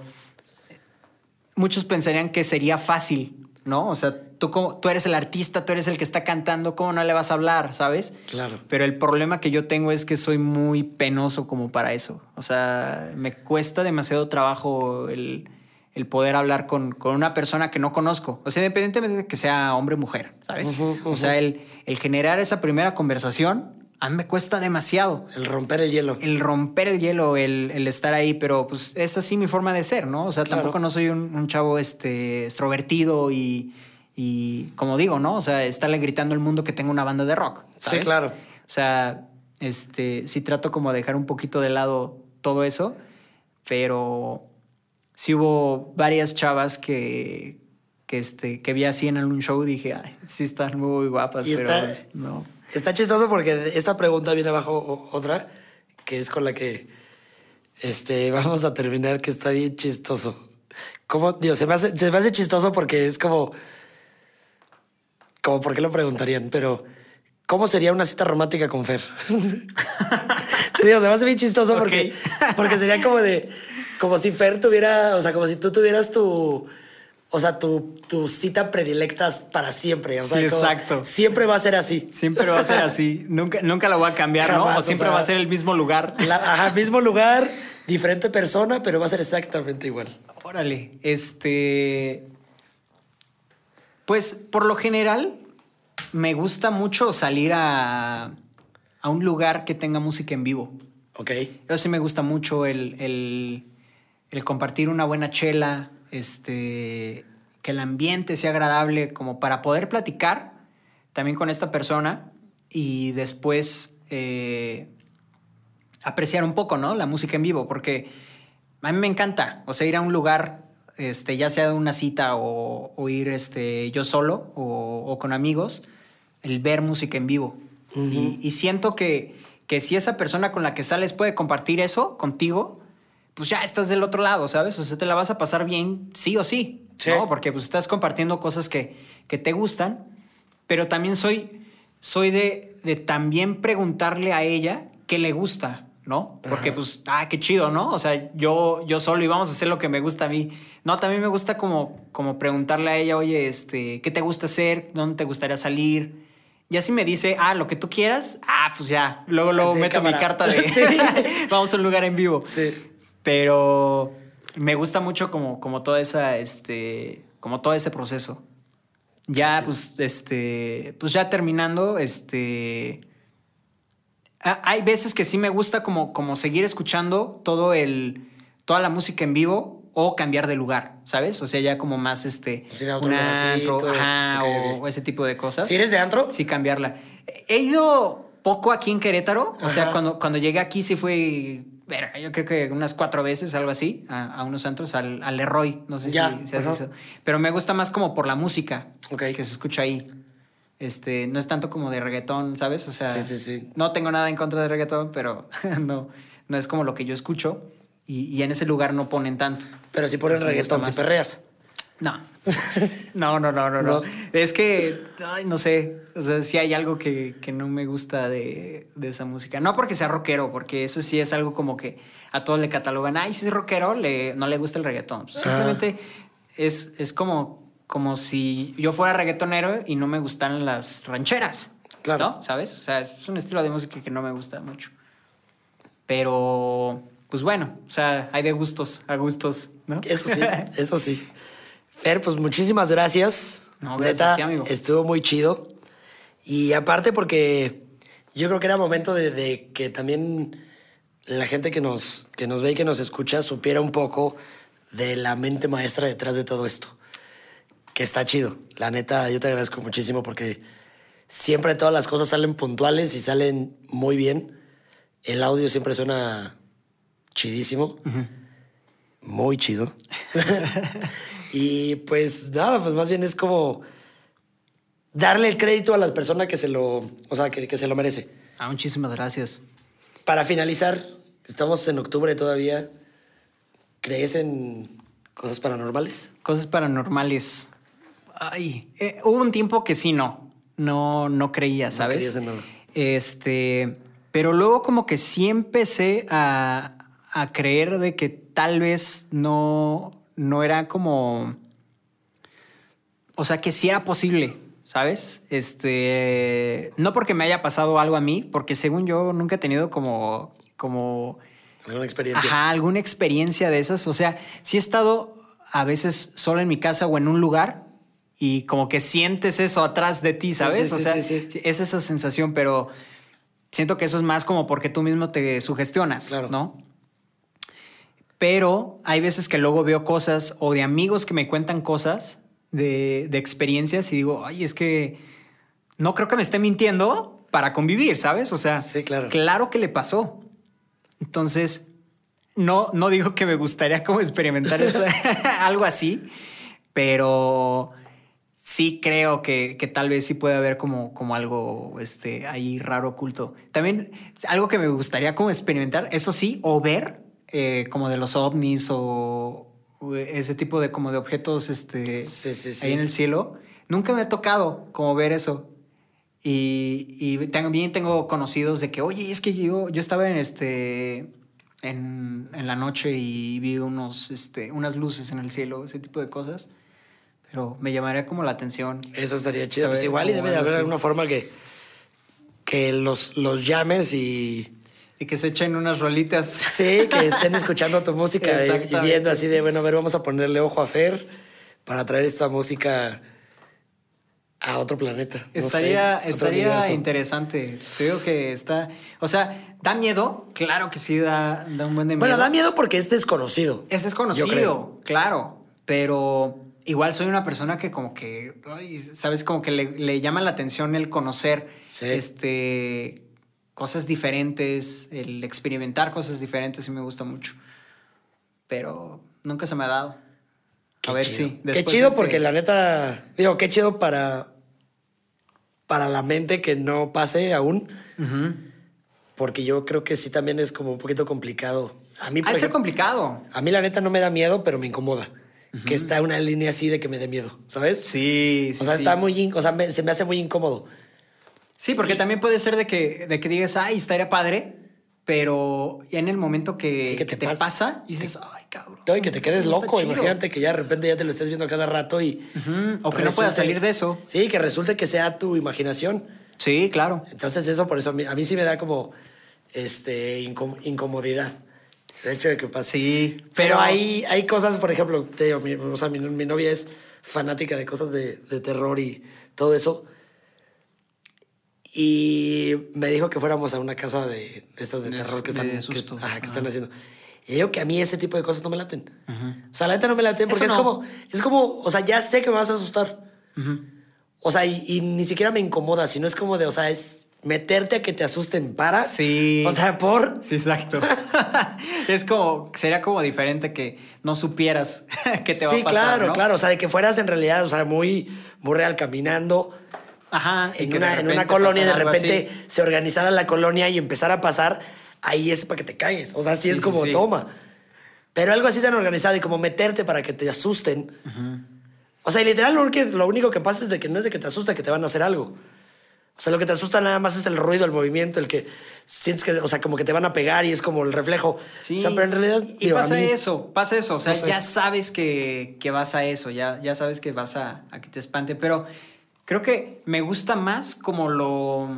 [1.54, 3.88] muchos pensarían que sería fácil, ¿no?
[3.88, 4.50] O sea, tú,
[4.80, 7.34] tú eres el artista, tú eres el que está cantando, ¿cómo no le vas a
[7.34, 8.14] hablar, ¿sabes?
[8.30, 8.58] Claro.
[8.68, 12.22] Pero el problema que yo tengo es que soy muy penoso como para eso.
[12.36, 15.48] O sea, me cuesta demasiado trabajo el,
[16.08, 18.40] poder hablar con, una persona que no conozco.
[18.44, 20.68] O sea, independientemente de que sea hombre o mujer, ¿sabes?
[21.04, 25.26] O sea, el, el generar esa primera conversación a mí me cuesta demasiado.
[25.34, 26.18] El romper el hielo.
[26.20, 30.06] El romper el hielo, el, estar ahí, pero pues es así mi forma de ser,
[30.06, 30.26] ¿no?
[30.26, 33.74] O sea, tampoco no soy un, un, chavo este, extrovertido y,
[34.20, 35.36] y como digo, ¿no?
[35.36, 37.62] O sea, estarle gritando al mundo que tengo una banda de rock.
[37.76, 38.26] Sí, claro.
[38.26, 39.28] O sea,
[39.60, 42.96] este, sí trato como de dejar un poquito de lado todo eso,
[43.68, 44.42] pero
[45.14, 47.58] sí hubo varias chavas que,
[48.06, 51.46] que, este, que vi así en algún show y dije, ay, sí están muy guapas,
[51.46, 51.70] pero
[52.14, 52.44] no.
[52.74, 55.46] Está chistoso porque esta pregunta viene abajo otra,
[56.04, 56.88] que es con la que
[57.82, 60.36] este, vamos a terminar, que está bien chistoso.
[61.06, 61.34] ¿Cómo?
[61.34, 63.52] Dios, se me hace, se me hace chistoso porque es como
[65.48, 66.84] como por qué lo preguntarían, pero
[67.46, 69.00] ¿cómo sería una cita romántica con Fer?
[70.78, 72.12] Te digo, se me hace bien chistoso porque,
[72.54, 73.48] porque sería como de,
[73.98, 76.68] como si Fer tuviera, o sea, como si tú tuvieras tu,
[77.30, 80.20] o sea, tu, tu cita predilecta para siempre.
[80.20, 81.02] O sea, sí, exacto.
[81.02, 82.10] Siempre va a ser así.
[82.12, 83.24] Siempre va a ser así.
[83.30, 84.66] nunca, nunca lo voy a cambiar, ¿no?
[84.66, 86.14] O siempre va a ser el mismo lugar.
[86.30, 87.50] ajá, mismo lugar,
[87.86, 90.08] diferente persona, pero va a ser exactamente igual.
[90.44, 92.26] Órale, este...
[94.08, 95.38] Pues por lo general
[96.12, 98.32] me gusta mucho salir a,
[99.04, 100.72] un lugar que tenga música en vivo.
[101.14, 101.30] Ok.
[101.66, 103.66] Pero sí me gusta mucho el,
[104.44, 107.26] compartir una buena chela, este,
[107.60, 110.54] que el ambiente sea agradable, como para poder platicar
[111.12, 112.32] también con esta persona
[112.70, 114.88] y después eh,
[116.02, 116.94] apreciar un poco, ¿no?
[116.94, 118.10] La música en vivo, porque
[118.80, 120.67] a mí me encanta, o sea, ir a un lugar
[120.98, 125.82] este, ya sea de una cita o, ir este, yo solo o, con amigos,
[126.42, 127.56] el ver música en vivo.
[127.94, 132.80] y, siento que, que si esa persona con la que sales puede compartir eso contigo,
[133.34, 134.78] pues ya estás del otro lado, ¿sabes?
[134.78, 137.28] O sea, te la vas a pasar bien sí o sí, ¿no?
[137.28, 138.96] Porque pues estás compartiendo cosas que,
[139.28, 140.06] que te gustan,
[140.66, 141.62] pero también soy,
[142.00, 146.40] soy de, de también preguntarle a ella qué le gusta, ¿no?
[146.48, 147.90] Porque pues, ah, qué chido, ¿no?
[147.90, 150.48] O sea, yo, yo solo y vamos a hacer lo que me gusta a mí.
[150.82, 154.90] No, también me gusta como, como preguntarle a ella, oye, este, ¿qué te gusta hacer?
[154.94, 156.24] ¿Dónde te gustaría salir?
[156.70, 159.22] Y así me dice, ah, lo que tú quieras, ah, pues ya.
[159.26, 160.62] Luego, luego meto mi carta de
[161.50, 162.42] vamos a un lugar en vivo.
[162.42, 162.74] Sí.
[163.22, 164.14] Pero
[164.56, 168.42] me gusta mucho como, como toda esa, este, como todo ese proceso.
[169.26, 173.02] Ya, pues, este, pues ya terminando, este,
[174.40, 178.30] hay veces que sí me gusta como, como seguir escuchando todo el,
[178.64, 181.42] toda la música en vivo o cambiar de lugar, ¿sabes?
[181.42, 182.68] O sea, ya como más este.
[183.02, 185.66] un antro, o, ese tipo de cosas.
[185.66, 186.28] ¿Si eres de antro?
[186.30, 186.98] Sí, cambiarla.
[187.48, 189.56] He ido poco aquí en Querétaro.
[189.60, 191.64] O sea, cuando, cuando llegué aquí sí fue.
[192.22, 195.82] Yo creo que unas cuatro veces, algo así, a, unos antros, al, al Leroy.
[195.88, 196.90] No sé si se hace eso.
[197.24, 200.08] Pero me gusta más como por la música que se escucha ahí.
[200.78, 202.86] Este, no es tanto como de reggaetón, ¿sabes?
[202.86, 203.70] O sea, sí, sí, sí.
[203.74, 205.48] no tengo nada en contra de reggaetón, pero
[205.80, 206.08] no,
[206.46, 207.72] no es como lo que yo escucho
[208.10, 209.66] y, en ese lugar no ponen tanto.
[209.92, 211.44] Pero si ponen reggaetón, si perreas.
[212.00, 212.12] No.
[213.14, 213.40] no.
[213.40, 214.02] no, no, no, no,
[214.32, 215.96] Es que, ay, no sé.
[216.14, 219.58] O sea, sí hay algo que, no me gusta de, esa música.
[219.58, 221.98] No porque sea rockero, porque eso sí es algo como que
[222.30, 225.26] a todos le catalogan, ay, si es rockero, le, no le gusta el reggaetón.
[225.28, 225.38] Ah.
[225.40, 225.96] Simplemente
[226.56, 231.72] es, es como, como si yo fuera reggaetonero y no me gustan las rancheras.
[232.02, 232.36] Claro.
[232.36, 232.42] ¿No?
[232.42, 232.70] ¿Sabes?
[232.70, 234.90] O sea, es un estilo de música que no me gusta mucho.
[236.06, 240.00] Pero pues bueno, o sea, hay de gustos a gustos, ¿no?
[240.04, 240.40] Eso sí,
[240.76, 241.26] eso sí.
[241.90, 243.62] Fer, pues muchísimas gracias.
[243.80, 244.64] No, gracias amigo.
[244.68, 245.68] Estuvo muy chido.
[246.44, 247.82] Y aparte porque
[248.34, 250.62] yo creo que era momento de, que también
[251.24, 254.36] la gente que nos, que nos ve y que nos escucha supiera un poco
[254.92, 256.97] de la mente maestra detrás de todo esto.
[257.98, 258.56] Que está chido.
[258.76, 260.62] La neta, yo te agradezco muchísimo porque
[261.26, 264.56] siempre todas las cosas salen puntuales y salen muy bien.
[265.24, 266.60] El audio siempre suena
[267.34, 267.98] chidísimo.
[269.20, 269.92] Muy chido.
[271.52, 273.80] y pues nada, pues más bien es como
[275.12, 276.98] darle el crédito a la persona que se lo,
[277.28, 278.30] o sea, que, se lo merece.
[278.58, 279.62] Ah, muchísimas gracias.
[280.24, 281.04] Para finalizar,
[281.46, 282.92] estamos en octubre todavía.
[284.02, 284.88] ¿Crees en
[285.34, 286.30] cosas paranormales?
[286.44, 287.70] Cosas paranormales.
[288.40, 290.52] Ay, eh, hubo un tiempo que sí, no.
[290.76, 292.34] No, no creía, ¿sabes?
[292.34, 292.58] No en nada.
[292.94, 293.98] Este,
[294.30, 296.98] pero luego como que sí empecé a,
[297.32, 301.56] a creer de que tal vez no, no era como...
[303.34, 305.42] O sea, que sí era posible, ¿sabes?
[305.50, 309.90] Este, no porque me haya pasado algo a mí, porque según yo nunca he tenido
[309.90, 311.38] como, como...
[311.86, 312.48] Alguna experiencia.
[312.48, 314.06] Ajá, alguna experiencia de esas.
[314.06, 315.42] O sea, sí he estado
[315.72, 317.87] a veces solo en mi casa o en un lugar
[318.38, 320.92] y como que sientes eso atrás de ti, ¿sabes?
[320.92, 322.88] o sea, es esa sensación, pero
[323.72, 326.76] siento que eso es más como porque tú mismo te sugestionas, ¿no?
[328.38, 332.38] Pero hay veces que luego veo cosas o de amigos que me cuentan cosas
[332.70, 335.18] de, de experiencias y digo, ay, es que
[335.96, 338.52] no creo que me esté mintiendo para convivir, ¿sabes?
[338.52, 339.28] O sea, claro.
[339.30, 340.40] claro que le pasó.
[341.20, 341.88] Entonces,
[342.54, 345.02] no, no digo que me gustaría como experimentar eso,
[345.60, 346.28] algo así,
[346.92, 347.90] pero
[348.68, 353.54] sí creo que, tal vez sí puede haber como, como algo este, ahí raro oculto.
[353.72, 354.12] También
[354.46, 358.88] algo que me gustaría como experimentar, eso sí, o ver eh, como de los ovnis
[358.90, 359.72] o,
[360.14, 362.26] ese tipo de como de objetos este,
[362.82, 363.54] ahí en el cielo.
[363.88, 365.70] Nunca me ha tocado como ver eso.
[366.42, 371.32] Y, también tengo conocidos de que, oye, es que yo, yo estaba en este
[371.80, 376.20] en, en la noche y vi unos, este, unas luces en el cielo, ese tipo
[376.20, 376.68] de cosas
[377.50, 379.00] pero me llamaría como la atención.
[379.14, 379.88] Eso estaría chido.
[379.88, 381.50] Pues igual y debe de haber alguna forma que,
[382.64, 384.74] que los, los llames y...
[385.20, 386.46] Y que se echen unas rolitas.
[386.48, 390.22] Sí, que estén escuchando tu música y, viendo así de, bueno, a ver, vamos a
[390.22, 391.26] ponerle ojo a Fer
[391.84, 393.20] para traer esta música
[394.60, 395.44] a otro planeta.
[395.54, 397.80] estaría estaría interesante.
[397.96, 398.90] Te digo que está...
[399.18, 400.46] O sea, ¿da miedo?
[400.52, 402.20] Claro que sí da, da un buen de miedo.
[402.20, 403.86] Bueno, da miedo porque es desconocido.
[403.88, 405.64] Es desconocido, claro.
[405.84, 408.54] Pero igual soy una persona que como que,
[409.12, 411.68] sabes, como que le, llama la atención el conocer
[412.00, 413.22] este,
[413.74, 417.52] cosas diferentes, el experimentar cosas diferentes y me gusta mucho.
[418.68, 420.16] Pero nunca se me ha dado.
[421.06, 421.60] a ver si.
[421.64, 424.54] qué chido, este porque la neta, digo, qué chido para,
[425.86, 427.88] para la mente que no pase aún.
[429.36, 431.94] Porque yo creo que sí también es como un poquito complicado.
[432.20, 433.42] A mí, por ser complicado.
[433.52, 435.28] A mí la neta no me da miedo, pero me incomoda
[435.86, 438.00] que está una línea así de que me dé miedo, ¿sabes?
[438.00, 438.78] Sí, sí.
[438.80, 440.86] O sea, está muy, o sea, se me hace muy incómodo.
[441.76, 444.76] Sí, porque también puede ser de que, de que digas, ay, estaría padre,
[445.24, 448.98] pero en el momento que, te, pasa, dices, ay, cabrón.
[449.06, 450.00] No, y que te quedes loco.
[450.00, 452.48] Imagínate que ya de repente ya te lo estés viendo cada rato y.
[453.02, 454.18] O que no puedas salir de eso.
[454.26, 456.24] Sí, que resulte que sea tu imaginación.
[456.56, 457.24] Sí, claro.
[457.30, 459.12] Entonces, eso por eso a mí, sí me da como
[459.74, 461.52] este, incomodidad.
[462.24, 462.90] El hecho de que pase.
[462.92, 463.36] Sí.
[463.54, 466.88] Pero, hay, hay cosas, por ejemplo, te digo, mi, o sea, mi, novia es
[467.22, 469.22] fanática de cosas de, de, terror y
[469.54, 470.04] todo eso.
[471.94, 475.98] Y me dijo que fuéramos a una casa de, estas de, terror que están, que,
[475.98, 476.90] están haciendo.
[477.46, 479.10] Y digo que a mí ese tipo de cosas no me laten.
[479.72, 482.20] O sea, la neta no me laten porque es como, es como, o sea, ya
[482.20, 483.24] sé que me vas a asustar.
[484.40, 487.27] O sea, y, y, ni siquiera me incomoda, sino es como de, o sea, es,
[487.48, 489.02] meterte a que te asusten para.
[489.02, 489.64] Sí.
[489.66, 490.38] O sea, por.
[490.42, 491.00] Sí, exacto.
[492.08, 495.06] es como, sería como diferente que no supieras
[495.44, 495.78] que te va a pasar.
[495.78, 496.54] Sí, claro, claro.
[496.54, 498.30] O sea, de que fueras en realidad, o sea, muy,
[498.60, 499.76] muy real caminando.
[500.30, 500.72] Ajá.
[500.76, 504.40] En, una, en una colonia y de repente se organizara la colonia y empezara a
[504.42, 504.80] pasar,
[505.22, 506.32] ahí es para que te caigas.
[506.34, 507.48] O sea, sí, es como toma.
[508.34, 511.10] Pero algo así tan organizado y como meterte para que te asusten.
[512.22, 514.38] O sea, literal, lo, lo único que pasa es de que no es de que
[514.38, 515.56] te asusta, que te van a hacer algo.
[516.38, 518.68] O sea, lo que te asusta nada más es el ruido, el movimiento, el que
[519.06, 521.58] sientes que, o sea, como que te van a pegar y es como el reflejo.
[521.80, 521.98] Sí.
[521.98, 522.62] O sea, pero en realidad.
[522.78, 524.14] Y pasa eso, pasa eso.
[524.14, 527.82] O sea, ya sabes que, que, vas a eso, ya, ya sabes que vas a,
[527.90, 528.54] a, que te espante.
[528.54, 528.86] Pero
[529.46, 531.88] creo que me gusta más como lo.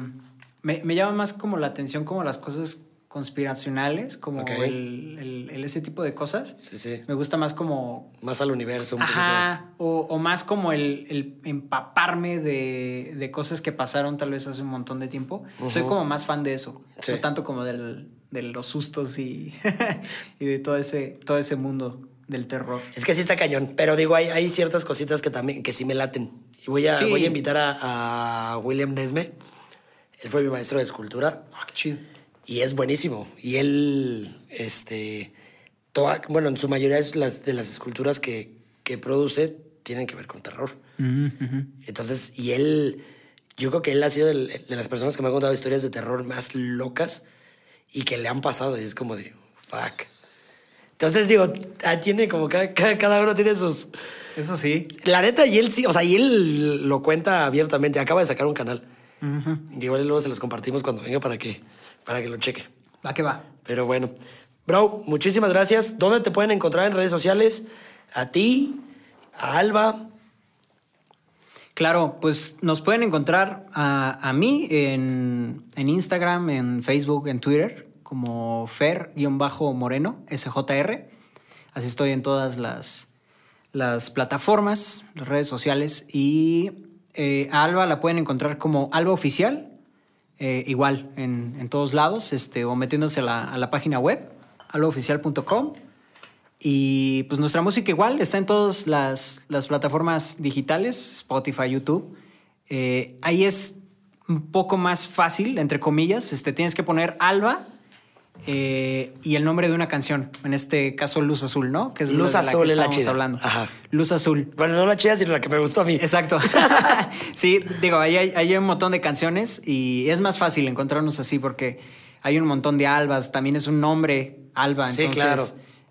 [0.62, 2.78] Me, me llama más como la atención, como las cosas
[3.10, 6.56] conspiracionales, como el, el, ese tipo de cosas.
[6.60, 7.02] Sí, sí.
[7.08, 8.12] Me gusta más como...
[8.22, 8.94] Más al universo.
[8.94, 14.46] Un Ajá, o, o, más como el, empaparme de, de, cosas que pasaron tal vez
[14.46, 15.42] hace un montón de tiempo.
[15.70, 16.84] Soy como más fan de eso.
[17.08, 19.54] No tanto como del, de los sustos y,
[20.38, 22.80] y de todo ese, todo ese mundo del terror.
[22.94, 25.84] Es que sí está cañón, pero digo, hay, hay ciertas cositas que también, que sí
[25.84, 26.30] me laten.
[26.64, 29.32] Y voy a, voy a invitar a, William Nesme.
[30.22, 31.42] Él fue mi maestro de escultura.
[31.52, 31.98] Ah, qué chido.
[32.46, 33.28] Y es buenísimo.
[33.38, 35.32] Y él, este,
[35.92, 38.52] toda, bueno, en su mayoría de las, de las esculturas que,
[38.82, 40.76] que produce tienen que ver con terror.
[40.98, 43.02] Entonces, y él,
[43.56, 45.88] yo creo que él ha sido de, las personas que me ha contado historias de
[45.88, 47.24] terror más locas
[47.90, 48.78] y que le han pasado.
[48.78, 50.06] Y es como de, fuck.
[50.92, 51.50] Entonces, digo,
[51.86, 53.88] ah, tiene como cada, cada, uno tiene sus.
[54.36, 54.88] Eso sí.
[55.04, 57.98] La neta, y él sí, o sea, y él lo cuenta abiertamente.
[57.98, 58.84] Acaba de sacar un canal.
[59.22, 61.60] Y igual luego se los compartimos cuando venga para que,
[62.04, 62.66] para que lo cheque.
[63.04, 63.42] Va que va.
[63.64, 64.10] Pero bueno.
[64.66, 65.98] Bro, muchísimas gracias.
[65.98, 67.66] ¿Dónde te pueden encontrar en redes sociales?
[68.14, 68.80] A ti,
[69.34, 70.10] a Alba.
[71.74, 80.18] Claro, pues nos pueden encontrar a, mí en, Instagram, en Facebook, en Twitter, como Fer-Moreno,
[80.30, 81.08] SJR.
[81.72, 83.08] Así estoy en todas las,
[83.72, 86.06] las plataformas, las redes sociales.
[86.12, 86.72] Y
[87.14, 89.69] eh, a Alba la pueden encontrar como Alba Oficial,
[90.40, 94.28] eh, igual en, todos lados, este, o metiéndose a la, a la página web,
[94.70, 95.74] albaoficial.com.
[96.58, 102.16] Y pues nuestra música igual está en todas las, plataformas digitales, Spotify, YouTube.
[102.68, 103.80] Eh, ahí es
[104.28, 106.32] un poco más fácil, entre comillas.
[106.32, 107.66] Este, tienes que poner Alba
[108.46, 110.30] eh, y el nombre de una canción.
[110.44, 111.94] En este caso, Luz Azul, ¿no?
[111.94, 113.10] Que es Luz Azul la es la chida.
[113.10, 113.38] hablando.
[113.90, 114.52] Luz Azul.
[114.56, 115.94] Bueno, no la chida, sino la que me gustó a mí.
[115.94, 116.38] Exacto.
[117.34, 121.38] sí, digo, ahí hay, hay, un montón de canciones y es más fácil encontrarnos así
[121.38, 121.80] porque
[122.22, 123.32] hay un montón de albas.
[123.32, 124.90] También es un nombre, Alba.
[124.90, 125.44] Sí, claro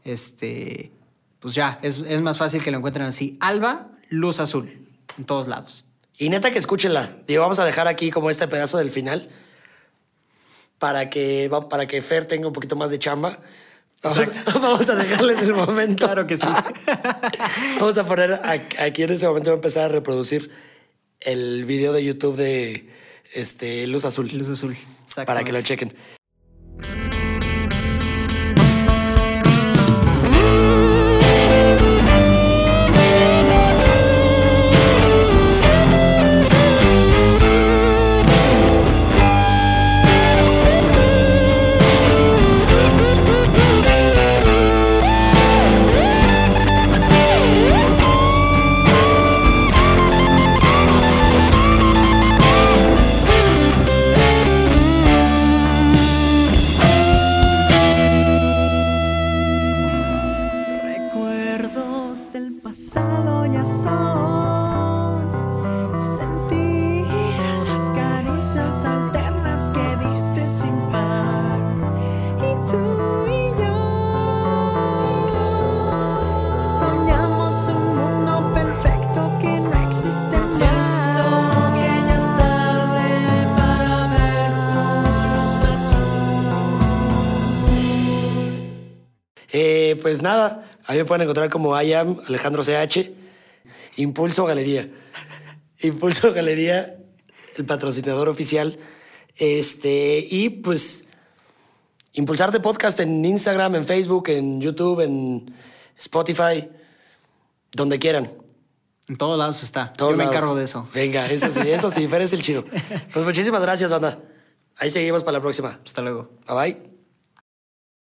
[0.03, 0.91] este,
[1.39, 3.37] pues ya, es, más fácil que lo encuentren así.
[3.39, 5.85] Alba, luz azul, en todos lados.
[6.17, 7.09] Y neta que escúchenla.
[7.27, 9.29] Digo, vamos a dejar aquí como este pedazo del final
[10.79, 13.39] para que, para que Fer tenga un poquito más de chamba.
[14.01, 16.05] Vamos, a dejarle en el momento.
[16.05, 16.47] Claro que sí.
[17.79, 18.39] vamos a poner
[18.79, 20.49] aquí en ese momento, va a empezar a reproducir
[21.19, 22.89] el video de YouTube de
[23.33, 24.29] este, Luz Azul.
[24.33, 24.77] Luz Azul.
[25.25, 25.93] Para que lo chequen.
[90.01, 93.11] Pues nada, ahí me pueden encontrar como I am Alejandro CH,
[93.97, 94.89] Impulso Galería.
[95.81, 96.97] Impulso Galería,
[97.55, 98.77] el patrocinador oficial.
[99.37, 101.05] Este, y pues
[102.13, 105.55] impulsarte podcast en Instagram, en Facebook, en YouTube, en
[105.97, 106.69] Spotify,
[107.71, 108.31] donde quieran.
[109.07, 109.91] En todos lados está.
[109.97, 110.87] Yo me encargo de eso.
[110.93, 112.63] Venga, eso sí, eso sí, Fer es el chido.
[113.13, 114.19] Pues muchísimas gracias, banda.
[114.77, 115.79] Ahí seguimos para la próxima.
[115.85, 116.29] Hasta luego.
[116.47, 116.88] Bye bye.